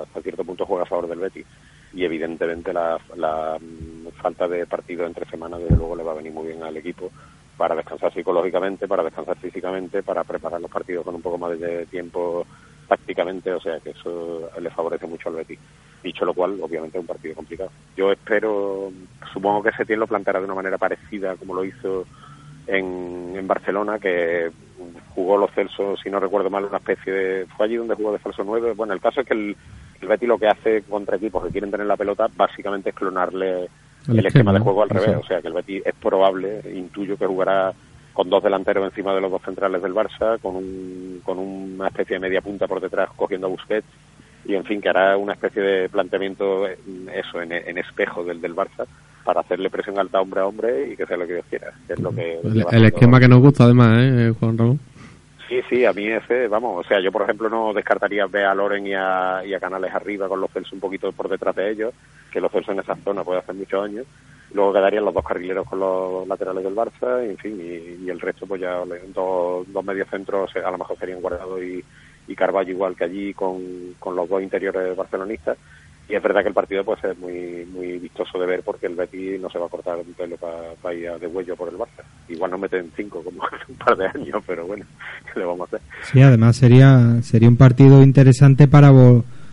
hasta 0.00 0.20
cierto 0.20 0.44
punto 0.44 0.66
juega 0.66 0.82
a 0.82 0.86
favor 0.86 1.08
del 1.08 1.20
Betis. 1.20 1.46
Y 1.94 2.04
evidentemente 2.04 2.72
la, 2.72 2.98
la 3.16 3.58
mm, 3.58 4.08
falta 4.20 4.48
de 4.48 4.66
partido 4.66 5.06
entre 5.06 5.28
semanas, 5.28 5.60
desde 5.60 5.76
luego, 5.76 5.96
le 5.96 6.02
va 6.02 6.12
a 6.12 6.16
venir 6.16 6.32
muy 6.32 6.48
bien 6.48 6.62
al 6.62 6.76
equipo 6.76 7.10
para 7.56 7.74
descansar 7.74 8.12
psicológicamente, 8.12 8.86
para 8.86 9.02
descansar 9.02 9.36
físicamente, 9.36 10.02
para 10.02 10.24
preparar 10.24 10.60
los 10.60 10.70
partidos 10.70 11.04
con 11.04 11.14
un 11.14 11.22
poco 11.22 11.38
más 11.38 11.58
de 11.58 11.86
tiempo 11.86 12.46
tácticamente, 12.86 13.52
o 13.52 13.60
sea 13.60 13.78
que 13.80 13.90
eso 13.90 14.48
le 14.60 14.70
favorece 14.70 15.06
mucho 15.06 15.28
al 15.28 15.36
Betis. 15.36 15.58
Dicho 16.02 16.24
lo 16.24 16.32
cual, 16.32 16.58
obviamente 16.60 16.96
es 16.96 17.02
un 17.02 17.08
partido 17.08 17.34
complicado. 17.34 17.70
Yo 17.96 18.12
espero, 18.12 18.92
supongo 19.32 19.62
que 19.62 19.72
Setién 19.72 19.98
lo 19.98 20.06
planteará 20.06 20.38
de 20.38 20.44
una 20.44 20.54
manera 20.54 20.78
parecida 20.78 21.34
como 21.36 21.54
lo 21.54 21.64
hizo 21.64 22.06
en, 22.68 23.32
en 23.34 23.46
Barcelona, 23.46 23.98
que 23.98 24.50
jugó 25.14 25.36
los 25.36 25.50
Celsos, 25.52 25.98
si 26.00 26.10
no 26.10 26.20
recuerdo 26.20 26.50
mal, 26.50 26.64
una 26.64 26.78
especie 26.78 27.12
de... 27.12 27.46
Fue 27.46 27.66
allí 27.66 27.76
donde 27.76 27.96
jugó 27.96 28.12
de 28.12 28.18
falso 28.18 28.44
9. 28.44 28.74
Bueno, 28.74 28.92
el 28.92 29.00
caso 29.00 29.20
es 29.20 29.26
que 29.26 29.34
el, 29.34 29.56
el 30.00 30.08
Betis 30.08 30.28
lo 30.28 30.38
que 30.38 30.46
hace 30.46 30.82
contra 30.82 31.16
equipos 31.16 31.44
que 31.44 31.50
quieren 31.50 31.70
tener 31.70 31.86
la 31.86 31.96
pelota 31.96 32.28
básicamente 32.36 32.90
es 32.90 32.94
clonarle 32.94 33.68
el, 34.06 34.26
esquema, 34.26 34.52
de 34.52 34.60
juego 34.60 34.82
al 34.82 34.90
revés. 34.90 35.16
O 35.16 35.26
sea, 35.26 35.40
que 35.40 35.48
el 35.48 35.54
Betis 35.54 35.82
es 35.84 35.94
probable, 35.94 36.62
intuyo 36.72 37.16
que 37.16 37.26
jugará 37.26 37.72
con 38.12 38.30
dos 38.30 38.42
delanteros 38.42 38.84
encima 38.84 39.14
de 39.14 39.20
los 39.20 39.30
dos 39.30 39.42
centrales 39.42 39.82
del 39.82 39.94
Barça, 39.94 40.40
con, 40.40 40.56
un, 40.56 41.20
con 41.24 41.38
una 41.38 41.88
especie 41.88 42.14
de 42.14 42.20
media 42.20 42.40
punta 42.40 42.66
por 42.66 42.80
detrás 42.80 43.10
cogiendo 43.16 43.46
a 43.46 43.50
Busquets 43.50 43.86
y 44.48 44.54
en 44.54 44.64
fin 44.64 44.80
que 44.80 44.88
hará 44.88 45.16
una 45.16 45.34
especie 45.34 45.62
de 45.62 45.88
planteamiento 45.88 46.66
eso 46.66 47.40
en, 47.40 47.52
en 47.52 47.78
espejo 47.78 48.24
del 48.24 48.40
del 48.40 48.56
Barça 48.56 48.86
para 49.22 49.42
hacerle 49.42 49.70
presión 49.70 49.98
alta 49.98 50.20
hombre 50.20 50.40
a 50.40 50.46
hombre 50.46 50.90
y 50.90 50.96
que 50.96 51.06
sea 51.06 51.18
lo 51.18 51.26
que 51.26 51.34
Dios 51.34 51.46
quiera 51.48 51.72
es 51.86 52.00
lo 52.00 52.10
que 52.10 52.40
el, 52.72 52.84
esquema 52.86 53.20
que 53.20 53.28
nos 53.28 53.40
gusta 53.40 53.64
además 53.64 53.98
¿eh, 54.00 54.32
Juan 54.40 54.58
Ramón. 54.58 54.80
Sí, 55.48 55.62
sí, 55.70 55.84
a 55.86 55.94
mí 55.94 56.06
ese, 56.06 56.46
vamos, 56.46 56.84
o 56.84 56.86
sea, 56.86 57.00
yo 57.00 57.10
por 57.10 57.22
ejemplo 57.22 57.48
no 57.48 57.72
descartaría 57.72 58.26
ver 58.26 58.44
a 58.44 58.54
Loren 58.54 58.86
y 58.86 58.92
a, 58.94 59.42
y 59.46 59.54
a 59.54 59.60
Canales 59.60 59.94
arriba 59.94 60.28
con 60.28 60.42
los 60.42 60.50
Celso 60.50 60.74
un 60.74 60.80
poquito 60.80 61.10
por 61.12 61.26
detrás 61.30 61.56
de 61.56 61.70
ellos, 61.70 61.94
que 62.30 62.40
los 62.40 62.52
Celso 62.52 62.72
en 62.72 62.80
esa 62.80 62.94
zona 62.96 63.24
puede 63.24 63.38
hacer 63.38 63.54
muchos 63.54 63.82
años. 63.82 64.06
Luego 64.52 64.74
quedarían 64.74 65.06
los 65.06 65.14
dos 65.14 65.24
carrileros 65.24 65.66
con 65.66 65.80
los 65.80 66.28
laterales 66.28 66.64
del 66.64 66.76
Barça, 66.76 67.26
y, 67.26 67.30
en 67.30 67.38
fin, 67.38 67.58
y, 67.58 68.10
el 68.10 68.20
resto, 68.20 68.46
pues 68.46 68.60
ya 68.60 68.82
dos, 69.14 69.72
dos 69.72 69.84
mediocentros 69.84 70.54
a 70.54 70.70
lo 70.70 70.76
mejor 70.76 70.98
serían 70.98 71.22
Guardado 71.22 71.62
y, 71.62 71.82
y 72.28 72.36
Carballo 72.36 72.70
igual 72.70 72.94
que 72.94 73.04
allí 73.04 73.34
con, 73.34 73.94
con 73.98 74.14
los 74.14 74.28
dos 74.28 74.42
interiores 74.42 74.96
barcelonistas 74.96 75.58
y 76.08 76.14
es 76.14 76.22
verdad 76.22 76.40
que 76.40 76.48
el 76.48 76.54
partido 76.54 76.84
puede 76.84 77.00
ser 77.02 77.16
muy 77.18 77.66
muy 77.70 77.98
vistoso 77.98 78.38
de 78.38 78.46
ver 78.46 78.62
porque 78.62 78.86
el 78.86 78.94
Betis 78.94 79.40
no 79.40 79.50
se 79.50 79.58
va 79.58 79.66
a 79.66 79.68
cortar 79.68 79.98
un 79.98 80.14
pelo 80.14 80.36
para 80.38 80.94
ir 80.94 81.12
de 81.12 81.26
huello 81.26 81.54
por 81.54 81.68
el 81.68 81.76
Barça. 81.76 82.02
Igual 82.28 82.50
no 82.52 82.58
meten 82.58 82.90
cinco 82.96 83.22
como 83.22 83.44
hace 83.46 83.70
un 83.70 83.76
par 83.76 83.96
de 83.96 84.06
años, 84.06 84.42
pero 84.46 84.66
bueno, 84.66 84.86
¿qué 85.32 85.40
le 85.40 85.44
vamos 85.44 85.60
a 85.60 85.76
hacer? 85.76 85.80
Sí, 86.04 86.22
además 86.22 86.56
sería 86.56 87.20
sería 87.22 87.48
un 87.48 87.56
partido 87.56 88.02
interesante 88.02 88.68
para, 88.68 88.90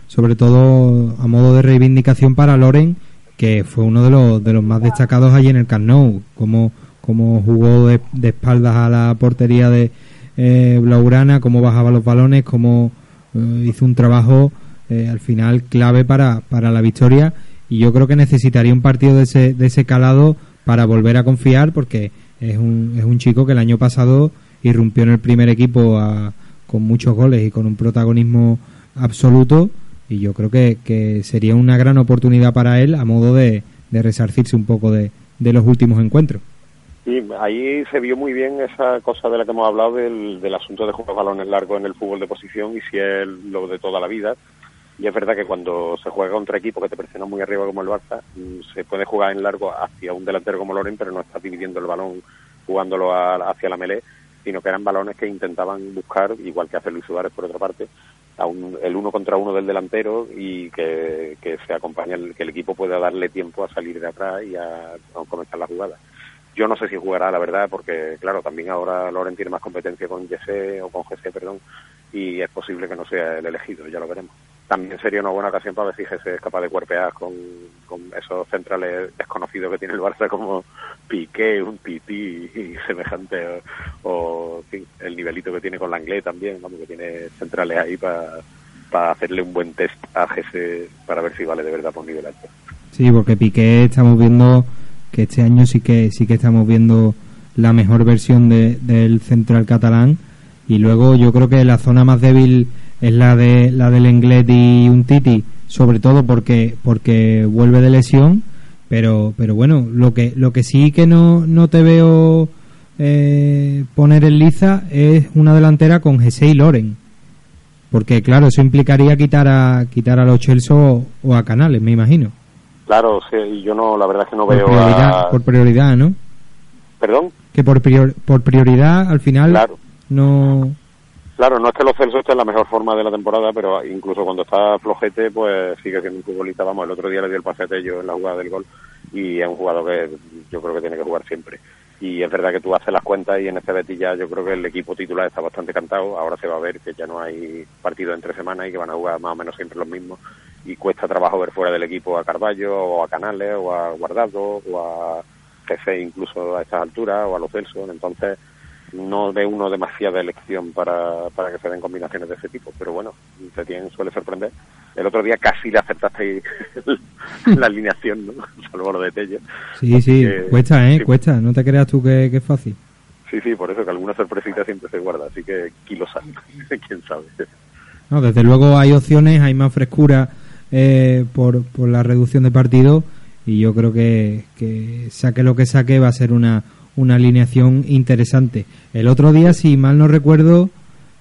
sobre 0.06 0.34
todo 0.34 1.14
a 1.20 1.26
modo 1.26 1.54
de 1.54 1.62
reivindicación 1.62 2.34
para 2.34 2.56
Loren, 2.56 2.96
que 3.36 3.64
fue 3.64 3.84
uno 3.84 4.02
de 4.02 4.10
los, 4.10 4.42
de 4.42 4.52
los 4.54 4.62
más 4.62 4.82
destacados 4.82 5.34
allí 5.34 5.48
en 5.48 5.56
el 5.56 5.66
Camp 5.66 5.84
Nou, 5.84 6.22
como, 6.34 6.72
como 7.02 7.42
jugó 7.42 7.88
de, 7.88 8.00
espaldas 8.22 8.76
a 8.76 8.88
la 8.88 9.14
portería 9.18 9.68
de 9.68 9.90
eh, 10.36 10.78
Blaurana, 10.82 11.40
cómo 11.40 11.60
bajaba 11.60 11.90
los 11.90 12.04
balones, 12.04 12.44
cómo 12.44 12.92
eh, 13.34 13.64
hizo 13.66 13.84
un 13.84 13.94
trabajo 13.94 14.52
eh, 14.88 15.08
al 15.08 15.20
final 15.20 15.62
clave 15.62 16.04
para, 16.04 16.42
para 16.48 16.70
la 16.70 16.80
victoria 16.80 17.34
y 17.68 17.78
yo 17.78 17.92
creo 17.92 18.06
que 18.06 18.16
necesitaría 18.16 18.72
un 18.72 18.82
partido 18.82 19.16
de 19.16 19.24
ese, 19.24 19.54
de 19.54 19.66
ese 19.66 19.84
calado 19.84 20.36
para 20.64 20.84
volver 20.84 21.16
a 21.16 21.24
confiar 21.24 21.72
porque 21.72 22.12
es 22.40 22.58
un, 22.58 22.94
es 22.96 23.04
un 23.04 23.18
chico 23.18 23.46
que 23.46 23.52
el 23.52 23.58
año 23.58 23.78
pasado 23.78 24.30
irrumpió 24.62 25.02
en 25.02 25.10
el 25.10 25.18
primer 25.18 25.48
equipo 25.48 26.00
con 26.66 26.82
muchos 26.82 27.14
goles 27.14 27.46
y 27.46 27.50
con 27.50 27.66
un 27.66 27.76
protagonismo 27.76 28.58
absoluto 28.94 29.70
y 30.08 30.18
yo 30.18 30.32
creo 30.34 30.50
que, 30.50 30.78
que 30.84 31.22
sería 31.24 31.56
una 31.56 31.76
gran 31.76 31.98
oportunidad 31.98 32.52
para 32.52 32.80
él 32.80 32.94
a 32.94 33.04
modo 33.04 33.34
de, 33.34 33.62
de 33.90 34.02
resarcirse 34.02 34.54
un 34.54 34.64
poco 34.64 34.90
de, 34.90 35.10
de 35.38 35.52
los 35.52 35.66
últimos 35.66 36.00
encuentros. 36.00 36.42
Y 37.06 37.22
ahí 37.38 37.84
se 37.86 38.00
vio 38.00 38.16
muy 38.16 38.32
bien 38.32 38.60
esa 38.60 39.00
cosa 39.00 39.28
de 39.28 39.38
la 39.38 39.44
que 39.44 39.52
hemos 39.52 39.68
hablado 39.68 39.94
del, 39.94 40.54
asunto 40.54 40.86
de 40.86 40.92
jugar 40.92 41.14
balones 41.14 41.46
largos 41.46 41.78
en 41.78 41.86
el 41.86 41.94
fútbol 41.94 42.18
de 42.18 42.26
posición 42.26 42.76
y 42.76 42.80
si 42.80 42.98
es 42.98 43.26
lo 43.26 43.68
de 43.68 43.78
toda 43.78 44.00
la 44.00 44.08
vida 44.08 44.36
y 44.98 45.06
es 45.06 45.14
verdad 45.14 45.36
que 45.36 45.44
cuando 45.44 45.96
se 46.02 46.10
juega 46.10 46.32
contra 46.32 46.58
equipo 46.58 46.80
que 46.80 46.88
te 46.88 46.96
presiona 46.96 47.26
muy 47.26 47.42
arriba 47.42 47.66
como 47.66 47.82
el 47.82 47.88
Barça, 47.88 48.22
mm, 48.34 48.60
se 48.74 48.84
puede 48.84 49.04
jugar 49.04 49.32
en 49.32 49.42
largo 49.42 49.70
hacia 49.70 50.12
un 50.12 50.24
delantero 50.24 50.58
como 50.58 50.72
Loren, 50.72 50.96
pero 50.96 51.12
no 51.12 51.20
estás 51.20 51.42
dividiendo 51.42 51.80
el 51.80 51.86
balón 51.86 52.22
jugándolo 52.66 53.14
hacia 53.14 53.68
la 53.68 53.76
melee, 53.76 54.02
sino 54.42 54.60
que 54.60 54.68
eran 54.68 54.84
balones 54.84 55.16
que 55.16 55.26
intentaban 55.26 55.94
buscar, 55.94 56.34
igual 56.42 56.68
que 56.68 56.78
hace 56.78 56.90
Luis 56.90 57.04
Suárez 57.04 57.32
por 57.32 57.44
otra 57.44 57.58
parte, 57.58 57.88
a 58.38 58.46
el 58.82 58.96
uno 58.96 59.12
contra 59.12 59.36
uno 59.36 59.52
del 59.52 59.66
delantero 59.66 60.26
y 60.34 60.70
que, 60.70 61.36
se 61.66 61.72
acompaña, 61.72 62.16
que 62.34 62.42
el 62.42 62.50
equipo 62.50 62.74
pueda 62.74 62.98
darle 62.98 63.28
tiempo 63.28 63.64
a 63.64 63.68
salir 63.68 64.00
de 64.00 64.08
atrás 64.08 64.42
y 64.44 64.56
a, 64.56 64.94
comenzar 65.28 65.58
la 65.58 65.66
jugada. 65.66 65.98
Yo 66.56 66.66
no 66.66 66.76
sé 66.76 66.88
si 66.88 66.96
jugará, 66.96 67.30
la 67.30 67.38
verdad, 67.38 67.68
porque 67.70 68.16
claro, 68.18 68.42
también 68.42 68.70
ahora 68.70 69.10
Loren 69.10 69.36
tiene 69.36 69.50
más 69.50 69.60
competencia 69.60 70.08
con 70.08 70.26
GC 70.26 70.82
o 70.82 70.88
con 70.88 71.04
GC, 71.04 71.30
perdón, 71.30 71.60
y 72.12 72.40
es 72.40 72.50
posible 72.50 72.88
que 72.88 72.96
no 72.96 73.04
sea 73.04 73.38
el 73.38 73.46
elegido, 73.46 73.86
ya 73.86 74.00
lo 74.00 74.08
veremos 74.08 74.32
también 74.68 74.98
sería 75.00 75.20
una 75.20 75.30
buena 75.30 75.48
ocasión 75.48 75.74
para 75.74 75.88
ver 75.88 75.96
si 75.96 76.04
se 76.04 76.34
es 76.34 76.40
capaz 76.40 76.60
de 76.60 76.68
cuerpear 76.68 77.12
con, 77.12 77.32
con 77.86 78.00
esos 78.18 78.48
centrales 78.48 79.16
desconocidos 79.16 79.70
que 79.72 79.78
tiene 79.78 79.94
el 79.94 80.00
Barça 80.00 80.28
como 80.28 80.64
Piqué, 81.08 81.62
un 81.62 81.78
Titi 81.78 82.50
y 82.54 82.74
semejante 82.86 83.62
o, 84.02 84.62
el 85.00 85.16
nivelito 85.16 85.52
que 85.52 85.60
tiene 85.60 85.78
con 85.78 85.90
la 85.90 85.98
Langlais 85.98 86.24
también, 86.24 86.60
vamos, 86.60 86.80
que 86.80 86.86
tiene 86.86 87.28
centrales 87.38 87.78
ahí 87.78 87.96
para 87.96 88.40
para 88.90 89.10
hacerle 89.10 89.42
un 89.42 89.52
buen 89.52 89.74
test 89.74 89.96
a 90.14 90.26
GS 90.26 90.88
para 91.06 91.20
ver 91.20 91.36
si 91.36 91.44
vale 91.44 91.64
de 91.64 91.72
verdad 91.72 91.92
por 91.92 92.06
nivel 92.06 92.24
alto. 92.24 92.46
Sí, 92.92 93.10
porque 93.10 93.36
Piqué 93.36 93.84
estamos 93.84 94.16
viendo 94.16 94.64
que 95.12 95.22
este 95.22 95.42
año 95.42 95.66
sí 95.66 95.80
que 95.80 96.10
sí 96.12 96.26
que 96.26 96.34
estamos 96.34 96.66
viendo 96.66 97.14
la 97.54 97.72
mejor 97.72 98.04
versión 98.04 98.48
de, 98.48 98.78
del 98.82 99.20
central 99.20 99.64
catalán 99.64 100.18
y 100.68 100.78
luego 100.78 101.14
yo 101.14 101.32
creo 101.32 101.48
que 101.48 101.64
la 101.64 101.78
zona 101.78 102.04
más 102.04 102.20
débil 102.20 102.68
es 103.00 103.12
la 103.12 103.36
de 103.36 103.70
la 103.70 103.90
del 103.90 104.06
Englet 104.06 104.48
y 104.48 104.88
un 104.88 105.04
Titi, 105.04 105.44
sobre 105.68 106.00
todo 106.00 106.24
porque 106.24 106.74
porque 106.82 107.46
vuelve 107.48 107.80
de 107.80 107.90
lesión, 107.90 108.42
pero 108.88 109.34
pero 109.36 109.54
bueno, 109.54 109.86
lo 109.92 110.14
que 110.14 110.32
lo 110.36 110.52
que 110.52 110.62
sí 110.62 110.92
que 110.92 111.06
no, 111.06 111.46
no 111.46 111.68
te 111.68 111.82
veo 111.82 112.48
eh, 112.98 113.84
poner 113.94 114.24
en 114.24 114.38
liza 114.38 114.84
es 114.90 115.26
una 115.34 115.54
delantera 115.54 116.00
con 116.00 116.18
Jesse 116.18 116.42
y 116.42 116.54
Loren. 116.54 116.96
Porque 117.90 118.22
claro, 118.22 118.48
eso 118.48 118.60
implicaría 118.60 119.16
quitar 119.16 119.46
a 119.48 119.86
quitar 119.90 120.18
a 120.18 120.24
los 120.24 120.40
Chelsea 120.40 120.74
o, 120.74 121.06
a 121.34 121.44
Canales, 121.44 121.80
me 121.80 121.92
imagino. 121.92 122.32
Claro, 122.86 123.20
sí, 123.30 123.62
yo 123.62 123.74
no, 123.74 123.96
la 123.96 124.06
verdad 124.06 124.24
es 124.24 124.30
que 124.30 124.36
no 124.36 124.46
veo 124.46 124.66
prioridad, 124.66 125.30
por 125.30 125.42
prioridad, 125.42 125.96
¿no? 125.96 126.14
¿Perdón? 127.00 127.30
Que 127.52 127.64
por 127.64 127.80
por 128.24 128.42
prioridad 128.42 129.10
al 129.10 129.20
final 129.20 129.68
no 130.08 130.70
Claro, 131.36 131.58
no 131.58 131.68
es 131.68 131.74
que 131.74 131.84
los 131.84 131.94
Celso 131.96 132.18
estén 132.18 132.32
en 132.32 132.38
la 132.38 132.44
mejor 132.46 132.66
forma 132.66 132.96
de 132.96 133.04
la 133.04 133.10
temporada, 133.10 133.52
pero 133.52 133.84
incluso 133.84 134.24
cuando 134.24 134.42
está 134.42 134.78
flojete, 134.78 135.30
pues 135.30 135.78
sigue 135.82 136.00
siendo 136.00 136.18
un 136.18 136.24
futbolista. 136.24 136.64
Vamos, 136.64 136.86
el 136.86 136.92
otro 136.92 137.10
día 137.10 137.20
le 137.20 137.28
dio 137.28 137.36
el 137.36 137.42
pase 137.42 137.64
a 137.64 137.66
en 137.76 138.06
la 138.06 138.14
jugada 138.14 138.38
del 138.38 138.48
gol 138.48 138.64
y 139.12 139.40
es 139.40 139.46
un 139.46 139.56
jugador 139.56 139.84
que 139.84 140.16
yo 140.50 140.62
creo 140.62 140.74
que 140.74 140.80
tiene 140.80 140.96
que 140.96 141.02
jugar 141.02 141.26
siempre. 141.26 141.60
Y 142.00 142.22
es 142.22 142.30
verdad 142.30 142.52
que 142.52 142.60
tú 142.60 142.74
haces 142.74 142.92
las 142.92 143.02
cuentas 143.02 143.40
y 143.40 143.48
en 143.48 143.56
este 143.56 143.72
Betis 143.72 143.98
ya 143.98 144.14
yo 144.14 144.28
creo 144.28 144.44
que 144.44 144.52
el 144.52 144.66
equipo 144.66 144.94
titular 144.94 145.26
está 145.26 145.40
bastante 145.40 145.72
cantado. 145.72 146.18
Ahora 146.18 146.36
se 146.36 146.46
va 146.46 146.56
a 146.56 146.60
ver 146.60 146.78
que 146.80 146.92
ya 146.92 147.06
no 147.06 147.18
hay 147.20 147.66
partido 147.80 148.12
entre 148.12 148.34
semanas 148.34 148.68
y 148.68 148.72
que 148.72 148.78
van 148.78 148.90
a 148.90 148.94
jugar 148.94 149.18
más 149.18 149.32
o 149.32 149.36
menos 149.36 149.56
siempre 149.56 149.78
los 149.78 149.88
mismos. 149.88 150.18
Y 150.64 150.76
cuesta 150.76 151.08
trabajo 151.08 151.38
ver 151.38 151.52
fuera 151.52 151.72
del 151.72 151.84
equipo 151.84 152.18
a 152.18 152.24
Carballo 152.24 152.76
o 152.76 153.02
a 153.02 153.08
Canales 153.08 153.54
o 153.56 153.74
a 153.74 153.92
Guardado 153.92 154.62
o 154.70 154.78
a 154.78 155.22
GC 155.66 156.02
incluso 156.02 156.56
a 156.56 156.62
estas 156.62 156.82
alturas 156.82 157.26
o 157.26 157.36
a 157.36 157.38
los 157.38 157.50
Celso. 157.50 157.90
Entonces 157.90 158.38
no 158.92 159.32
ve 159.32 159.44
uno 159.44 159.68
demasiada 159.68 160.20
elección 160.20 160.72
para, 160.72 161.28
para 161.34 161.52
que 161.52 161.58
se 161.58 161.68
den 161.68 161.80
combinaciones 161.80 162.28
de 162.28 162.34
ese 162.34 162.48
tipo, 162.48 162.72
pero 162.78 162.92
bueno, 162.92 163.14
Setien 163.54 163.90
suele 163.90 164.10
sorprender. 164.10 164.50
El 164.94 165.06
otro 165.06 165.22
día 165.22 165.36
casi 165.36 165.70
le 165.70 165.78
aceptaste 165.78 166.42
la 167.46 167.66
alineación, 167.66 168.26
¿no? 168.26 168.32
Salvo 168.70 168.92
lo 168.92 169.00
de 169.00 169.12
Tello. 169.12 169.38
Sí, 169.78 170.00
sí, 170.00 170.26
cuesta, 170.50 170.90
¿eh? 170.90 171.02
Cuesta, 171.04 171.40
no 171.40 171.52
te 171.52 171.64
creas 171.64 171.86
tú 171.86 172.02
que, 172.02 172.26
es 172.26 172.44
fácil. 172.44 172.74
Sí, 173.30 173.40
sí, 173.40 173.54
por 173.54 173.70
eso 173.70 173.84
que 173.84 173.90
alguna 173.90 174.14
sorpresita 174.14 174.64
siempre 174.64 174.88
se 174.88 174.98
guarda, 174.98 175.26
así 175.26 175.42
que 175.42 175.72
kilos 175.84 176.08
quién 176.88 177.02
sabe. 177.02 177.24
No, 178.08 178.20
desde 178.20 178.42
luego 178.42 178.78
hay 178.78 178.92
opciones, 178.92 179.40
hay 179.40 179.52
más 179.52 179.72
frescura 179.72 180.30
eh, 180.70 181.24
por, 181.32 181.64
por 181.64 181.88
la 181.88 182.02
reducción 182.02 182.44
de 182.44 182.52
partido 182.52 183.02
y 183.46 183.60
yo 183.60 183.74
creo 183.74 183.92
que, 183.92 184.44
que 184.56 185.08
saque 185.10 185.42
lo 185.42 185.54
que 185.56 185.66
saque 185.66 185.98
va 185.98 186.08
a 186.08 186.12
ser 186.12 186.32
una 186.32 186.62
una 186.96 187.16
alineación 187.16 187.84
interesante. 187.86 188.66
El 188.92 189.08
otro 189.08 189.32
día, 189.32 189.52
si 189.52 189.76
mal 189.76 189.98
no 189.98 190.08
recuerdo, 190.08 190.70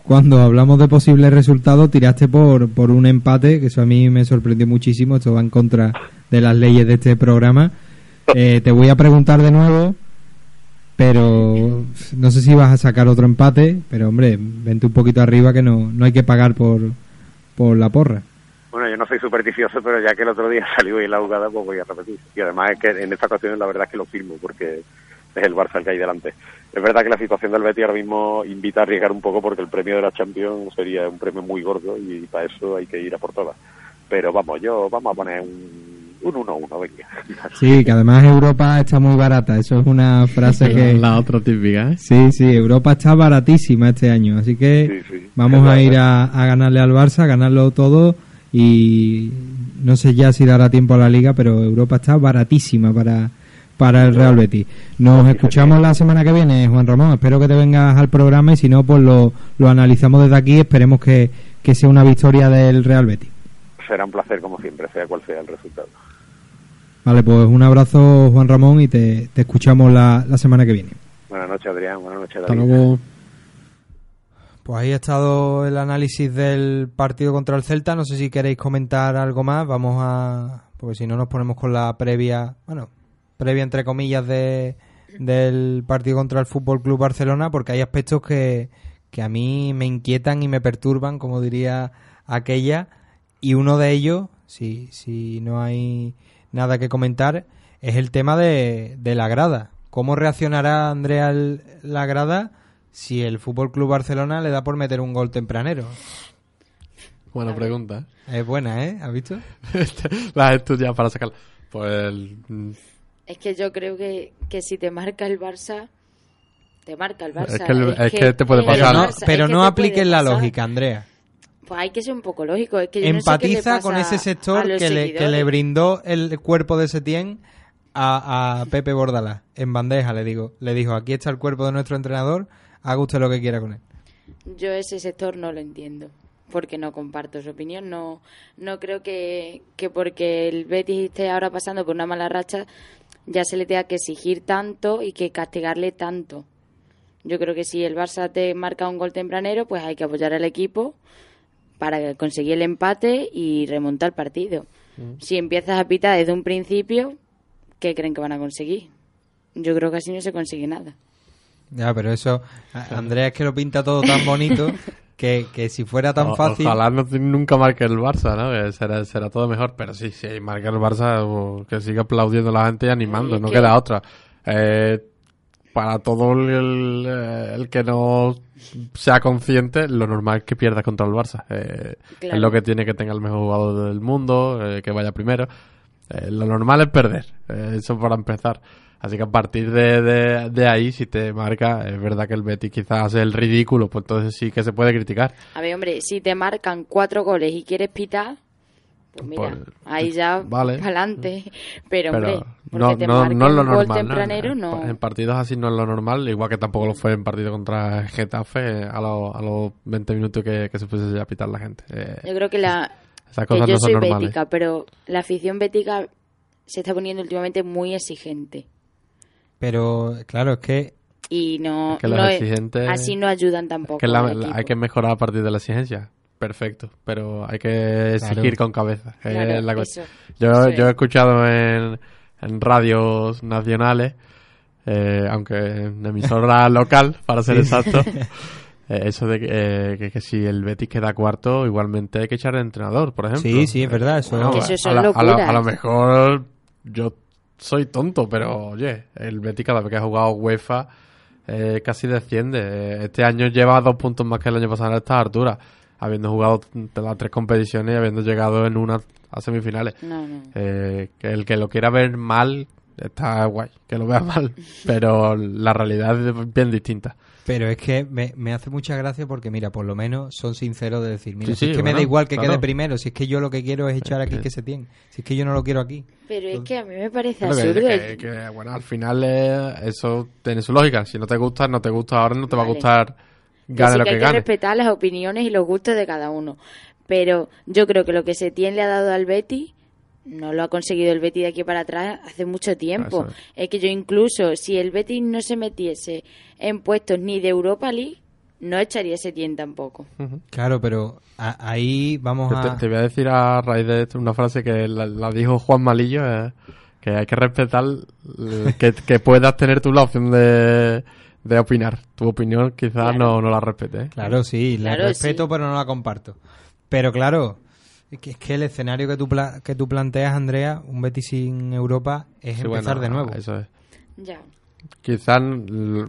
cuando 0.03 0.41
hablamos 0.41 0.79
de 0.79 0.87
posibles 0.87 1.33
resultados, 1.33 1.91
tiraste 1.91 2.27
por, 2.27 2.69
por 2.69 2.91
un 2.91 3.05
empate, 3.05 3.59
que 3.59 3.67
eso 3.67 3.81
a 3.81 3.85
mí 3.85 4.09
me 4.09 4.23
sorprendió 4.25 4.67
muchísimo, 4.67 5.17
esto 5.17 5.33
va 5.33 5.41
en 5.41 5.49
contra 5.49 5.91
de 6.29 6.41
las 6.41 6.55
leyes 6.55 6.87
de 6.87 6.93
este 6.95 7.15
programa. 7.15 7.71
Eh, 8.33 8.59
te 8.59 8.71
voy 8.71 8.89
a 8.89 8.95
preguntar 8.95 9.39
de 9.39 9.51
nuevo, 9.51 9.93
pero 10.95 11.85
no 12.17 12.31
sé 12.31 12.41
si 12.41 12.55
vas 12.55 12.71
a 12.71 12.77
sacar 12.77 13.07
otro 13.07 13.25
empate, 13.25 13.79
pero 13.87 14.09
hombre, 14.09 14.35
vente 14.39 14.87
un 14.87 14.93
poquito 14.93 15.21
arriba 15.21 15.53
que 15.53 15.61
no, 15.61 15.91
no 15.93 16.05
hay 16.05 16.11
que 16.11 16.23
pagar 16.23 16.55
por, 16.55 16.81
por 17.55 17.77
la 17.77 17.89
porra. 17.89 18.23
Bueno, 18.71 18.89
yo 18.89 18.97
no 18.97 19.05
soy 19.05 19.19
supersticioso, 19.19 19.81
pero 19.81 20.01
ya 20.01 20.15
que 20.15 20.23
el 20.23 20.29
otro 20.29 20.49
día 20.49 20.65
salió 20.75 20.97
ahí 20.97 21.07
la 21.07 21.19
jugada, 21.19 21.49
pues 21.49 21.65
voy 21.65 21.79
a 21.79 21.83
repetir. 21.83 22.17
Y 22.35 22.41
además 22.41 22.71
es 22.71 22.79
que 22.79 23.03
en 23.03 23.13
esta 23.13 23.27
ocasión 23.27 23.59
la 23.59 23.67
verdad 23.67 23.83
es 23.83 23.91
que 23.91 23.97
lo 23.97 24.05
firmo, 24.05 24.35
porque 24.41 24.81
es 25.35 25.43
el 25.43 25.53
Barça 25.55 25.77
el 25.77 25.83
que 25.83 25.89
hay 25.91 25.97
delante. 25.97 26.33
Es 26.73 26.83
verdad 26.83 27.03
que 27.03 27.09
la 27.09 27.17
situación 27.17 27.51
del 27.51 27.63
Betis 27.63 27.83
ahora 27.85 27.93
mismo 27.95 28.43
invita 28.45 28.81
a 28.81 28.83
arriesgar 28.83 29.11
un 29.11 29.21
poco 29.21 29.41
porque 29.41 29.61
el 29.61 29.67
premio 29.69 29.95
de 29.95 30.01
la 30.01 30.11
Champions 30.11 30.73
sería 30.75 31.07
un 31.07 31.17
premio 31.17 31.41
muy 31.41 31.61
gordo 31.61 31.97
y 31.97 32.27
para 32.31 32.45
eso 32.45 32.75
hay 32.77 32.85
que 32.85 33.01
ir 33.01 33.13
a 33.15 33.17
por 33.17 33.31
todas. 33.33 33.55
Pero 34.09 34.31
vamos, 34.33 34.61
yo 34.61 34.89
vamos 34.89 35.11
a 35.11 35.15
poner 35.15 35.41
un, 35.41 36.15
un 36.21 36.33
1-1, 36.33 36.81
venga. 36.81 37.49
Sí, 37.59 37.83
que 37.83 37.91
además 37.91 38.23
Europa 38.25 38.79
está 38.79 38.99
muy 38.99 39.15
barata, 39.15 39.57
eso 39.57 39.79
es 39.79 39.85
una 39.87 40.27
frase 40.27 40.69
que... 40.73 40.93
La 40.93 41.17
otra 41.17 41.39
típica, 41.39 41.91
¿eh? 41.91 41.97
Sí, 41.97 42.31
sí, 42.31 42.43
Europa 42.53 42.91
está 42.93 43.15
baratísima 43.15 43.89
este 43.89 44.09
año, 44.11 44.37
así 44.37 44.55
que 44.55 45.03
Sí, 45.07 45.13
sí. 45.19 45.27
vamos 45.35 45.65
Es 45.65 45.69
a 45.71 45.81
ir 45.81 45.97
a, 45.97 46.25
a 46.25 46.45
ganarle 46.45 46.79
al 46.81 46.91
Barça, 46.91 47.19
a 47.23 47.27
ganarlo 47.27 47.71
todo 47.71 48.15
y 48.51 49.31
no 49.83 49.95
sé 49.95 50.13
ya 50.15 50.33
si 50.33 50.45
dará 50.45 50.69
tiempo 50.69 50.93
a 50.95 50.97
la 50.97 51.09
liga, 51.09 51.33
pero 51.33 51.63
Europa 51.63 51.97
está 51.97 52.17
baratísima 52.17 52.93
para, 52.93 53.29
para 53.77 54.05
el 54.05 54.15
Real 54.15 54.35
Betis. 54.35 54.65
Nos 54.99 55.27
escuchamos 55.27 55.79
la 55.81 55.93
semana 55.93 56.23
que 56.23 56.31
viene, 56.31 56.67
Juan 56.67 56.87
Ramón, 56.87 57.13
espero 57.13 57.39
que 57.39 57.47
te 57.47 57.55
vengas 57.55 57.97
al 57.97 58.09
programa 58.09 58.53
y 58.53 58.57
si 58.57 58.69
no, 58.69 58.83
pues 58.83 59.01
lo, 59.01 59.33
lo 59.57 59.67
analizamos 59.69 60.21
desde 60.23 60.35
aquí, 60.35 60.59
esperemos 60.59 60.99
que, 60.99 61.29
que 61.61 61.75
sea 61.75 61.89
una 61.89 62.03
victoria 62.03 62.49
del 62.49 62.83
Real 62.83 63.05
Betis. 63.05 63.29
Será 63.87 64.05
un 64.05 64.11
placer, 64.11 64.39
como 64.41 64.57
siempre, 64.59 64.87
sea 64.93 65.05
cual 65.07 65.21
sea 65.25 65.39
el 65.41 65.47
resultado. 65.47 65.87
Vale, 67.03 67.21
pues 67.21 67.45
un 67.45 67.61
abrazo 67.61 68.31
Juan 68.31 68.47
Ramón 68.47 68.81
y 68.81 68.87
te, 68.87 69.29
te 69.33 69.41
escuchamos 69.41 69.91
la, 69.91 70.25
la 70.27 70.37
semana 70.39 70.65
que 70.65 70.73
viene. 70.73 70.89
Buenas 71.29 71.49
noches, 71.49 71.67
Adrián. 71.67 72.01
Buenas 72.01 72.21
noches, 72.21 72.37
Hasta 72.37 72.55
David. 72.55 72.67
luego. 72.67 72.99
Pues 74.63 74.79
ahí 74.81 74.91
ha 74.93 74.95
estado 74.95 75.67
el 75.67 75.77
análisis 75.77 76.33
del 76.33 76.89
partido 76.95 77.31
contra 77.31 77.55
el 77.55 77.61
Celta. 77.61 77.95
No 77.95 78.03
sé 78.05 78.17
si 78.17 78.31
queréis 78.31 78.57
comentar 78.57 79.15
algo 79.15 79.43
más. 79.43 79.67
Vamos 79.67 79.97
a. 79.99 80.63
Porque 80.77 80.95
si 80.95 81.05
no, 81.05 81.15
nos 81.15 81.27
ponemos 81.27 81.55
con 81.55 81.71
la 81.71 81.95
previa. 81.97 82.55
Bueno, 82.65 82.89
previa 83.37 83.63
entre 83.63 83.83
comillas 83.83 84.25
de, 84.27 84.75
del 85.19 85.83
partido 85.87 86.17
contra 86.17 86.39
el 86.39 86.45
Fútbol 86.45 86.81
Club 86.81 86.99
Barcelona. 86.99 87.51
Porque 87.51 87.71
hay 87.73 87.81
aspectos 87.81 88.21
que, 88.21 88.69
que 89.11 89.21
a 89.21 89.29
mí 89.29 89.73
me 89.73 89.85
inquietan 89.85 90.43
y 90.43 90.47
me 90.47 90.61
perturban, 90.61 91.19
como 91.19 91.41
diría 91.41 91.91
aquella. 92.25 92.87
Y 93.41 93.53
uno 93.53 93.77
de 93.77 93.91
ellos, 93.91 94.27
si, 94.47 94.87
si 94.91 95.39
no 95.41 95.61
hay 95.61 96.13
nada 96.51 96.77
que 96.79 96.89
comentar, 96.89 97.45
es 97.81 97.95
el 97.95 98.11
tema 98.11 98.35
de, 98.37 98.95
de 98.99 99.15
la 99.15 99.27
grada. 99.27 99.71
¿Cómo 99.89 100.15
reaccionará 100.15 100.89
Andrea 100.89 101.29
el- 101.29 101.61
la 101.83 102.05
grada 102.05 102.51
si 102.91 103.21
el 103.23 103.39
Fútbol 103.39 103.71
Club 103.71 103.89
Barcelona 103.89 104.41
le 104.41 104.49
da 104.49 104.63
por 104.63 104.75
meter 104.77 104.99
un 105.01 105.13
gol 105.13 105.31
tempranero? 105.31 105.85
Buena 107.33 107.53
pregunta. 107.53 108.05
Es 108.31 108.45
buena, 108.45 108.85
¿eh? 108.85 108.97
¿Has 109.01 109.11
visto? 109.11 109.37
La 110.33 110.49
has 110.49 110.55
estudiado 110.55 110.95
para 110.95 111.09
sacarla. 111.09 111.35
Pues 111.69 112.13
mm, 112.47 112.71
Es 113.27 113.37
que 113.37 113.55
yo 113.55 113.71
creo 113.71 113.97
que, 113.97 114.33
que 114.49 114.61
si 114.61 114.77
te 114.77 114.91
marca 114.91 115.25
el 115.25 115.39
Barça, 115.39 115.87
te 116.85 116.95
marca 116.95 117.25
el 117.25 117.33
Barça. 117.33 117.53
Es 117.55 117.59
que 117.61 117.71
el- 117.71 117.89
es 117.99 118.11
que 118.13 118.33
te 118.33 118.45
puede 118.45 118.63
pasar. 118.63 118.79
Pero 118.79 118.93
no, 118.93 119.09
pero 119.25 119.43
es 119.45 119.47
que 119.49 119.53
no 119.53 119.65
apliques 119.65 120.07
la 120.07 120.21
lógica, 120.21 120.63
Andrea. 120.63 121.05
Pues 121.67 121.79
hay 121.81 121.89
que 121.89 122.03
ser 122.03 122.13
un 122.13 122.21
poco 122.21 122.45
lógico. 122.45 122.79
Es 122.79 122.89
que 122.89 123.01
yo 123.01 123.07
no 123.07 123.13
sé 123.13 123.17
Empatiza 123.31 123.79
con 123.81 123.97
ese 123.97 124.19
sector 124.19 124.67
que 124.77 124.89
le, 124.91 125.13
que 125.13 125.27
le 125.27 125.43
brindó 125.43 126.01
el 126.05 126.39
cuerpo 126.39 126.77
de 126.77 126.87
Setién 126.87 127.39
a, 127.95 128.61
a 128.61 128.65
Pepe 128.67 128.93
Bordalás. 128.93 129.41
En 129.55 129.73
bandeja 129.73 130.13
le 130.13 130.23
digo. 130.23 130.53
Le 130.59 130.75
dijo, 130.75 130.93
aquí 130.93 131.13
está 131.13 131.31
el 131.31 131.39
cuerpo 131.39 131.65
de 131.65 131.71
nuestro 131.71 131.95
entrenador, 131.95 132.47
haga 132.83 133.01
usted 133.01 133.19
lo 133.19 133.31
que 133.31 133.41
quiera 133.41 133.59
con 133.59 133.73
él. 133.73 133.79
Yo 134.57 134.71
ese 134.71 134.99
sector 134.99 135.37
no 135.37 135.51
lo 135.51 135.59
entiendo, 135.59 136.09
porque 136.51 136.77
no 136.77 136.91
comparto 136.91 137.41
su 137.41 137.49
opinión. 137.49 137.89
No, 137.89 138.21
no 138.57 138.79
creo 138.79 139.01
que, 139.01 139.63
que 139.75 139.89
porque 139.89 140.47
el 140.47 140.65
Betis 140.65 141.05
esté 141.05 141.31
ahora 141.31 141.49
pasando 141.49 141.83
por 141.83 141.95
una 141.95 142.05
mala 142.05 142.29
racha, 142.29 142.67
ya 143.27 143.43
se 143.43 143.57
le 143.57 143.65
tenga 143.65 143.85
que 143.85 143.95
exigir 143.95 144.41
tanto 144.41 145.01
y 145.01 145.13
que 145.13 145.31
castigarle 145.31 145.91
tanto. 145.91 146.45
Yo 147.23 147.39
creo 147.39 147.55
que 147.55 147.63
si 147.63 147.83
el 147.83 147.95
Barça 147.95 148.31
te 148.31 148.53
marca 148.53 148.87
un 148.87 148.97
gol 148.97 149.11
tempranero, 149.11 149.65
pues 149.65 149.83
hay 149.83 149.95
que 149.95 150.03
apoyar 150.03 150.33
al 150.33 150.43
equipo 150.43 150.93
para 151.79 152.13
conseguir 152.15 152.53
el 152.53 152.61
empate 152.61 153.29
y 153.31 153.65
remontar 153.65 154.09
el 154.09 154.13
partido. 154.13 154.65
Si 155.19 155.37
empiezas 155.37 155.77
a 155.77 155.87
pitar 155.87 156.17
desde 156.17 156.31
un 156.31 156.43
principio, 156.43 157.17
¿qué 157.79 157.93
creen 157.95 158.13
que 158.13 158.21
van 158.21 158.31
a 158.31 158.37
conseguir? 158.37 158.89
Yo 159.53 159.75
creo 159.75 159.91
que 159.91 159.97
así 159.97 160.11
no 160.13 160.21
se 160.21 160.31
consigue 160.31 160.67
nada. 160.67 160.95
Ya, 161.71 161.93
pero 161.93 162.13
eso, 162.13 162.41
Andrea 162.73 163.27
es 163.27 163.33
que 163.33 163.43
lo 163.43 163.53
pinta 163.53 163.83
todo 163.83 164.01
tan 164.01 164.23
bonito 164.25 164.71
que, 165.15 165.45
que 165.53 165.69
si 165.69 165.85
fuera 165.85 166.13
tan 166.13 166.27
o- 166.31 166.35
fácil... 166.35 166.65
Ojalá 166.67 166.89
no, 166.89 167.03
nunca 167.03 167.57
marque 167.57 167.85
el 167.85 167.97
Barça, 167.97 168.35
¿no? 168.35 168.51
Que 168.51 168.71
será, 168.73 169.03
será 169.05 169.29
todo 169.29 169.47
mejor. 169.47 169.73
Pero 169.77 169.93
sí, 169.93 170.11
sí, 170.11 170.39
marca 170.41 170.69
el 170.69 170.75
Barça, 170.75 171.65
que 171.67 171.79
siga 171.81 172.01
aplaudiendo 172.01 172.51
la 172.51 172.65
gente 172.65 172.87
y 172.87 172.89
animando. 172.89 173.39
no 173.39 173.47
que- 173.47 173.53
queda 173.55 173.77
otra. 173.77 174.01
Eh, 174.45 174.99
para 175.73 175.99
todo 175.99 176.31
el, 176.33 176.49
el, 176.49 177.05
el 177.61 177.69
que 177.69 177.83
no 177.83 178.35
sea 178.93 179.19
consciente, 179.19 179.87
lo 179.89 180.07
normal 180.07 180.37
es 180.39 180.43
que 180.45 180.55
pierda 180.55 180.81
contra 180.83 181.05
el 181.05 181.11
Barça. 181.13 181.43
Eh, 181.49 181.95
Claro. 182.19 182.35
Es 182.35 182.41
lo 182.41 182.51
que 182.51 182.61
tiene 182.61 182.85
que 182.85 182.93
tenga 182.93 183.13
el 183.13 183.19
mejor 183.21 183.39
jugador 183.39 183.87
del 183.89 183.99
mundo, 183.99 184.59
eh, 184.63 184.81
que 184.81 184.91
vaya 184.91 185.11
primero. 185.11 185.47
Eh, 186.09 186.29
lo 186.31 186.45
normal 186.45 186.81
es 186.81 186.87
perder, 186.89 187.25
eh, 187.49 187.75
eso 187.77 187.97
para 187.99 188.15
empezar. 188.15 188.61
Así 188.99 189.17
que 189.17 189.23
a 189.23 189.27
partir 189.27 189.71
de, 189.71 190.01
de, 190.01 190.49
de 190.49 190.67
ahí, 190.67 190.91
si 190.91 191.05
te 191.05 191.31
marca, 191.33 191.87
es 191.87 191.99
verdad 191.99 192.27
que 192.27 192.33
el 192.33 192.41
Betis 192.41 192.71
quizás 192.71 193.03
hace 193.07 193.21
el 193.21 193.33
ridículo, 193.33 193.87
pues 193.87 194.03
entonces 194.03 194.35
sí 194.35 194.51
que 194.51 194.63
se 194.63 194.73
puede 194.73 194.93
criticar. 194.93 195.33
A 195.53 195.61
ver, 195.61 195.75
hombre, 195.75 195.99
si 196.01 196.21
te 196.21 196.33
marcan 196.33 196.85
cuatro 196.85 197.23
goles 197.23 197.51
y 197.53 197.63
quieres 197.63 197.89
pitar, 197.89 198.37
pues 199.11 199.27
mira, 199.27 199.49
Pues, 199.49 199.59
ahí 199.85 200.11
ya 200.11 200.41
vale. 200.43 200.73
para 200.79 200.85
adelante. 200.85 201.43
Pero, 201.89 202.13
Pero 202.13 202.17
hombre, 202.17 202.45
porque 202.71 202.77
no, 202.79 202.97
te 202.97 203.07
no, 203.07 203.29
no 203.29 203.47
es 203.47 203.53
lo 203.53 203.61
un 203.61 203.67
normal. 203.67 203.87
¿no? 203.87 203.93
tempranero, 203.95 204.55
no. 204.55 204.83
En 204.83 204.97
partidos 204.97 205.35
así 205.37 205.55
no 205.55 205.67
es 205.67 205.73
lo 205.75 205.85
normal, 205.85 206.27
igual 206.27 206.49
que 206.49 206.57
tampoco 206.57 206.87
lo 206.87 206.95
fue 206.95 207.13
en 207.13 207.23
partido 207.23 207.51
contra 207.51 208.07
Getafe 208.07 208.85
a, 208.85 208.99
los- 209.01 209.35
a 209.35 209.41
los 209.41 209.71
20 209.85 210.15
minutos 210.15 210.43
que, 210.43 210.69
que 210.71 210.79
se 210.79 210.87
pusiese 210.87 211.19
a 211.19 211.25
pitar 211.25 211.47
la 211.49 211.59
gente. 211.59 211.83
Eh, 211.93 212.21
Yo 212.25 212.33
creo 212.33 212.49
que 212.49 212.57
la 212.57 212.91
esas 213.35 213.47
que 213.47 213.53
cosas 213.53 213.67
yo 213.67 213.73
no 213.73 213.79
son 213.79 213.85
soy 213.87 213.93
normales. 213.93 214.19
bética, 214.21 214.45
pero 214.49 214.85
la 215.07 215.19
afición 215.19 215.59
bética 215.59 216.07
se 216.65 216.79
está 216.79 216.93
poniendo 216.93 217.21
últimamente 217.21 217.63
muy 217.63 217.93
exigente. 217.93 218.65
Pero, 219.59 220.15
claro, 220.27 220.53
es 220.53 220.59
que 220.59 220.93
Y 221.27 221.57
no, 221.57 221.93
Es 221.95 221.99
que 222.01 222.07
los 222.07 222.19
no 222.19 222.27
es- 222.27 222.39
exigentes- 222.41 222.87
así 222.87 223.15
no 223.15 223.27
ayudan 223.27 223.67
tampoco. 223.67 223.97
que 223.97 224.07
la- 224.07 224.31
la- 224.33 224.55
hay 224.55 224.63
que 224.63 224.75
mejorar 224.75 225.11
a 225.11 225.15
partir 225.15 225.41
de 225.41 225.49
la 225.49 225.57
exigencia. 225.57 226.11
Perfecto, 226.37 226.91
pero 227.03 227.49
hay 227.49 227.57
que 227.57 228.13
exigir 228.15 228.55
Claro. 228.55 228.57
con 228.57 228.71
cabeza. 228.71 229.15
es 229.23 229.31
Claro, 229.31 229.61
la 229.61 229.71
eso, 229.71 229.73
cuestión. 229.75 230.05
yo, 230.37 230.51
eso 230.51 230.69
yo 230.69 230.83
he 230.83 230.87
es. 230.87 230.89
escuchado 230.89 231.47
en, 231.47 231.99
en 232.41 232.61
radios 232.61 233.41
nacionales, 233.41 234.13
eh, 234.85 235.25
aunque 235.27 235.55
en 235.55 236.05
emisora 236.05 236.69
local, 236.69 237.17
para 237.25 237.41
ser 237.41 237.57
exacto, 237.57 237.99
eso 238.87 239.27
de 239.27 239.39
que, 239.39 239.47
eh, 239.49 239.97
que, 239.97 240.11
que 240.11 240.21
si 240.21 240.45
el 240.45 240.63
Betis 240.63 240.89
queda 240.89 241.13
cuarto, 241.13 241.65
igualmente 241.65 242.19
hay 242.19 242.27
que 242.27 242.35
echar 242.35 242.55
al 242.55 242.61
entrenador, 242.61 243.13
por 243.13 243.25
ejemplo. 243.25 243.41
Sí, 243.49 243.67
sí, 243.67 243.83
es 243.83 243.89
verdad, 243.89 244.19
eso- 244.19 244.35
Bueno, 244.37 244.51
a, 244.89 244.93
la- 244.93 245.01
lo 245.53 245.63
mejor 245.63 246.45
yo 246.83 247.13
soy 247.57 247.85
tonto, 247.87 248.27
pero 248.29 248.67
oye, 248.67 249.05
el 249.15 249.39
Betis 249.39 249.65
cada 249.65 249.81
vez 249.81 249.89
que 249.89 249.97
ha 249.97 250.01
jugado 250.01 250.29
UEFA 250.31 250.87
eh, 251.47 251.81
casi 251.85 252.07
desciende. 252.07 252.59
Eh, 252.61 253.03
Este 253.05 253.23
año 253.23 253.47
lleva 253.47 253.79
dos 253.81 253.95
puntos 253.95 254.25
más 254.25 254.39
que 254.39 254.49
el 254.49 254.55
año 254.57 254.69
pasado 254.69 254.93
a 254.93 254.97
estas 254.97 255.21
alturas, 255.25 255.57
habiendo 255.99 256.29
jugado 256.29 256.61
las 256.95 257.17
tres 257.17 257.31
competiciones 257.31 257.93
y 257.93 257.97
habiendo 257.97 258.21
llegado 258.21 258.65
en 258.65 258.75
una 258.77 258.99
a 259.31 259.41
semifinales. 259.41 259.95
No, 260.03 260.27
no. 260.27 260.41
Eh, 260.55 261.09
que 261.19 261.27
el 261.31 261.45
que 261.45 261.57
lo 261.57 261.69
quiera 261.69 261.89
ver 261.89 262.17
mal 262.17 262.67
está 262.97 263.45
guay, 263.45 263.69
que 263.87 263.97
lo 263.97 264.05
vea 264.07 264.19
mal, 264.35 264.51
pero 264.85 265.35
la 265.35 265.73
realidad 265.73 266.19
es 266.27 266.53
bien 266.53 266.71
distinta. 266.71 267.15
Pero 267.45 267.69
es 267.69 267.77
que 267.77 268.03
me, 268.05 268.33
me 268.35 268.53
hace 268.53 268.71
mucha 268.71 268.95
gracia 268.97 269.27
porque, 269.27 269.51
mira, 269.51 269.69
por 269.71 269.85
lo 269.85 269.93
menos 269.95 270.33
son 270.35 270.55
sinceros 270.55 271.03
de 271.03 271.11
decir, 271.11 271.35
mira, 271.35 271.49
Sí, 271.49 271.55
si 271.55 271.65
sí, 271.65 271.71
es 271.71 271.77
que 271.77 271.83
me 271.83 271.93
da 271.93 272.01
igual 272.01 272.27
que 272.27 272.35
claro. 272.37 272.49
quede 272.53 272.59
primero, 272.59 272.97
si 272.97 273.09
es 273.09 273.13
que 273.13 273.27
yo 273.27 273.39
lo 273.39 273.51
que 273.51 273.63
quiero 273.63 273.87
es 273.87 273.95
echar 273.97 274.19
aquí 274.19 274.37
que- 274.37 274.41
que 274.41 274.49
se 274.49 274.63
tiene, 274.63 274.87
si 275.11 275.21
es 275.21 275.25
que 275.25 275.35
yo 275.35 275.45
no 275.45 275.53
lo 275.53 275.63
quiero 275.63 275.79
aquí. 275.79 276.03
Pero 276.27 276.47
es 276.49 276.61
que 276.61 276.79
a 276.79 276.83
mí 276.83 276.95
me 276.95 277.11
parece 277.11 277.39
que- 277.39 277.45
absurdo. 277.45 277.73
que- 277.87 278.17
que, 278.17 278.49
bueno, 278.49 278.71
al 278.71 278.81
final 278.81 279.21
eh, 279.23 279.73
eso 279.83 280.27
tiene 280.41 280.63
su 280.63 280.73
lógica. 280.73 281.05
Si 281.05 281.19
no 281.19 281.27
te 281.27 281.37
gusta, 281.37 281.67
no 281.67 281.79
te 281.79 281.89
gusta 281.91 282.17
ahora, 282.17 282.33
no 282.33 282.47
te 282.47 282.55
va 282.55 282.63
a 282.63 282.65
gustar, 282.65 283.15
Que 283.67 283.73
gane 283.75 283.91
sí 283.93 283.97
lo 283.99 284.03
que 284.05 284.09
que 284.09 284.15
hay 284.15 284.21
que 284.25 284.31
respetar 284.31 284.75
las 284.75 284.87
opiniones 284.87 285.43
y 285.45 285.51
los 285.51 285.67
gustos 285.67 285.95
de 285.95 286.07
cada 286.07 286.31
uno. 286.31 286.57
Pero 287.05 287.49
yo 287.67 287.85
creo 287.85 288.05
que 288.05 288.11
lo 288.13 288.23
que 288.23 288.33
Setién 288.33 288.75
le 288.75 288.81
ha 288.81 288.87
dado 288.87 289.13
al 289.13 289.27
Betty 289.27 289.74
no 290.25 290.53
lo 290.53 290.63
ha 290.63 290.67
conseguido 290.67 291.11
el 291.11 291.19
Betty 291.19 291.41
de 291.41 291.47
aquí 291.47 291.63
para 291.63 291.81
atrás 291.81 292.19
hace 292.25 292.45
mucho 292.45 292.75
tiempo. 292.77 293.27
Es 293.55 293.69
que 293.69 293.79
yo 293.79 293.87
incluso, 293.87 294.55
si 294.55 294.77
el 294.77 294.91
Betty 294.91 295.21
no 295.21 295.41
se 295.41 295.55
metiese 295.55 296.23
en 296.59 296.79
puestos 296.79 297.19
ni 297.19 297.39
de 297.39 297.49
Europa 297.49 297.91
League, 297.91 298.17
no 298.59 298.79
echaría 298.79 299.17
Setién 299.17 299.55
tampoco. 299.55 300.05
Claro, 300.49 300.79
pero 300.81 301.19
a- 301.37 301.69
ahí 301.69 302.17
vamos 302.17 302.49
Te, 302.61 302.69
a... 302.69 302.77
te 302.77 302.87
voy 302.87 302.97
a 302.97 303.01
decir 303.01 303.27
a 303.27 303.61
raíz 303.61 303.85
de 303.85 304.03
esto 304.03 304.17
una 304.17 304.33
frase 304.33 304.63
que 304.63 304.87
la, 304.87 305.05
la 305.05 305.29
dijo 305.31 305.59
Juan 305.59 305.83
Malillo, 305.83 306.23
eh, 306.25 306.51
Que 307.01 307.11
hay 307.11 307.25
que 307.25 307.35
respetar 307.35 307.83
que, 308.79 308.93
que 308.93 309.19
puedas 309.19 309.55
tener 309.57 309.81
tú 309.81 309.91
la 309.93 310.03
opción 310.03 310.31
de, 310.31 311.03
de 311.43 311.59
opinar. 311.59 311.99
Tu 312.15 312.27
opinión 312.27 312.71
quizás 312.75 313.15
no, 313.15 313.41
no 313.41 313.49
la 313.51 313.59
respete. 313.59 314.03
¿eh? 314.03 314.09
Claro, 314.11 314.43
sí, 314.43 314.77
la 314.77 314.95
Claro, 314.95 315.09
respeto, 315.09 315.43
sí. 315.43 315.49
pero 315.51 315.67
no 315.67 315.75
la 315.75 315.85
comparto. 315.85 316.35
Pero 316.89 317.11
claro, 317.11 317.57
que, 318.19 318.31
es 318.31 318.37
que 318.37 318.55
el 318.55 318.63
escenario 318.63 319.07
que 319.07 319.17
tú, 319.17 319.27
pla- 319.27 319.61
que 319.63 319.75
tú 319.75 319.87
planteas, 319.87 320.33
Andrea, 320.33 320.81
un 320.87 321.01
Betis 321.01 321.27
sin 321.29 321.73
Europa, 321.73 322.27
es 322.41 322.57
Sí, 322.57 322.61
empezar 322.65 322.97
bueno, 322.97 323.01
de 323.01 323.09
nuevo. 323.09 323.31
Eso 323.33 323.57
es. 323.59 323.67
Ya. 324.17 324.39
Quizás. 325.01 325.37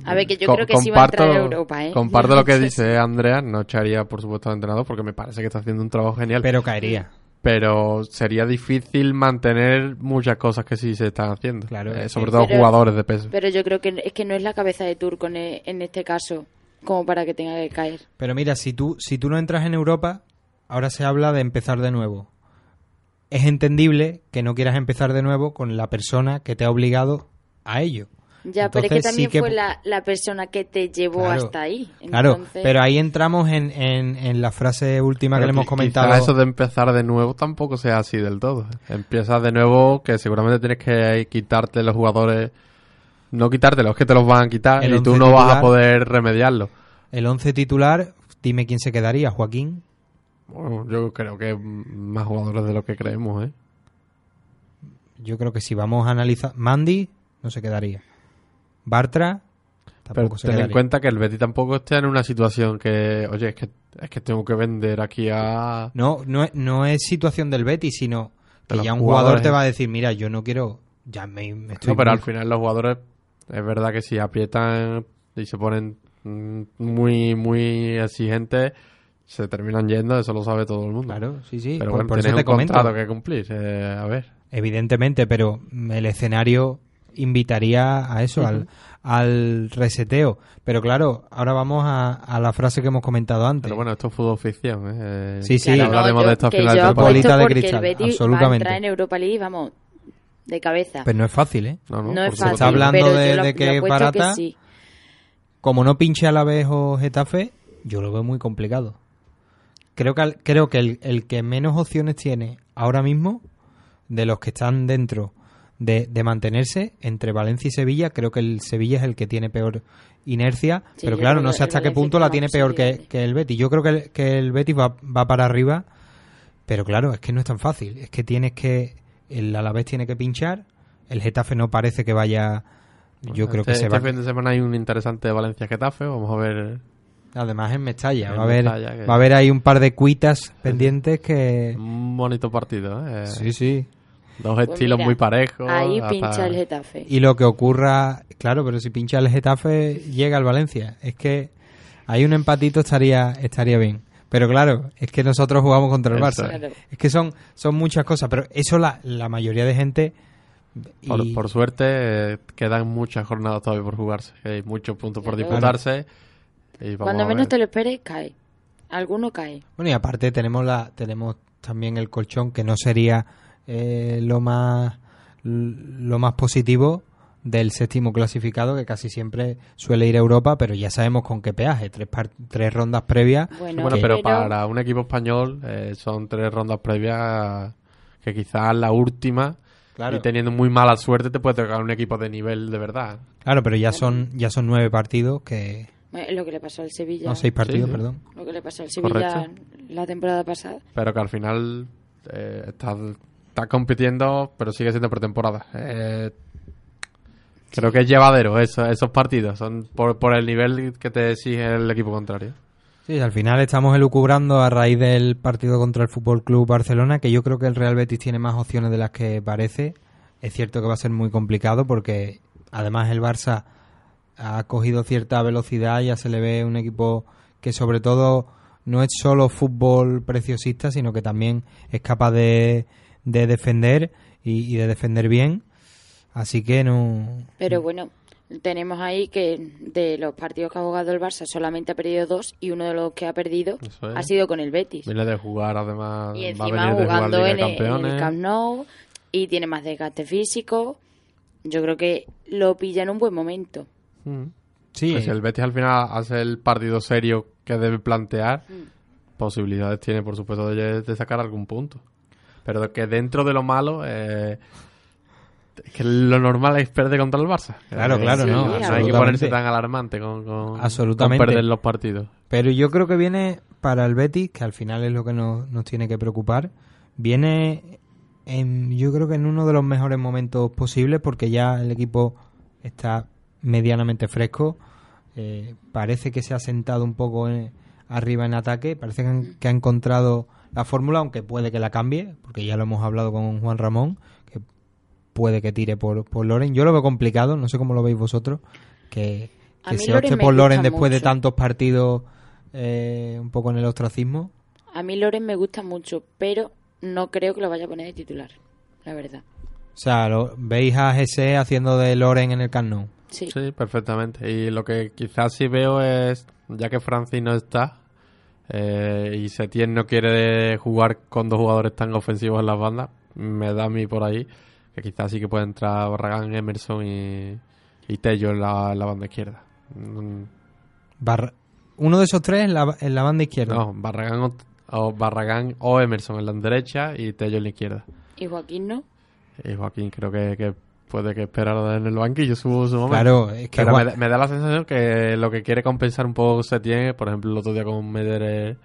A 0.04 0.14
ver, 0.14 0.26
que 0.26 0.36
yo 0.36 0.46
co- 0.48 0.54
creo 0.54 0.66
que 0.66 0.76
sí 0.78 0.90
va 0.90 1.02
a 1.02 1.04
entrar 1.06 1.28
comparto- 1.28 1.32
a 1.40 1.44
Europa, 1.44 1.84
¿eh? 1.84 1.92
Comparto 1.92 2.36
lo 2.36 2.44
que 2.44 2.54
Sí. 2.58 2.64
dice 2.64 2.96
Andrea. 2.98 3.40
No 3.40 3.62
echaría, 3.62 4.04
por 4.04 4.20
supuesto, 4.20 4.48
al 4.50 4.56
entrenador 4.56 4.84
porque 4.86 5.02
me 5.02 5.12
parece 5.12 5.40
que 5.40 5.46
está 5.46 5.60
haciendo 5.60 5.82
un 5.82 5.90
trabajo 5.90 6.16
genial. 6.16 6.42
Pero 6.42 6.62
caería. 6.62 7.08
Pero 7.42 8.02
sería 8.04 8.44
difícil 8.44 9.14
mantener 9.14 9.96
muchas 9.96 10.36
cosas 10.36 10.64
que 10.64 10.76
sí 10.76 10.94
se 10.94 11.06
están 11.08 11.30
haciendo. 11.30 11.66
Claro. 11.68 11.94
Eh, 11.94 12.08
sobre 12.08 12.30
todo 12.32 12.44
Pero- 12.46 12.58
jugadores 12.58 12.94
de 12.96 13.04
peso. 13.04 13.28
Pero 13.30 13.48
yo 13.48 13.62
creo 13.64 13.80
que 13.80 13.94
es 14.04 14.12
que 14.12 14.24
no 14.24 14.34
es 14.34 14.42
la 14.42 14.52
cabeza 14.52 14.84
de 14.84 14.96
Turco 14.96 15.26
en, 15.28 15.36
e- 15.36 15.62
en 15.64 15.80
este 15.80 16.02
caso 16.04 16.44
como 16.84 17.06
para 17.06 17.24
que 17.24 17.34
tenga 17.34 17.54
que 17.56 17.68
caer. 17.70 18.00
Pero 18.16 18.34
mira, 18.34 18.56
si 18.56 18.72
tú, 18.72 18.96
si 18.98 19.16
tú 19.18 19.30
no 19.30 19.38
entras 19.38 19.64
en 19.64 19.74
Europa, 19.74 20.22
ahora 20.68 20.90
se 20.90 21.05
habla 21.05 21.32
de 21.32 21.40
empezar 21.40 21.80
de 21.80 21.90
nuevo. 21.90 22.30
Es 23.30 23.44
entendible 23.44 24.22
que 24.30 24.43
no 24.43 24.55
quieras 24.55 24.76
empezar 24.76 25.12
de 25.12 25.22
nuevo 25.22 25.52
con 25.52 25.76
la 25.76 25.88
persona 25.90 26.40
que 26.40 26.55
te 26.56 26.64
ha 26.64 26.70
obligado 26.70 27.28
a 27.64 27.82
ello. 27.82 28.06
Ya, 28.44 28.70
pero 28.70 28.84
es 28.86 28.93
que 28.93 29.02
sí 29.02 29.09
también 29.09 29.30
que- 29.30 29.40
fue 29.40 29.51
la, 29.51 29.80
la 29.82 30.05
persona 30.05 30.47
que 30.47 30.64
te 30.64 30.88
llevó 30.90 31.24
Claro, 31.24 31.47
hasta 31.47 31.62
ahí. 31.62 31.90
Claro, 32.06 32.30
Entonces- 32.36 32.62
pero 32.62 32.80
ahí 32.80 32.97
entramos 32.97 33.48
en, 33.48 33.72
en, 33.72 34.16
en 34.16 34.40
la 34.40 34.52
frase 34.52 35.01
última 35.02 35.40
que 35.40 35.47
le 35.47 35.51
hemos 35.51 35.66
comentado. 35.66 36.06
quizá 36.06 36.18
eso 36.18 36.32
de 36.34 36.44
empezar 36.44 36.93
de 36.93 37.02
nuevo 37.02 37.34
tampoco 37.34 37.76
sea 37.76 37.98
así 37.98 38.18
del 38.18 38.38
todo. 38.38 38.66
Empiezas 38.88 39.43
de 39.43 39.51
nuevo 39.51 40.05
que 40.05 40.16
seguramente 40.18 40.60
tienes 40.60 40.78
que 40.78 41.26
quitarte 41.28 41.82
los 41.82 41.97
jugadores. 41.97 42.52
No 43.32 43.51
quitártelos, 43.51 43.90
es 43.90 43.97
que 43.98 44.06
te 44.06 44.14
los 44.14 44.24
van 44.24 44.44
a 44.44 44.48
quitar 44.48 44.84
El 44.84 44.94
y 44.94 45.02
tú 45.02 45.16
no 45.16 45.32
vas 45.32 45.56
a 45.56 45.60
poder 45.60 46.05
remediarlo. 46.09 46.70
El 47.10 47.26
11 47.26 47.52
titular, 47.52 48.14
dime 48.40 48.64
quién 48.66 48.78
se 48.78 48.93
quedaría, 48.93 49.32
Joaquín. 49.32 49.82
Bueno, 50.48 50.86
yo 50.89 51.12
creo 51.12 51.36
que 51.39 51.55
más 51.56 52.27
jugadores 52.27 52.64
de 52.64 52.73
lo 52.74 52.85
que 52.85 52.97
creemos, 52.97 53.44
¿eh? 53.44 53.52
Yo 55.18 55.39
creo 55.39 55.52
que 55.52 55.60
si 55.60 55.74
vamos 55.74 56.06
a 56.06 56.10
analizar. 56.10 56.52
Mandy 56.56 57.09
no 57.43 57.51
se 57.51 57.62
quedaría. 57.62 58.02
Bartra 58.85 59.40
Pero 60.05 60.14
tampoco 60.14 60.39
se 60.39 60.47
ten 60.48 60.52
en 60.52 60.56
quedaría. 60.59 60.73
cuenta 60.73 61.01
que 61.01 61.09
el 61.09 61.18
Betty 61.18 61.39
tampoco 61.39 61.77
está 61.77 61.98
en 61.98 62.06
una 62.06 62.23
situación 62.23 62.78
que, 62.78 63.27
oye, 63.31 63.48
es 63.48 63.55
que, 63.55 63.70
es 64.01 64.10
que 64.10 64.20
tengo 64.20 64.44
que 64.44 64.55
vender 64.55 65.01
aquí 65.01 65.28
a... 65.31 65.90
No, 65.94 66.18
no, 66.27 66.44
es- 66.44 66.55
no 66.55 66.86
es 66.86 67.02
situación 67.02 67.51
del 67.51 67.64
Betis, 67.64 67.97
sino 67.98 68.31
que 68.68 68.82
ya 68.82 68.93
un 68.93 69.01
jugador 69.01 69.40
te 69.40 69.51
va 69.51 69.60
a 69.62 69.64
decir, 69.64 69.89
mira, 69.89 70.12
yo 70.12 70.28
no 70.31 70.44
quiero. 70.44 70.81
Ya 71.06 71.27
me, 71.27 71.55
me 71.55 71.74
estoy. 71.74 71.90
No, 71.93 71.97
pero 71.97 72.10
muy- 72.10 72.18
al 72.18 72.23
final 72.24 72.48
los 72.48 72.59
jugadores, 72.59 72.98
es 73.48 73.64
verdad 73.64 73.93
que 73.93 74.02
si 74.02 74.18
aprietan 74.18 75.06
y 75.35 75.47
se 75.47 75.56
ponen 75.56 75.97
mm, 76.24 76.62
muy, 76.78 77.35
muy 77.35 77.97
exigentes, 77.98 78.73
se 79.27 79.48
terminan 79.48 79.89
yendo, 79.89 80.19
eso 80.19 80.32
lo 80.32 80.43
sabe 80.43 80.65
todo 80.66 80.85
el 80.86 80.93
mundo. 80.93 81.09
Claro, 81.09 81.43
sí, 81.51 81.61
sí. 81.61 81.77
Pero 81.78 81.90
por- 81.90 81.98
bueno, 81.98 82.09
por 82.09 82.19
eso 82.20 82.28
te 82.31 82.35
un 82.36 82.43
comento. 82.44 82.73
contrato 82.73 82.94
que 82.97 83.07
cumplir, 83.07 83.47
eh, 83.51 83.97
a 83.98 84.07
ver. 84.07 84.27
Evidentemente, 84.53 85.27
pero 85.27 85.61
el 85.90 86.07
escenario 86.07 86.78
invitaría 87.15 88.12
a 88.12 88.23
eso, 88.23 88.47
al, 88.47 88.69
al 89.03 89.70
reseteo. 89.70 90.39
Pero 90.65 90.81
claro, 90.82 91.24
ahora 91.31 91.53
vamos 91.53 91.82
a, 91.86 92.12
a 92.12 92.40
la 92.40 92.53
frase 92.53 92.82
que 92.82 92.89
hemos 92.89 93.03
comentado 93.03 93.47
antes. 93.47 93.62
Pero 93.65 93.77
bueno, 93.77 93.93
esto 93.93 94.09
es 94.09 94.15
fútbol 94.15 94.39
ficción, 94.39 94.85
¿eh? 94.89 95.39
Sí, 95.43 95.59
sí. 95.59 95.74
Claro, 95.74 95.86
hablaremos 95.98 96.23
yo- 96.23 96.27
de 96.28 96.32
esto 96.35 96.47
a 96.47 96.51
que 96.51 96.59
final 96.59 96.77
yo 96.77 96.86
de 96.89 96.93
Bolita 96.93 97.36
de 97.36 97.47
cristal, 97.47 97.74
el 97.77 97.81
Betis 97.81 98.01
va 98.01 98.05
a 98.07 98.11
absolutamente. 98.11 98.57
entrar 98.57 98.77
en 98.77 98.85
Europa 98.85 99.19
League, 99.19 99.39
vamos, 99.39 99.73
de 100.47 100.61
cabeza. 100.61 101.03
Pero 101.05 101.19
no 101.19 101.24
es 101.24 101.32
fácil, 101.32 101.66
¿eh? 101.66 101.78
No, 101.89 102.03
no 102.03 102.24
es 102.24 102.31
Se 102.35 102.36
fácil. 102.36 102.53
está 102.55 102.66
hablando 102.69 103.12
de, 103.12 103.36
lo- 103.36 103.43
de 103.43 103.55
que 103.55 103.69
apuesto 103.78 103.89
Barata, 103.89 104.28
que 104.31 104.35
sí. 104.35 104.57
como 105.61 105.82
no 105.85 105.97
pinche 105.98 106.27
a 106.27 106.32
la 106.32 106.44
vez 106.44 106.66
o 106.70 106.97
Getafe, 106.98 107.53
yo 107.85 108.01
lo 108.03 108.12
veo 108.12 108.23
muy 108.24 108.39
complicado. 108.39 108.94
Creo 109.97 110.14
que, 110.14 110.23
al- 110.23 110.36
creo 110.44 110.68
que 110.68 110.78
el, 110.78 110.98
el 111.02 111.27
que 111.27 111.43
menos 111.43 111.77
opciones 111.77 112.14
tiene 112.14 112.59
ahora 112.77 113.02
mismo, 113.02 113.43
de 114.09 114.24
los 114.27 114.39
que 114.39 114.51
están 114.51 114.86
dentro 114.86 115.32
de, 115.81 116.06
de 116.06 116.23
mantenerse, 116.23 116.93
entre 117.01 117.32
Valencia 117.32 117.66
y 117.68 117.70
Sevilla, 117.73 118.10
creo 118.10 118.31
que 118.31 118.39
el 118.40 118.60
Sevilla 118.60 118.98
es 118.98 119.02
el 119.05 119.16
que 119.16 119.27
tiene 119.27 119.51
peor 119.51 119.82
inercia, 120.24 120.82
Sí, 120.97 121.06
pero 121.06 121.18
claro, 121.18 121.40
no 121.40 121.52
sé 121.52 121.62
hasta 121.64 121.81
qué 121.82 121.90
punto 121.90 122.18
la 122.18 122.31
tiene 122.31 122.48
peor 122.48 122.74
que, 122.74 123.06
que 123.09 123.24
el 123.24 123.35
Betis. 123.35 123.56
Yo 123.59 123.68
creo 123.70 123.82
que 123.82 123.89
el, 123.89 124.10
que 124.10 124.39
el 124.39 124.52
Betis 124.52 124.77
va, 124.78 124.97
va 125.05 125.27
para 125.27 125.44
arriba, 125.44 125.85
pero 126.66 126.85
claro, 126.85 127.12
es 127.12 127.20
que 127.20 127.32
no 127.32 127.40
es 127.40 127.47
tan 127.47 127.59
fácil. 127.59 127.98
Es 127.98 128.10
que 128.10 128.23
tienes 128.24 128.52
que, 128.52 128.97
el 129.28 129.55
Alavés 129.56 129.85
tiene 129.86 130.06
que 130.06 130.14
pinchar, 130.16 130.64
el 131.09 131.20
Getafe 131.23 131.55
no 131.56 131.70
parece 131.70 132.05
que 132.05 132.12
vaya... 132.12 132.64
Yo 133.23 133.48
creo 133.48 133.64
que 133.64 133.73
este, 133.73 133.81
se 133.81 133.86
este 133.86 133.98
va... 133.98 134.05
fin 134.05 134.16
de 134.16 134.24
semana 134.24 134.51
hay 134.51 134.60
un 134.60 134.74
interesante 134.74 135.31
Valencia-Getafe, 135.32 136.05
vamos 136.05 136.31
a 136.31 136.36
ver... 136.36 136.81
Además 137.36 137.72
en 137.72 137.82
Mestalla. 137.82 138.28
En 138.30 138.38
Va 138.38 138.40
a 138.40 138.44
haber, 138.44 138.64
Mestalla, 138.64 138.96
que- 138.96 139.04
va 139.06 139.12
a 139.12 139.16
haber 139.16 139.34
ahí 139.34 139.50
un 139.50 139.60
par 139.60 139.78
de 139.78 139.94
cuitas 139.94 140.52
pendientes 140.62 141.20
que... 141.20 141.74
Un 141.78 142.16
bonito 142.16 142.50
partido, 142.50 143.06
¿eh? 143.06 143.26
Sí, 143.26 143.52
sí. 143.52 143.86
Dos 144.38 144.54
Pues 144.54 144.68
estilos 144.70 144.96
mira, 144.98 145.06
muy 145.06 145.14
parejos. 145.14 145.68
Ahí 145.70 145.98
hasta- 145.98 146.08
pincha 146.10 146.46
el 146.46 146.54
Getafe. 146.54 147.04
Y 147.08 147.20
lo 147.20 147.36
que 147.36 147.44
ocurra... 147.44 148.22
Claro, 148.38 148.64
pero 148.64 148.80
si 148.80 148.90
pincha 148.90 149.18
el 149.18 149.28
Getafe, 149.28 149.94
llega 150.12 150.36
al 150.36 150.44
Valencia. 150.44 150.96
Es 151.02 151.14
que 151.14 151.50
hay 152.06 152.24
un 152.24 152.32
empatito 152.32 152.80
estaría 152.80 153.32
estaría 153.32 153.78
bien. 153.78 154.00
Pero 154.28 154.48
claro, 154.48 154.90
es 154.96 155.10
que 155.12 155.22
nosotros 155.22 155.62
jugamos 155.62 155.88
contra 155.90 156.14
el 156.16 156.20
Barça. 156.22 156.44
es. 156.52 156.58
Claro. 156.58 156.68
Es 156.90 156.98
que 156.98 157.10
son, 157.10 157.32
son 157.54 157.74
muchas 157.76 158.04
cosas, 158.04 158.28
pero 158.28 158.44
eso 158.50 158.78
la, 158.78 158.98
la 159.04 159.28
mayoría 159.28 159.64
de 159.64 159.74
gente... 159.74 160.12
y- 161.02 161.06
Por, 161.08 161.32
por 161.34 161.48
suerte, 161.48 161.84
eh, 161.86 162.38
quedan 162.54 162.88
muchas 162.88 163.26
jornadas 163.26 163.62
todavía 163.62 163.84
por 163.84 163.96
jugarse. 163.96 164.32
Hay 164.44 164.62
muchos 164.62 164.96
puntos 164.96 165.22
por 165.24 165.34
Claro. 165.36 165.48
Disputarse. 166.78 166.93
Y 166.93 166.97
vamos 166.97 167.05
Cuando 167.12 167.27
menos 167.27 167.48
te 167.48 167.59
lo 167.59 167.65
esperes, 167.65 168.01
cae. 168.03 168.32
Alguno 168.89 169.31
cae. 169.32 169.62
Bueno, 169.77 169.90
y 169.90 169.93
aparte 169.93 170.31
tenemos 170.32 170.65
la 170.65 170.90
tenemos 170.94 171.36
también 171.61 171.97
el 171.97 172.09
colchón 172.11 172.53
que 172.53 172.62
no 172.65 172.74
sería 172.77 173.27
eh, 173.66 174.20
lo 174.23 174.40
más 174.40 174.98
lo 175.43 176.19
más 176.19 176.32
positivo 176.35 177.03
del 177.43 177.70
séptimo 177.70 178.12
clasificado 178.12 178.74
que 178.74 178.85
casi 178.85 179.09
siempre 179.09 179.57
suele 179.77 180.07
ir 180.09 180.16
a 180.16 180.19
Europa, 180.19 180.59
pero 180.59 180.74
ya 180.74 180.90
sabemos 180.90 181.23
con 181.23 181.40
qué 181.43 181.53
peaje, 181.55 181.90
tres 181.90 182.09
par- 182.09 182.31
tres 182.48 182.73
rondas 182.74 183.03
previas. 183.03 183.48
Bueno, 183.59 183.85
pero 183.85 184.01
pero- 184.01 184.23
para 184.23 184.66
un 184.66 184.78
equipo 184.78 185.01
español 185.03 185.61
eh, 185.65 185.93
son 185.97 186.27
tres 186.28 186.53
rondas 186.53 186.81
previas 186.81 187.73
que 188.23 188.35
quizás 188.35 188.74
la 188.74 188.90
última 188.90 189.57
Claro. 189.94 190.16
y 190.16 190.20
teniendo 190.20 190.51
muy 190.51 190.69
mala 190.69 190.97
suerte 190.97 191.31
te 191.31 191.39
puede 191.40 191.62
tocar 191.62 191.81
un 191.82 191.90
equipo 191.90 192.19
de 192.19 192.28
nivel 192.28 192.70
de 192.70 192.78
verdad. 192.78 193.19
Claro, 193.44 193.62
pero 193.62 193.77
ya 193.77 193.93
son 193.93 194.28
ya 194.35 194.51
son 194.51 194.66
nueve 194.66 194.90
partidos 194.90 195.43
que 195.43 195.89
Lo 196.12 196.44
que 196.44 196.52
le 196.52 196.60
pasó 196.60 196.82
al 196.82 196.90
Sevilla. 196.90 197.28
no 197.28 197.34
seis 197.34 197.52
partidos, 197.52 197.82
Sí, 197.82 197.86
sí. 197.86 197.92
perdón. 197.92 198.20
Lo 198.34 198.44
que 198.44 198.52
le 198.52 198.62
pasó 198.62 198.82
al 198.84 198.90
Sevilla 198.90 199.12
Correcto. 199.44 199.62
la 199.90 200.06
temporada 200.06 200.44
pasada. 200.44 200.78
Pero 200.94 201.12
que 201.12 201.20
al 201.20 201.28
final 201.28 201.86
eh, 202.32 202.64
estás 202.68 202.96
estás 203.48 203.66
compitiendo, 203.68 204.52
pero 204.56 204.70
sigue 204.72 204.90
siendo 204.90 205.08
pretemporada. 205.10 205.66
Eh, 205.74 206.30
creo 207.70 207.92
que 207.92 208.00
es 208.00 208.08
llevadero 208.08 208.58
eso, 208.58 208.86
esos 208.86 209.10
partidos, 209.10 209.58
son 209.58 209.88
por, 209.94 210.18
por 210.18 210.36
el 210.36 210.46
nivel 210.46 210.94
que 210.98 211.10
te 211.10 211.30
exige 211.32 211.64
el 211.74 211.90
equipo 211.90 212.10
contrario. 212.10 212.52
Sí, 213.06 213.18
al 213.20 213.32
final 213.32 213.60
estamos 213.60 213.94
elucubrando 213.94 214.60
a 214.60 214.68
raíz 214.70 214.98
del 214.98 215.36
partido 215.36 215.78
contra 215.78 216.02
el 216.02 216.08
Fútbol 216.08 216.42
Club 216.42 216.66
Barcelona, 216.66 217.18
que 217.20 217.30
yo 217.30 217.42
creo 217.42 217.58
que 217.58 217.66
el 217.66 217.74
Real 217.76 217.94
Betis 217.94 218.18
tiene 218.18 218.38
más 218.38 218.54
opciones 218.56 218.90
de 218.90 218.98
las 218.98 219.10
que 219.10 219.40
parece. 219.40 219.94
Es 220.40 220.52
cierto 220.52 220.80
que 220.80 220.88
va 220.88 220.94
a 220.94 220.98
ser 220.98 221.12
muy 221.12 221.30
complicado 221.30 221.86
porque 221.86 222.40
además 222.72 223.10
el 223.10 223.20
Barça 223.20 223.64
ha 224.36 224.62
cogido 224.64 225.02
cierta 225.04 225.42
velocidad, 225.42 226.00
ya 226.00 226.16
se 226.16 226.28
le 226.28 226.40
ve 226.40 226.64
un 226.64 226.76
equipo 226.76 227.24
que 227.60 227.72
sobre 227.72 228.00
todo 228.00 228.46
no 228.84 229.02
es 229.02 229.08
solo 229.20 229.48
fútbol 229.48 230.22
preciosista, 230.22 230.90
sino 230.90 231.12
que 231.12 231.22
también 231.22 231.64
es 231.90 232.00
capaz 232.00 232.30
de, 232.30 232.86
de 233.24 233.46
defender 233.46 234.12
y, 234.44 234.72
y 234.72 234.76
de 234.76 234.86
defender 234.86 235.28
bien. 235.28 235.62
Así 236.32 236.62
que 236.62 236.84
no. 236.84 237.26
Pero 237.58 237.80
bueno, 237.82 238.10
tenemos 238.62 239.00
ahí 239.00 239.28
que 239.28 239.72
de 239.80 240.18
los 240.18 240.34
partidos 240.34 240.70
que 240.70 240.78
ha 240.78 240.82
jugado 240.82 241.10
el 241.12 241.20
Barça 241.20 241.46
solamente 241.46 241.92
ha 241.92 241.94
perdido 241.94 242.26
dos 242.26 242.54
y 242.60 242.70
uno 242.70 242.84
de 242.84 242.94
los 242.94 243.12
que 243.14 243.26
ha 243.26 243.32
perdido 243.32 243.78
es. 243.82 243.98
ha 244.02 244.22
sido 244.22 244.46
con 244.46 244.60
el 244.60 244.70
Betis. 244.70 245.06
Viene 245.06 245.24
de 245.24 245.36
jugar 245.36 245.76
además, 245.76 246.36
Y 246.36 246.42
va 246.42 246.66
a 246.66 246.68
encima 246.68 246.86
de 246.86 246.92
jugar 246.92 247.06
jugando 247.06 247.38
Liga 247.38 247.50
en 247.50 247.56
de 247.56 247.62
el, 247.62 247.68
en 247.70 247.76
Campeones. 247.76 248.12
el 248.12 248.18
Camp 248.20 248.38
Nou 248.38 248.86
y 249.32 249.46
tiene 249.48 249.66
más 249.66 249.82
desgaste 249.82 250.24
físico. 250.24 250.98
Yo 251.64 251.82
creo 251.82 251.96
que 251.96 252.26
lo 252.46 252.76
pilla 252.76 253.02
en 253.02 253.10
un 253.10 253.18
buen 253.18 253.34
momento. 253.34 253.86
Mm. 254.27 254.44
Sí, 254.93 255.12
Pues 255.12 255.24
si 255.24 255.31
el 255.31 255.40
Betis 255.40 255.62
al 255.65 255.73
final 255.73 256.09
hace 256.11 256.40
el 256.40 256.59
partido 256.59 257.01
serio 257.01 257.47
que 257.65 257.77
debe 257.78 257.98
plantear, 257.98 258.65
Mm. 258.69 259.36
posibilidades 259.39 260.01
tiene, 260.01 260.23
por 260.23 260.36
supuesto, 260.36 260.69
de, 260.70 261.03
de 261.03 261.16
sacar 261.16 261.40
algún 261.40 261.66
punto. 261.66 262.01
Pero 262.65 262.93
que 262.93 263.07
dentro 263.07 263.44
de 263.44 263.53
lo 263.53 263.62
malo, 263.62 264.03
eh, 264.05 264.59
que 265.94 266.03
lo 266.05 266.39
normal 266.40 266.78
es 266.78 266.89
perder 266.89 267.20
contra 267.20 267.40
el 267.40 267.47
Barça. 267.47 267.77
Claro, 267.90 268.16
Eh, 268.16 268.20
claro, 268.20 268.44
Sí, 268.44 268.51
no. 268.51 268.74
hay 268.74 269.05
que 269.07 269.12
ponerse 269.12 269.48
tan 269.48 269.66
alarmante 269.66 270.19
con, 270.19 270.44
con, 270.44 270.81
Absolutamente. 270.81 271.39
con 271.39 271.47
perder 271.47 271.65
los 271.65 271.81
partidos. 271.81 272.28
Pero 272.48 272.70
yo 272.70 272.90
creo 272.90 273.07
que 273.07 273.16
viene 273.16 273.61
para 273.82 274.07
el 274.07 274.15
Betis, 274.15 274.51
que 274.51 274.65
al 274.65 274.73
final 274.73 275.05
es 275.05 275.12
lo 275.12 275.23
que 275.24 275.32
nos, 275.35 275.70
nos 275.70 275.85
tiene 275.85 276.09
que 276.09 276.16
preocupar, 276.19 276.70
viene 277.19 277.98
en, 278.47 278.97
yo 278.97 279.12
creo 279.12 279.28
que 279.28 279.35
en 279.35 279.44
uno 279.47 279.66
de 279.66 279.74
los 279.74 279.85
mejores 279.85 280.19
momentos 280.19 280.70
posibles 280.73 281.20
porque 281.20 281.51
ya 281.51 281.81
el 281.81 281.90
equipo 281.90 282.35
está 282.82 283.27
medianamente 283.66 284.28
fresco. 284.28 284.78
Eh, 285.34 285.74
parece 285.93 286.30
que 286.32 286.43
se 286.43 286.55
ha 286.55 286.59
sentado 286.59 287.05
un 287.05 287.14
poco 287.14 287.48
en- 287.48 287.72
arriba 288.09 288.47
en 288.47 288.55
ataque. 288.55 288.97
Parece 288.97 289.22
que, 289.22 289.28
han- 289.28 289.55
que 289.59 289.68
ha 289.68 289.70
encontrado 289.70 290.47
la 290.72 290.84
fórmula, 290.84 291.18
aunque 291.18 291.43
puede 291.43 291.70
que 291.72 291.78
la 291.78 291.90
cambie, 291.90 292.34
porque 292.43 292.64
ya 292.64 292.76
lo 292.76 292.84
hemos 292.84 293.02
hablado 293.02 293.32
con 293.32 293.60
Juan 293.60 293.78
Ramón, 293.78 294.18
que 294.51 294.60
puede 295.32 295.60
que 295.60 295.72
tire 295.72 295.97
por, 295.97 296.24
por 296.24 296.47
Loren. 296.47 296.74
Yo 296.74 296.84
lo 296.84 296.93
veo 296.93 297.02
complicado, 297.02 297.56
no 297.56 297.68
sé 297.68 297.76
cómo 297.78 297.93
lo 297.94 298.02
veis 298.02 298.16
vosotros, 298.16 298.60
que, 299.10 299.51
se 299.98 300.14
opte 300.14 300.36
por 300.36 300.55
Loren 300.55 300.82
después 300.82 301.10
de 301.12 301.20
tantos 301.20 301.55
partidos 301.55 302.22
eh, 302.72 303.38
un 303.40 303.51
poco 303.51 303.70
en 303.70 303.78
el 303.78 303.84
ostracismo. 303.84 304.51
A 304.94 305.02
mí 305.02 305.16
Loren 305.16 305.44
me 305.44 305.56
gusta 305.56 305.82
mucho, 305.82 306.22
pero 306.38 306.72
no 307.02 307.30
creo 307.30 307.55
que 307.55 307.60
lo 307.60 307.68
vaya 307.68 307.84
a 307.84 307.88
poner 307.88 308.06
de 308.06 308.12
titular, 308.12 308.51
la 309.05 309.14
verdad. 309.14 309.43
O 309.94 309.98
sea, 309.98 310.28
lo, 310.28 310.55
veis 310.59 310.94
a 310.97 311.12
GC 311.14 311.56
haciendo 311.56 311.97
de 311.98 312.16
Loren 312.16 312.52
en 312.52 312.60
el 312.60 312.70
Camp 312.70 312.88
Nou. 312.90 313.09
Sí. 313.28 313.48
perfectamente. 313.73 314.51
Y 314.51 314.70
lo 314.70 314.85
que 314.85 315.12
quizás 315.15 315.55
sí 315.55 315.69
veo 315.69 316.01
es, 316.01 316.47
ya 316.69 316.89
que 316.89 317.01
Francis 317.01 317.43
no 317.43 317.55
está 317.55 317.98
eh, 318.69 319.36
y 319.36 319.48
Setién 319.48 319.94
no 319.94 320.07
quiere 320.07 320.77
jugar 320.78 321.19
con 321.28 321.48
dos 321.48 321.59
jugadores 321.59 321.94
tan 321.94 322.15
ofensivos 322.15 322.61
en 322.61 322.66
las 322.66 322.78
bandas, 322.78 323.11
me 323.35 323.73
da 323.73 323.85
a 323.85 323.90
mí 323.90 324.07
por 324.07 324.24
ahí 324.24 324.47
que 324.97 325.03
quizás 325.03 325.31
sí 325.31 325.39
que 325.39 325.48
puede 325.48 325.65
entrar 325.65 326.09
Barragán, 326.11 326.55
Emerson 326.55 327.07
y, 327.07 327.59
y 328.09 328.16
Tello 328.16 328.51
en 328.51 328.61
la, 328.61 328.93
en 328.93 328.98
la 328.98 329.05
banda 329.05 329.27
izquierda. 329.27 329.62
Mm, 329.94 330.43
uno 331.98 332.19
de 332.19 332.24
esos 332.24 332.40
tres 332.40 332.65
en 332.65 332.73
la, 332.73 332.97
en 333.01 333.15
la 333.15 333.23
banda 333.23 333.43
izquierda. 333.43 333.74
No, 333.74 333.93
Barragán 333.94 334.40
o, 334.40 334.57
o 334.90 335.12
Barragán 335.12 335.77
o 335.81 336.01
Emerson 336.01 336.39
en 336.39 336.47
la 336.47 336.53
derecha 336.55 337.12
y 337.15 337.35
Tello 337.35 337.59
en 337.59 337.62
la 337.65 337.69
izquierda. 337.69 338.05
¿Y 338.39 338.47
Joaquín 338.47 338.86
no? 338.89 339.05
Y 339.65 339.74
Joaquín 339.74 340.09
creo 340.09 340.31
que, 340.31 340.57
que 340.57 340.74
puede 341.08 341.34
que 341.34 341.42
esperar 341.44 341.96
en 341.96 342.06
el 342.06 342.14
banquillo 342.16 342.54
su, 342.56 342.68
su 342.88 342.96
momento. 342.96 343.08
Claro, 343.10 343.50
es 343.50 343.68
que 343.68 343.82
Pero 343.84 343.96
me, 343.96 344.04
da- 344.04 344.16
me 344.16 344.28
da 344.28 344.38
la 344.38 344.48
sensación 344.48 344.84
que 344.84 345.36
lo 345.36 345.50
que 345.50 345.62
quiere 345.62 345.82
compensar 345.82 346.26
un 346.26 346.34
poco 346.34 346.62
Setién, 346.62 347.14
por 347.14 347.28
ejemplo, 347.28 347.50
el 347.52 347.58
otro 347.58 347.72
día 347.72 347.84
con 347.84 348.10
Medere 348.10 348.76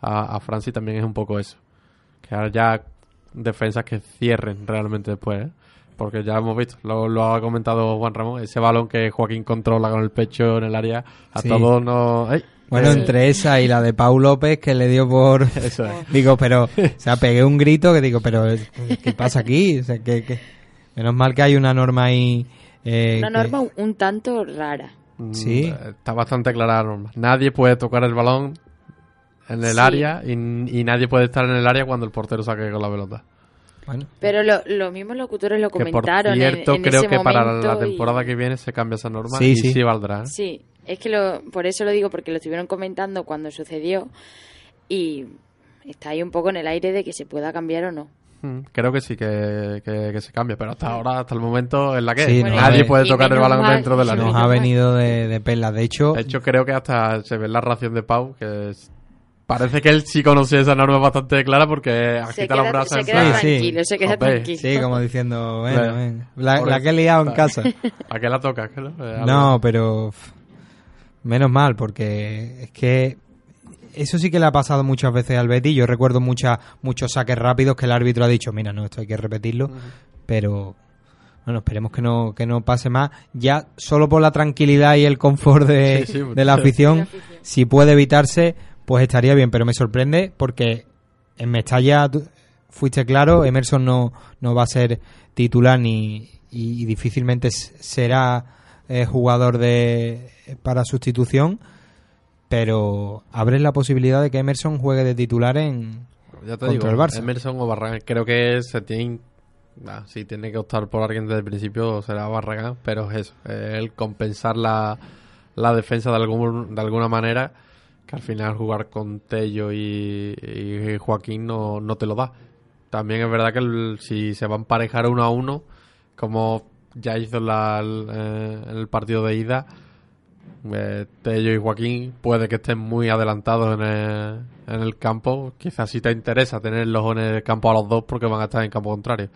a, 0.00 0.36
a 0.36 0.40
Francis 0.40 0.72
también 0.72 0.98
es 0.98 1.04
un 1.04 1.14
poco 1.14 1.38
eso. 1.38 1.56
Que 2.20 2.34
ahora 2.34 2.50
ya 2.50 2.82
defensas 3.32 3.84
que 3.84 4.00
cierren 4.00 4.66
realmente 4.66 5.10
después, 5.12 5.46
¿eh? 5.46 5.50
Porque 5.96 6.24
ya 6.24 6.38
hemos 6.38 6.56
visto, 6.56 6.76
lo, 6.82 7.08
lo 7.08 7.24
ha 7.34 7.40
comentado 7.42 7.98
Juan 7.98 8.14
Ramón, 8.14 8.42
ese 8.42 8.58
balón 8.58 8.88
que 8.88 9.10
Joaquín 9.10 9.44
controla 9.44 9.90
con 9.90 10.02
el 10.02 10.10
pecho 10.10 10.56
en 10.58 10.64
el 10.64 10.74
área, 10.74 11.04
a 11.32 11.40
Sí. 11.42 11.48
todos 11.48 11.82
nos... 11.82 12.30
¡ay! 12.30 12.42
Bueno, 12.70 12.88
Eh, 12.88 12.92
entre 12.92 13.28
esa 13.28 13.60
y 13.60 13.68
la 13.68 13.82
de 13.82 13.92
Pau 13.92 14.18
López 14.18 14.58
que 14.60 14.74
le 14.74 14.88
dio 14.88 15.06
por... 15.08 15.42
Eso 15.56 15.84
es. 15.84 16.08
Digo, 16.12 16.36
pero... 16.38 16.64
O 16.64 16.68
sea, 16.96 17.16
pegué 17.20 17.44
un 17.44 17.58
grito 17.58 17.92
que 17.92 18.00
digo, 18.00 18.20
pero 18.20 18.44
¿qué 19.02 19.12
pasa 19.12 19.40
aquí? 19.40 19.80
O 19.80 19.84
sea, 19.84 19.98
que- 19.98 20.38
Menos 21.00 21.14
mal 21.14 21.34
que 21.34 21.40
hay 21.42 21.56
una 21.56 21.72
norma 21.72 22.04
ahí... 22.04 22.44
eh, 22.84 23.16
Una 23.18 23.28
que- 23.28 23.32
norma 23.32 23.60
un, 23.60 23.70
un 23.76 23.94
tanto 23.94 24.44
rara. 24.44 24.90
Mm, 25.16 25.32
Sí. 25.32 25.72
Está 25.88 26.12
bastante 26.12 26.52
clara 26.52 26.76
la 26.76 26.82
norma. 26.84 27.10
Nadie 27.16 27.52
puede 27.52 27.76
tocar 27.76 28.04
el 28.04 28.12
balón 28.12 28.52
en 29.48 29.64
el 29.64 29.72
Sí. 29.72 29.78
área 29.78 30.22
y, 30.24 30.32
y 30.32 30.84
nadie 30.84 31.08
puede 31.08 31.24
estar 31.24 31.44
en 31.46 31.52
el 31.56 31.66
área 31.66 31.86
cuando 31.86 32.04
el 32.04 32.12
portero 32.12 32.42
saque 32.42 32.70
con 32.70 32.82
la 32.82 32.90
pelota. 32.90 33.24
Bueno, 33.86 34.06
Pero 34.20 34.42
lo- 34.42 34.60
los 34.66 34.92
mismos 34.92 35.16
locutores 35.16 35.58
lo 35.58 35.68
Que 35.70 35.78
por 35.84 35.90
comentaron 35.90 36.34
en- 36.34 36.38
cierto, 36.38 36.74
en, 36.74 36.82
creo 36.82 37.00
ese 37.00 37.08
que 37.08 37.18
para 37.20 37.44
la 37.44 37.52
momento 37.54 37.86
y- 37.86 37.88
temporada 37.88 38.24
que 38.26 38.34
viene 38.36 38.56
se 38.58 38.72
cambia 38.74 38.96
esa 38.96 39.08
norma 39.08 39.38
Sí, 39.38 39.52
y 39.52 39.56
sí. 39.56 39.72
sí, 39.72 39.82
valdrá. 39.82 40.20
¿eh? 40.24 40.26
Sí, 40.26 40.60
es 40.86 40.98
que 40.98 41.08
lo, 41.08 41.40
por 41.50 41.66
eso 41.66 41.84
lo 41.86 41.90
digo, 41.92 42.10
porque 42.10 42.30
lo 42.30 42.36
estuvieron 42.36 42.66
comentando 42.66 43.24
cuando 43.24 43.50
sucedió 43.50 44.08
y 44.88 45.24
está 45.86 46.10
ahí 46.10 46.22
un 46.22 46.30
poco 46.30 46.50
en 46.50 46.58
el 46.58 46.66
aire 46.66 46.92
de 46.92 47.02
que 47.04 47.12
se 47.14 47.24
pueda 47.26 47.52
cambiar 47.52 47.84
o 47.84 47.90
no. 47.92 48.08
Creo 48.72 48.90
que 48.92 49.00
sí, 49.00 49.16
que, 49.16 49.82
que- 49.84 50.10
que 50.12 50.20
se 50.20 50.32
cambia, 50.32 50.56
pero 50.56 50.70
hasta 50.70 50.88
ahora, 50.88 51.20
hasta 51.20 51.34
el 51.34 51.40
momento, 51.40 51.96
es 51.96 52.02
la 52.02 52.14
que 52.14 52.24
Sí. 52.24 52.40
Bueno, 52.40 52.56
Nadie 52.56 52.84
puede 52.84 53.04
y 53.04 53.08
tocar 53.08 53.30
el 53.32 53.38
balón 53.38 53.60
mal, 53.60 53.74
dentro 53.74 53.96
de 53.96 54.04
la 54.04 54.16
nos 54.16 54.26
ha 54.34 54.38
normal. 54.40 54.48
venido 54.50 54.94
de, 54.94 55.28
de 55.28 55.40
perlas. 55.40 55.74
De 55.74 55.82
hecho, 55.82 56.12
De 56.14 56.22
hecho, 56.22 56.40
creo 56.40 56.64
que 56.64 56.72
hasta 56.72 57.22
se 57.22 57.36
ve 57.36 57.46
en 57.46 57.52
la 57.52 57.60
ración 57.60 57.92
de 57.94 58.02
Pau 58.02 58.34
que 58.38 58.70
es- 58.70 58.90
parece 59.46 59.80
que 59.82 59.88
él 59.88 60.02
sí 60.06 60.22
conocía 60.22 60.60
esa 60.60 60.74
norma 60.76 60.98
bastante 60.98 61.42
clara 61.44 61.66
porque 61.66 61.90
Se 61.90 62.18
agita 62.20 62.54
queda, 62.54 62.70
brazos 62.70 62.88
se 62.92 63.00
en 63.00 63.06
queda 63.06 63.20
plan, 63.20 63.34
Sí, 63.34 63.40
sí. 63.40 63.46
tranquilo, 63.56 63.80
se 63.84 63.98
queda 63.98 64.16
tranquilo. 64.16 64.58
sí, 64.58 64.78
como 64.80 64.98
diciendo, 65.00 65.60
bueno, 65.62 65.78
Bueno, 65.80 65.94
venga, 65.96 66.28
la, 66.36 66.60
la 66.60 66.80
que 66.80 66.88
he 66.90 66.92
liado 66.92 67.26
en 67.26 67.32
casa. 67.32 67.62
¿A 68.10 68.18
qué 68.20 68.28
la 68.28 68.38
tocas? 68.40 68.70
¿Qué 68.74 68.80
no? 68.80 69.56
Eh, 69.56 69.58
pero 69.60 70.12
menos 71.24 71.50
mal, 71.50 71.74
porque 71.76 72.62
es 72.62 72.70
que 72.70 73.18
eso 74.02 74.18
sí 74.18 74.30
que 74.30 74.38
le 74.38 74.46
ha 74.46 74.52
pasado 74.52 74.84
muchas 74.84 75.12
veces 75.12 75.38
al 75.38 75.48
Betty. 75.48 75.74
Yo 75.74 75.86
recuerdo 75.86 76.20
muchas 76.20 76.58
muchos 76.82 77.12
saques 77.12 77.36
rápidos 77.36 77.76
que 77.76 77.86
el 77.86 77.92
árbitro 77.92 78.24
ha 78.24 78.28
dicho, 78.28 78.52
mira, 78.52 78.72
no, 78.72 78.84
esto 78.84 79.00
hay 79.00 79.06
que 79.06 79.16
repetirlo, 79.16 79.70
pero 80.26 80.76
bueno, 81.44 81.58
esperemos 81.60 81.90
que 81.92 82.02
no, 82.02 82.34
que 82.34 82.46
no 82.46 82.62
pase 82.62 82.90
más. 82.90 83.10
Ya 83.32 83.68
solo 83.76 84.08
por 84.08 84.22
la 84.22 84.30
tranquilidad 84.30 84.96
y 84.96 85.04
el 85.04 85.18
confort 85.18 85.66
de, 85.66 86.04
Sí, 86.06 86.12
sí, 86.12 86.18
de 86.34 86.44
la 86.44 86.54
afición, 86.54 86.98
De 86.98 87.04
la 87.04 87.08
afición. 87.08 87.40
si 87.42 87.64
puede 87.64 87.92
evitarse, 87.92 88.54
pues 88.84 89.02
estaría 89.02 89.34
bien, 89.34 89.50
pero 89.50 89.64
me 89.64 89.74
sorprende 89.74 90.32
porque 90.36 90.86
en 91.38 91.50
Mestalla 91.50 92.10
fuiste 92.68 93.04
claro, 93.04 93.44
Emerson 93.44 93.84
no, 93.84 94.12
no 94.40 94.54
va 94.54 94.62
a 94.62 94.66
ser 94.66 95.00
titular 95.34 95.78
ni 95.78 96.40
y, 96.50 96.84
difícilmente 96.84 97.50
será 97.50 98.44
eh, 98.88 99.06
jugador 99.06 99.58
de 99.58 100.30
para 100.62 100.84
sustitución, 100.84 101.60
pero 102.50 103.22
abres 103.30 103.60
la 103.62 103.72
posibilidad 103.72 104.20
de 104.20 104.30
que 104.32 104.38
Emerson 104.38 104.78
juegue 104.78 105.04
de 105.04 105.14
titular 105.14 105.56
en 105.56 106.06
Ya 106.44 106.56
te 106.56 106.66
contra 106.66 106.68
digo, 106.72 106.88
el 106.88 106.96
Barça. 106.96 107.18
Emerson 107.20 107.56
o 107.60 107.66
Barragán. 107.68 108.00
Creo 108.04 108.24
que 108.24 108.60
se 108.62 108.80
tiene. 108.80 109.20
ah, 109.86 110.02
si 110.06 110.24
tiene 110.24 110.50
que 110.50 110.58
optar 110.58 110.88
por 110.88 111.02
alguien 111.04 111.26
desde 111.26 111.38
el 111.38 111.44
principio 111.44 112.02
será 112.02 112.26
Barragán, 112.26 112.76
pero 112.82 113.08
es 113.12 113.18
eso. 113.18 113.34
el 113.48 113.92
compensar 113.92 114.56
la, 114.56 114.98
la 115.54 115.72
defensa 115.74 116.10
de, 116.10 116.16
algún, 116.16 116.74
de 116.74 116.80
alguna 116.80 117.06
manera, 117.06 117.52
que 118.04 118.16
al 118.16 118.22
final 118.22 118.56
jugar 118.56 118.88
con 118.90 119.20
Tello 119.20 119.70
y, 119.70 120.34
y 120.42 120.98
Joaquín 120.98 121.46
no, 121.46 121.80
no 121.80 121.94
te 121.94 122.06
lo 122.06 122.16
da. 122.16 122.32
También 122.90 123.20
es 123.22 123.30
verdad 123.30 123.52
que 123.52 123.60
el- 123.60 123.98
si 124.00 124.34
se 124.34 124.48
va 124.48 124.56
a 124.56 124.58
emparejar 124.58 125.06
uno 125.06 125.22
a 125.22 125.30
uno, 125.30 125.62
como 126.16 126.66
ya 126.96 127.16
hizo 127.16 127.38
la, 127.38 127.78
el, 127.78 128.08
eh, 128.12 128.62
en 128.70 128.76
el 128.76 128.88
partido 128.88 129.24
de 129.24 129.36
ida, 129.36 129.66
eh, 130.72 131.06
Tello 131.22 131.52
y 131.52 131.56
Joaquín 131.58 132.12
puede 132.20 132.48
que 132.48 132.56
estén 132.56 132.78
muy 132.78 133.08
adelantados 133.08 133.78
en 133.78 133.86
el, 133.86 134.40
en 134.66 134.80
el 134.82 134.96
campo. 134.98 135.52
Quizás 135.58 135.90
si 135.90 136.00
te 136.00 136.10
interesa 136.10 136.60
tenerlos 136.60 137.12
en 137.12 137.18
el 137.18 137.42
campo 137.42 137.70
a 137.70 137.74
los 137.74 137.88
dos 137.88 138.04
porque 138.04 138.26
van 138.26 138.40
a 138.40 138.44
estar 138.44 138.62
en 138.64 138.70
campo 138.70 138.90
contrario. 138.90 139.28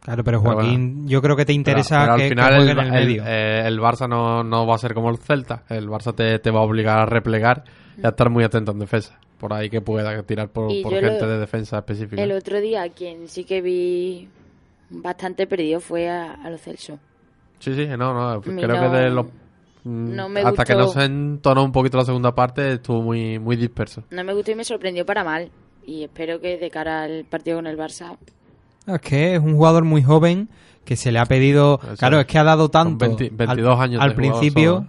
Claro, 0.00 0.22
pero 0.22 0.42
Pero 0.42 0.52
Joaquín, 0.54 1.08
yo 1.08 1.22
creo 1.22 1.34
que 1.34 1.46
te 1.46 1.54
interesa 1.54 2.00
Pero- 2.04 2.16
pero 2.16 2.16
que, 2.16 2.22
al 2.24 2.28
que 2.28 2.34
final 2.34 2.54
el, 2.54 2.68
en 2.68 2.78
el 2.78 2.84
el- 2.86 2.92
medio. 3.06 3.22
eh, 3.26 3.62
el 3.66 3.78
Barça 3.80 4.06
no, 4.08 4.44
no 4.44 4.66
va 4.66 4.74
a 4.74 4.78
ser 4.78 4.92
como 4.94 5.08
el 5.10 5.16
Celta. 5.18 5.62
El 5.70 5.88
Barça 5.88 6.14
te, 6.14 6.38
te 6.40 6.50
va 6.50 6.60
a 6.60 6.62
obligar 6.64 6.98
a 6.98 7.06
replegar 7.06 7.64
y 7.96 8.04
a 8.04 8.10
estar 8.10 8.28
muy 8.28 8.44
atento 8.44 8.72
en 8.72 8.80
defensa. 8.80 9.18
Por 9.38 9.52
ahí 9.54 9.70
que 9.70 9.80
pueda 9.80 10.22
tirar 10.24 10.48
por, 10.48 10.70
gente 10.70 11.00
lo- 11.20 11.28
de 11.28 11.38
defensa 11.38 11.78
específica. 11.78 12.22
El 12.22 12.32
otro 12.32 12.60
día, 12.60 12.86
quien 12.90 13.28
sí 13.28 13.44
que 13.44 13.62
vi 13.62 14.28
bastante 14.90 15.46
perdido 15.46 15.80
fue 15.80 16.08
a, 16.10 16.32
a 16.34 16.50
los 16.50 16.60
Celso. 16.60 16.98
Sí, 17.58 17.74
sí, 17.74 17.86
no, 17.86 17.96
no. 18.12 18.40
Creo 18.42 18.68
no- 18.68 18.90
que 18.90 18.96
de 18.98 19.10
los. 19.10 19.26
Mm, 19.84 20.14
no 20.14 20.28
me 20.28 20.40
hasta 20.40 20.64
que 20.64 20.74
no 20.74 20.88
se 20.88 21.04
entonó 21.04 21.64
un 21.64 21.72
poquito 21.72 21.98
la 21.98 22.04
segunda 22.04 22.34
parte, 22.34 22.74
estuvo 22.74 23.02
muy, 23.02 23.38
muy 23.38 23.56
disperso. 23.56 24.02
No 24.10 24.24
me 24.24 24.34
gustó 24.34 24.50
y 24.50 24.54
me 24.54 24.64
sorprendió 24.64 25.06
para 25.06 25.24
mal. 25.24 25.50
Y 25.86 26.04
espero 26.04 26.40
que 26.40 26.58
de 26.58 26.70
cara 26.70 27.04
al 27.04 27.24
partido 27.24 27.58
con 27.58 27.66
el 27.66 27.76
Barça. 27.76 28.16
Es 28.86 29.00
que 29.00 29.34
es 29.34 29.40
un 29.40 29.54
jugador 29.54 29.84
muy 29.84 30.02
joven 30.02 30.48
que 30.84 30.96
se 30.96 31.12
le 31.12 31.18
ha 31.18 31.26
pedido. 31.26 31.80
Eso 31.82 31.96
claro, 31.96 32.20
es. 32.20 32.26
que 32.26 32.38
ha 32.38 32.44
dado 32.44 32.68
tanto 32.70 33.06
20 33.06 33.30
22 33.32 33.74
al, 33.74 33.80
años 33.80 34.02
al 34.02 34.14
principio 34.14 34.88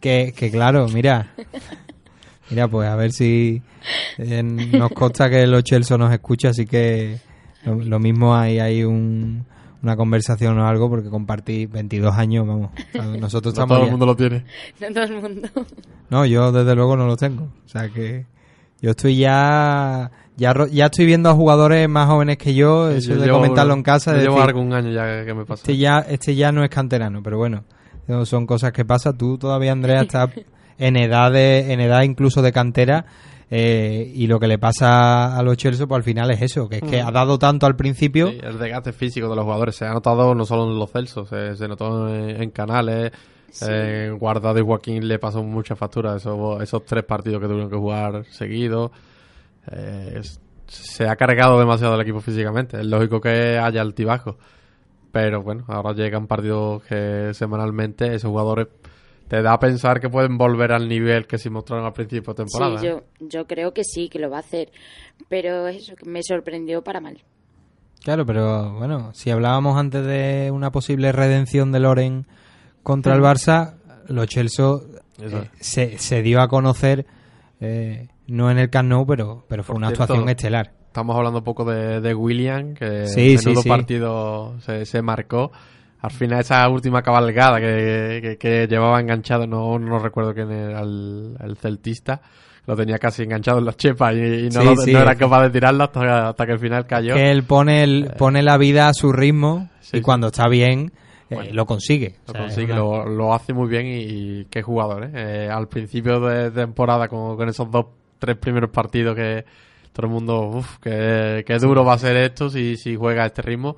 que, 0.00 0.32
que, 0.36 0.50
claro, 0.50 0.88
mira. 0.88 1.34
Mira, 2.50 2.66
pues 2.66 2.88
a 2.88 2.96
ver 2.96 3.12
si 3.12 3.60
eh, 4.16 4.42
nos 4.42 4.90
consta 4.92 5.28
que 5.28 5.46
los 5.46 5.62
Chelsea 5.64 5.98
nos 5.98 6.10
escucha, 6.10 6.48
así 6.48 6.64
que 6.64 7.18
lo, 7.62 7.74
lo 7.74 7.98
mismo 7.98 8.34
hay, 8.34 8.58
hay 8.58 8.84
un, 8.84 9.44
una 9.82 9.96
conversación 9.96 10.58
o 10.58 10.66
algo, 10.66 10.88
porque 10.90 11.08
compartí 11.08 11.66
22 11.66 12.16
años, 12.16 12.46
vamos. 12.46 12.70
Nosotros 13.20 13.54
No 13.56 13.62
estamos 13.62 13.68
todo 13.68 13.78
el 13.80 13.84
ya- 13.86 13.90
mundo 13.90 14.06
lo 14.06 14.16
tiene. 14.16 14.44
No 14.80 14.88
todo 14.92 15.04
el 15.04 15.20
mundo. 15.22 15.48
No, 16.10 16.26
yo 16.26 16.52
desde 16.52 16.74
luego 16.74 16.96
no 16.96 17.06
los 17.06 17.18
tengo. 17.18 17.44
O 17.64 17.68
sea 17.68 17.88
que 17.88 18.26
yo 18.80 18.90
estoy 18.90 19.16
ya 19.16 20.10
ya 20.36 20.54
ya 20.70 20.86
estoy 20.86 21.04
viendo 21.06 21.30
a 21.30 21.34
jugadores 21.34 21.88
más 21.88 22.06
jóvenes 22.08 22.38
que 22.38 22.54
yo, 22.54 22.90
eso 22.90 23.10
Yo 23.14 23.20
de 23.20 23.26
llevo- 23.26 23.38
comentarlo 23.38 23.74
en 23.74 23.82
casa. 23.82 24.12
de 24.12 24.22
llevo 24.22 24.36
decir, 24.36 24.48
algún 24.50 24.72
año 24.72 24.90
ya 24.92 25.24
que 25.24 25.34
me 25.34 25.44
pasa. 25.44 25.62
este 25.62 25.76
ya 25.76 25.98
este 26.00 26.34
ya 26.36 26.52
no 26.52 26.62
es 26.64 26.70
canterano, 26.70 27.22
pero 27.22 27.38
bueno, 27.38 27.64
no 28.06 28.24
son 28.24 28.46
cosas 28.46 28.72
que 28.72 28.84
pasan. 28.84 29.18
Tú 29.18 29.36
todavía, 29.38 29.72
Andrea, 29.72 30.02
estás 30.02 30.30
en 30.78 30.96
edad 30.96 31.32
de 31.32 31.72
en 31.72 31.80
edad 31.80 32.02
incluso 32.02 32.40
de 32.42 32.52
cantera. 32.52 33.04
Eh, 33.50 34.10
y 34.14 34.26
lo 34.26 34.38
que 34.38 34.46
le 34.48 34.58
pasa 34.58 35.36
a 35.36 35.42
los 35.42 35.56
Chelsea, 35.56 35.86
pues 35.86 35.96
al 35.98 36.02
final 36.04 36.30
es 36.30 36.42
eso, 36.42 36.68
que 36.68 36.76
es 36.76 36.82
que 36.82 37.02
Mm. 37.02 37.06
ha 37.06 37.10
dado 37.12 37.38
tanto 37.38 37.66
al 37.66 37.76
principio. 37.76 38.28
Sí, 38.28 38.38
el 38.42 38.58
desgaste 38.58 38.92
físico 38.92 39.28
de 39.28 39.36
los 39.36 39.44
jugadores 39.44 39.74
se 39.76 39.86
ha 39.86 39.92
notado 39.92 40.34
no 40.34 40.44
solo 40.44 40.70
en 40.70 40.78
los 40.78 40.90
Celsos, 40.90 41.28
se, 41.28 41.56
se 41.56 41.66
notó 41.68 42.08
en, 42.14 42.42
en 42.42 42.50
Canales, 42.50 43.12
en 43.62 44.18
Guardado 44.18 44.58
y 44.58 44.62
Joaquín 44.62 45.08
le 45.08 45.18
pasó 45.18 45.42
mucha 45.42 45.74
factura 45.74 46.16
esos, 46.16 46.62
esos 46.62 46.84
tres 46.84 47.04
partidos 47.04 47.40
que 47.40 47.46
tuvieron 47.48 47.70
que 47.70 47.76
jugar 47.76 48.24
seguidos. 48.30 48.90
Eh, 49.70 50.20
se 50.66 51.08
ha 51.08 51.16
cargado 51.16 51.58
demasiado 51.58 51.94
el 51.94 52.02
equipo 52.02 52.20
físicamente. 52.20 52.78
Es 52.78 52.86
lógico 52.86 53.20
que 53.22 53.58
haya 53.58 53.80
altibajo. 53.80 54.36
Pero 55.10 55.42
bueno, 55.42 55.64
ahora 55.68 55.94
llegan 55.94 56.26
partidos 56.26 56.82
que 56.84 57.30
semanalmente 57.32 58.14
esos 58.14 58.28
jugadores 58.28 58.66
te 59.28 59.42
da 59.42 59.52
a 59.52 59.58
pensar 59.58 60.00
que 60.00 60.08
pueden 60.08 60.38
volver 60.38 60.72
al 60.72 60.88
nivel 60.88 61.26
que 61.26 61.38
se 61.38 61.50
mostraron 61.50 61.84
al 61.86 61.92
principio 61.92 62.32
de 62.32 62.44
temporada. 62.44 62.78
Sí, 62.78 62.86
¿eh? 62.86 62.90
yo, 63.20 63.26
yo 63.28 63.46
creo 63.46 63.72
que 63.72 63.84
sí, 63.84 64.08
que 64.08 64.18
lo 64.18 64.30
va 64.30 64.38
a 64.38 64.40
hacer. 64.40 64.70
Pero 65.28 65.68
eso 65.68 65.94
que 65.96 66.08
me 66.08 66.22
sorprendió 66.22 66.82
para 66.82 67.00
mal. 67.00 67.18
Claro, 68.02 68.24
pero 68.24 68.72
bueno, 68.78 69.12
si 69.12 69.30
hablábamos 69.30 69.76
antes 69.76 70.04
de 70.06 70.50
una 70.52 70.70
posible 70.70 71.12
redención 71.12 71.72
de 71.72 71.80
Loren 71.80 72.26
contra 72.82 73.14
el 73.14 73.20
Barça, 73.20 73.74
lo 74.06 74.24
Chelsea 74.24 74.64
eh, 75.20 75.50
se, 75.60 75.98
se 75.98 76.22
dio 76.22 76.40
a 76.40 76.48
conocer, 76.48 77.06
eh, 77.60 78.08
no 78.28 78.50
en 78.50 78.58
el 78.58 78.70
Camp 78.70 78.88
Nou, 78.88 79.04
pero, 79.04 79.44
pero 79.48 79.62
fue 79.64 79.74
Por 79.74 79.78
una 79.78 79.88
cierto, 79.88 80.04
actuación 80.04 80.28
estelar. 80.28 80.72
Estamos 80.86 81.16
hablando 81.16 81.40
un 81.40 81.44
poco 81.44 81.64
de, 81.64 82.00
de 82.00 82.14
William, 82.14 82.74
que 82.74 83.06
Sí, 83.06 83.32
en 83.32 83.38
sí, 83.38 83.46
menudo 83.48 83.62
sí. 83.62 83.68
partido 83.68 84.60
se, 84.60 84.86
se 84.86 85.02
marcó. 85.02 85.50
Al 86.00 86.10
final 86.12 86.40
esa 86.40 86.68
última 86.68 87.02
cabalgada 87.02 87.58
que, 87.60 88.20
que- 88.22 88.36
que 88.38 88.66
llevaba 88.68 89.00
enganchado, 89.00 89.46
no, 89.46 89.78
no 89.78 89.98
recuerdo 89.98 90.32
quién 90.34 90.50
era 90.50 90.80
el, 90.80 91.36
el 91.42 91.56
celtista, 91.56 92.20
lo 92.66 92.76
tenía 92.76 92.98
casi 92.98 93.22
enganchado 93.24 93.58
en 93.58 93.64
las 93.64 93.76
chepas 93.76 94.14
y, 94.14 94.18
y 94.18 94.48
no, 94.50 94.60
Sí, 94.60 94.66
lo- 94.66 94.76
sí. 94.76 94.92
no 94.92 95.00
era 95.00 95.14
capaz 95.16 95.42
de 95.44 95.50
tirarlo 95.50 95.84
hasta, 95.84 96.28
hasta 96.28 96.46
que 96.46 96.52
al 96.52 96.58
final 96.60 96.86
cayó. 96.86 97.14
Que 97.14 97.30
él 97.30 97.42
pone, 97.42 97.82
el, 97.82 98.12
pone 98.16 98.42
la 98.42 98.56
vida 98.58 98.88
a 98.88 98.94
su 98.94 99.12
ritmo 99.12 99.68
Eh, 99.72 99.76
sí, 99.80 99.96
y 99.96 100.00
cuando 100.00 100.28
está 100.28 100.46
bien 100.48 100.92
eh, 101.30 101.50
lo 101.52 101.66
consigue. 101.66 102.16
Lo 102.26 102.32
O 102.32 102.32
sea, 102.32 102.40
es 102.46 102.54
consigue, 102.54 102.72
una- 102.74 102.80
lo, 102.80 103.06
lo 103.06 103.34
hace 103.34 103.52
muy 103.52 103.68
bien 103.68 103.86
y, 103.86 103.98
y 104.40 104.44
qué 104.50 104.62
jugador, 104.62 105.04
¿eh? 105.04 105.10
Eh, 105.46 105.48
Al 105.50 105.66
principio 105.68 106.20
de 106.20 106.50
temporada, 106.52 107.08
con, 107.08 107.36
con 107.36 107.48
esos 107.48 107.68
dos, 107.70 107.86
tres 108.20 108.36
primeros 108.36 108.70
partidos 108.70 109.16
que 109.16 109.44
todo 109.92 110.06
el 110.06 110.12
mundo, 110.12 110.42
uff, 110.58 110.78
qué, 110.78 111.42
qué 111.44 111.58
duro 111.58 111.84
va 111.84 111.94
a 111.94 111.98
ser 111.98 112.16
esto 112.18 112.48
si, 112.50 112.76
si 112.76 112.94
juega 112.94 113.24
a 113.24 113.26
este 113.26 113.42
ritmo. 113.42 113.76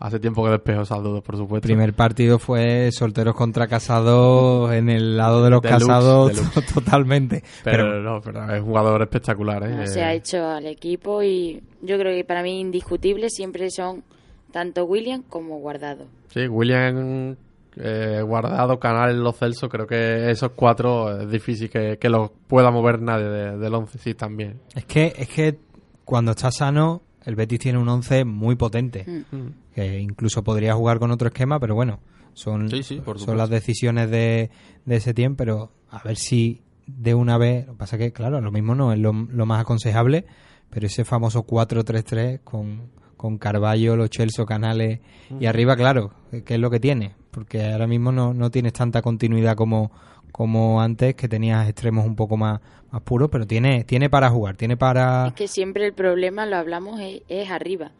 Hace 0.00 0.18
tiempo 0.18 0.42
que 0.42 0.50
despejo 0.50 0.80
esas 0.82 1.02
dudas, 1.02 1.22
por 1.22 1.36
supuesto. 1.36 1.66
primer 1.66 1.92
partido 1.92 2.38
fue 2.38 2.90
solteros 2.90 3.34
contra 3.34 3.68
casados 3.68 4.72
en 4.72 4.88
el 4.88 5.16
lado 5.16 5.44
de 5.44 5.50
los 5.50 5.60
Deluxe, 5.60 5.86
casados 5.86 6.34
deluxe. 6.34 6.62
totalmente. 6.74 7.44
Pero, 7.62 7.84
Pero, 7.84 8.02
no, 8.02 8.20
pero 8.22 8.44
es 8.54 8.60
un 8.60 8.66
jugador 8.66 9.02
espectacular, 9.02 9.62
¿eh? 9.64 9.86
Se 9.86 10.02
ha 10.02 10.14
hecho 10.14 10.46
al 10.48 10.66
equipo 10.66 11.22
y 11.22 11.62
yo 11.82 11.98
creo 11.98 12.14
que 12.16 12.24
para 12.24 12.42
mí 12.42 12.60
indiscutibles 12.60 13.34
siempre 13.34 13.70
son 13.70 14.02
tanto 14.50 14.84
William 14.86 15.22
como 15.28 15.58
Guardado. 15.58 16.06
Sí, 16.32 16.48
William, 16.48 17.36
eh, 17.76 18.22
Guardado, 18.24 18.80
Canal, 18.80 19.22
Los 19.22 19.36
Celso, 19.36 19.68
creo 19.68 19.86
que 19.86 20.30
esos 20.30 20.52
cuatro 20.56 21.20
es 21.20 21.30
difícil 21.30 21.68
que, 21.68 21.98
que 21.98 22.08
los 22.08 22.30
pueda 22.48 22.70
mover 22.70 23.02
nadie 23.02 23.26
de- 23.28 23.58
del 23.58 23.74
once, 23.74 23.98
sí, 23.98 24.14
también. 24.14 24.60
es 24.74 24.84
que 24.86 25.12
es 25.16 25.28
que 25.28 25.58
cuando 26.06 26.30
está 26.32 26.50
sano 26.50 27.02
el 27.24 27.36
Betis 27.36 27.58
tiene 27.60 27.78
un 27.78 27.88
11 27.88 28.24
muy 28.24 28.56
potente. 28.56 29.04
Mm. 29.30 29.74
que 29.74 30.00
incluso 30.00 30.42
podría 30.42 30.74
jugar 30.74 30.98
con 30.98 31.10
otro 31.10 31.28
esquema, 31.28 31.58
pero 31.60 31.74
bueno, 31.74 32.00
son, 32.34 32.68
Sí, 32.70 32.82
sí, 32.82 32.96
por 33.04 33.18
son 33.18 33.36
las 33.36 33.50
decisiones 33.50 34.10
de, 34.10 34.50
de 34.84 34.96
ese 34.96 35.14
tiempo, 35.14 35.38
pero 35.38 35.72
a 35.90 36.02
ver 36.02 36.16
si 36.16 36.62
de 36.86 37.14
una 37.14 37.38
vez, 37.38 37.66
lo 37.66 37.72
que 37.74 37.78
pasa 37.78 37.98
que, 37.98 38.12
claro, 38.12 38.40
lo 38.40 38.50
mismo 38.50 38.74
no 38.74 38.92
es 38.92 38.98
lo, 38.98 39.12
lo 39.12 39.46
más 39.46 39.60
aconsejable, 39.60 40.26
pero 40.70 40.86
ese 40.86 41.04
famoso 41.04 41.44
4-3-3 41.46 42.40
con, 42.42 42.82
con 43.16 43.38
Carballo, 43.38 43.96
los 43.96 44.10
Chelsea, 44.10 44.44
Canales 44.44 45.00
y 45.30 45.44
Mm. 45.44 45.48
arriba, 45.48 45.76
claro, 45.76 46.12
¿qué 46.44 46.54
es 46.54 46.60
lo 46.60 46.70
que 46.70 46.80
tiene? 46.80 47.14
Porque 47.30 47.64
ahora 47.72 47.86
mismo 47.86 48.10
no, 48.12 48.34
no 48.34 48.50
tienes 48.50 48.72
tanta 48.72 49.02
continuidad 49.02 49.54
como, 49.54 49.92
como 50.32 50.80
antes, 50.80 51.14
que 51.14 51.28
tenías 51.28 51.68
extremos 51.68 52.06
un 52.06 52.16
poco 52.16 52.36
más, 52.36 52.60
más 52.90 53.02
puros, 53.02 53.28
pero 53.30 53.46
tiene, 53.46 53.84
tiene 53.84 54.08
para 54.10 54.30
jugar, 54.30 54.56
tiene 54.56 54.76
para... 54.76 55.28
Es 55.28 55.34
que 55.34 55.48
siempre 55.48 55.86
el 55.86 55.92
problema, 55.92 56.46
lo 56.46 56.56
hablamos, 56.56 57.00
es, 57.00 57.22
es 57.28 57.50
arriba. 57.50 57.90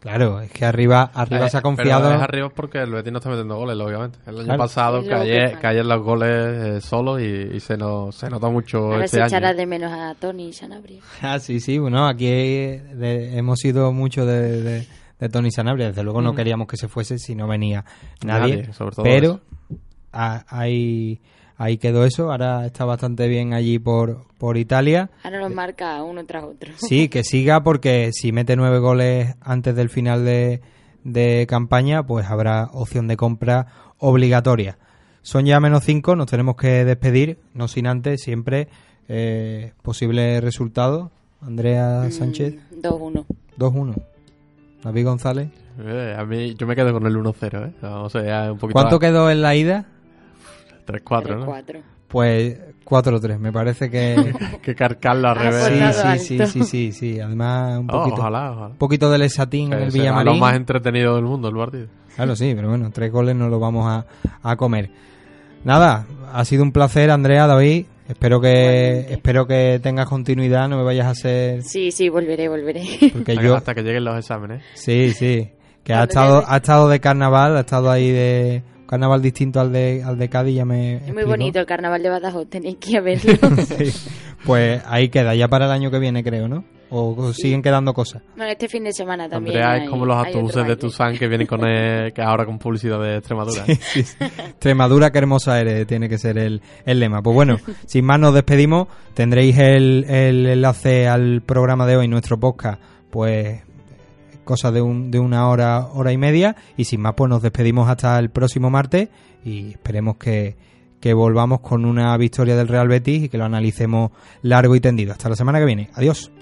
Claro, 0.00 0.40
es 0.40 0.52
que 0.52 0.64
arriba, 0.64 1.10
arriba 1.12 1.46
Eh, 1.46 1.50
se 1.50 1.56
ha 1.58 1.60
confiado... 1.62 2.04
Pero 2.04 2.14
es 2.16 2.22
arriba 2.22 2.48
porque 2.50 2.78
el 2.78 2.92
Betis 2.92 3.10
no 3.12 3.18
está 3.18 3.30
metiendo 3.30 3.56
goles, 3.56 3.76
lógicamente. 3.76 4.18
El 4.26 4.36
año 4.36 4.44
Claro. 4.44 4.58
pasado 4.58 4.98
Es 4.98 5.06
lo 5.06 5.10
que 5.10 5.16
caye- 5.16 5.48
pasa. 5.48 5.60
caían 5.60 5.88
los 5.88 6.02
goles 6.04 6.28
eh, 6.30 6.80
solos 6.80 7.20
y, 7.20 7.24
y 7.24 7.58
se, 7.58 7.76
nos, 7.76 8.14
se 8.14 8.30
nota 8.30 8.48
mucho 8.48 8.78
Ahora 8.78 9.04
este 9.06 9.16
se 9.16 9.22
año. 9.22 9.26
echará 9.26 9.54
de 9.54 9.66
menos 9.66 9.90
a 9.92 10.14
Tony 10.14 10.52
Sanabria. 10.52 11.00
Ah, 11.22 11.40
sí, 11.40 11.58
sí, 11.58 11.78
bueno, 11.78 12.06
aquí 12.06 12.26
de- 12.28 13.36
hemos 13.36 13.58
sido 13.58 13.92
mucho 13.92 14.24
de, 14.24 14.62
de, 14.62 14.86
de 15.18 15.28
Tony 15.30 15.50
Sanabria, 15.50 15.88
desde 15.88 16.04
luego 16.04 16.22
no 16.22 16.32
Mm. 16.32 16.36
queríamos 16.36 16.68
que 16.68 16.76
se 16.76 16.86
fuese 16.86 17.18
si 17.18 17.34
no 17.34 17.48
venía 17.48 17.84
nadie, 18.24 18.56
Nadie, 18.58 18.72
sobre 18.74 18.94
todo 18.94 19.02
pero 19.02 19.40
a- 20.12 20.44
ahí, 20.48 21.20
ahí 21.58 21.76
quedó 21.76 22.04
eso, 22.04 22.30
ahora 22.30 22.64
está 22.64 22.86
bastante 22.86 23.28
bien 23.28 23.52
allí 23.52 23.78
por, 23.78 24.24
por 24.38 24.56
Italia, 24.56 25.10
Ahora 25.22 25.40
los 25.40 25.52
marca 25.52 26.02
uno 26.02 26.24
tras 26.24 26.44
otro. 26.44 26.72
sí, 26.76 27.08
que 27.10 27.22
siga 27.24 27.62
porque 27.62 28.10
si 28.12 28.32
mete 28.32 28.56
nueve 28.56 28.78
goles 28.78 29.34
antes 29.42 29.74
del 29.76 29.90
final 29.90 30.24
de, 30.24 30.62
de 31.04 31.46
campaña, 31.46 32.06
pues 32.06 32.26
habrá 32.26 32.68
opción 32.72 33.06
de 33.08 33.16
compra 33.18 33.66
obligatoria. 33.98 34.78
Son 35.22 35.44
ya 35.44 35.60
menos 35.60 35.84
cinco, 35.84 36.16
nos 36.16 36.26
tenemos 36.30 36.56
que 36.56 36.84
despedir, 36.86 37.38
no 37.52 37.68
sin 37.68 37.86
antes 37.86 38.22
siempre 38.22 38.68
eh, 39.08 39.72
posible 39.82 40.40
resultado. 40.40 41.10
Andrea 41.42 42.04
Mm, 42.06 42.10
Sánchez, 42.10 42.54
2-1. 42.82 43.24
2-1. 43.58 43.94
David 44.82 45.04
González. 45.04 45.48
Eh, 45.80 46.16
a 46.18 46.24
mí, 46.24 46.54
yo 46.54 46.66
me 46.66 46.74
quedo 46.74 46.92
con 46.92 47.06
el 47.06 47.14
1-0, 47.16 47.68
¿eh? 47.68 47.72
O 47.86 48.08
sea, 48.08 48.52
un 48.52 48.58
poquito 48.58 48.72
¿Cuánto 48.72 48.96
más. 48.96 49.00
quedó 49.00 49.30
en 49.30 49.42
la 49.42 49.54
ida? 49.54 49.86
3-4, 50.88 51.36
¿no? 51.38 51.46
3-4. 51.46 51.82
Pues 52.08 52.58
4-3, 52.86 53.38
me 53.38 53.52
parece 53.52 53.90
que... 53.90 54.34
que 54.62 54.74
carcarlo 54.74 55.28
al 55.28 55.36
revés. 55.36 55.96
sí, 56.18 56.18
sí, 56.18 56.38
sí, 56.38 56.46
sí, 56.46 56.64
sí, 56.64 56.92
sí. 56.92 57.20
Además, 57.20 57.80
un 57.80 57.90
Oh, 57.90 58.02
poquito, 58.04 58.20
ojalá, 58.22 58.52
ojalá. 58.52 58.66
un 58.68 58.76
poquito 58.78 59.10
del 59.10 59.22
Esatín 59.22 59.72
en 59.74 59.80
el 59.82 59.90
Villamarín. 59.90 60.32
lo 60.34 60.38
más 60.40 60.54
entretenido 60.56 61.16
del 61.16 61.24
mundo 61.24 61.48
el 61.48 61.54
partido. 61.56 61.86
Claro, 62.16 62.34
sí, 62.34 62.52
pero 62.56 62.70
bueno, 62.70 62.90
tres 62.92 63.12
goles 63.12 63.36
no 63.36 63.48
los 63.48 63.60
vamos 63.60 63.86
a, 63.86 64.06
a 64.42 64.56
comer. 64.56 64.90
Nada, 65.64 66.06
ha 66.32 66.44
sido 66.44 66.62
un 66.62 66.72
placer, 66.72 67.10
Andrea, 67.10 67.46
David. 67.46 67.86
Espero 68.08 68.40
que 68.40 68.48
Igualmente. 68.48 69.12
espero 69.12 69.46
que 69.46 69.80
tengas 69.82 70.08
continuidad, 70.08 70.66
no 70.66 70.78
me 70.78 70.82
vayas 70.84 71.06
a 71.06 71.10
hacer 71.10 71.62
Sí, 71.62 71.90
sí, 71.90 72.08
volveré, 72.08 72.48
volveré. 72.48 72.82
porque 73.12 73.32
Hasta, 73.32 73.42
que, 73.42 73.46
yo 73.46 73.54
hasta 73.54 73.74
que 73.74 73.82
lleguen 73.82 74.04
los 74.04 74.16
exámenes. 74.18 74.62
sí, 74.72 75.10
sí, 75.12 75.50
que 75.84 75.92
ha 75.92 76.04
estado 76.04 76.42
ha 76.48 76.56
estado 76.56 76.88
de 76.88 77.00
carnaval, 77.00 77.54
ha 77.58 77.60
estado 77.60 77.90
ahí 77.90 78.10
de 78.10 78.62
carnaval 78.88 79.22
distinto 79.22 79.60
al 79.60 79.70
de 79.72 80.02
al 80.04 80.18
de 80.18 80.28
Cádiz, 80.28 80.56
ya 80.56 80.64
me 80.64 80.96
Es 80.96 81.14
muy 81.14 81.24
bonito 81.24 81.60
el 81.60 81.66
carnaval 81.66 82.02
de 82.02 82.08
Badajoz, 82.08 82.48
tenéis 82.48 82.76
que 82.78 82.90
ir 82.90 82.98
a 82.98 83.00
verlo. 83.02 83.32
Sí. 83.66 83.92
Pues 84.44 84.82
ahí 84.86 85.08
queda, 85.08 85.34
ya 85.34 85.48
para 85.48 85.66
el 85.66 85.72
año 85.72 85.90
que 85.90 85.98
viene, 85.98 86.22
creo, 86.22 86.48
¿no? 86.48 86.64
O, 86.90 87.10
o 87.14 87.32
siguen 87.34 87.60
quedando 87.60 87.92
cosas. 87.92 88.22
bueno, 88.36 88.50
este 88.50 88.66
fin 88.68 88.84
de 88.84 88.92
semana 88.92 89.28
también. 89.28 89.56
Andrea 89.58 89.84
es 89.84 89.90
como 89.90 90.06
los 90.06 90.16
autobuses 90.16 90.66
de. 90.66 90.76
Tucson 90.76 91.18
que 91.18 91.28
vienen 91.28 91.46
con 91.46 91.62
el- 91.68 92.12
que 92.14 92.22
ahora 92.22 92.46
con 92.46 92.58
publicidad 92.58 92.98
de 93.02 93.16
Extremadura. 93.16 93.64
Sí, 93.66 93.74
sí, 93.74 94.02
sí. 94.04 94.16
Extremadura, 94.20 95.10
qué 95.10 95.18
hermosa 95.18 95.60
eres, 95.60 95.86
tiene 95.86 96.08
que 96.08 96.16
ser 96.18 96.38
el, 96.38 96.62
el 96.86 96.98
lema. 97.00 97.20
Pues 97.20 97.34
bueno, 97.34 97.56
sin 97.86 98.04
más 98.06 98.18
nos 98.18 98.32
despedimos. 98.32 98.88
Tendréis 99.12 99.58
el, 99.58 100.04
el 100.08 100.46
enlace 100.46 101.08
al 101.08 101.42
programa 101.42 101.84
de 101.86 101.96
hoy, 101.96 102.08
nuestro 102.08 102.38
podcast, 102.40 102.80
pues 103.10 103.60
cosa 104.48 104.72
de, 104.72 104.80
un, 104.80 105.10
de 105.10 105.18
una 105.18 105.46
hora, 105.46 105.88
hora 105.92 106.10
y 106.10 106.16
media. 106.16 106.56
Y 106.78 106.86
sin 106.86 107.02
más, 107.02 107.12
pues 107.14 107.28
nos 107.28 107.42
despedimos 107.42 107.86
hasta 107.90 108.18
el 108.18 108.30
próximo 108.30 108.70
martes 108.70 109.10
y 109.44 109.72
esperemos 109.72 110.16
que, 110.16 110.56
que 111.00 111.12
volvamos 111.12 111.60
con 111.60 111.84
una 111.84 112.16
victoria 112.16 112.56
del 112.56 112.66
Real 112.66 112.88
Betis 112.88 113.24
y 113.24 113.28
que 113.28 113.36
lo 113.36 113.44
analicemos 113.44 114.10
largo 114.40 114.74
y 114.74 114.80
tendido. 114.80 115.12
Hasta 115.12 115.28
la 115.28 115.36
semana 115.36 115.58
que 115.58 115.66
viene. 115.66 115.90
Adiós. 115.92 116.32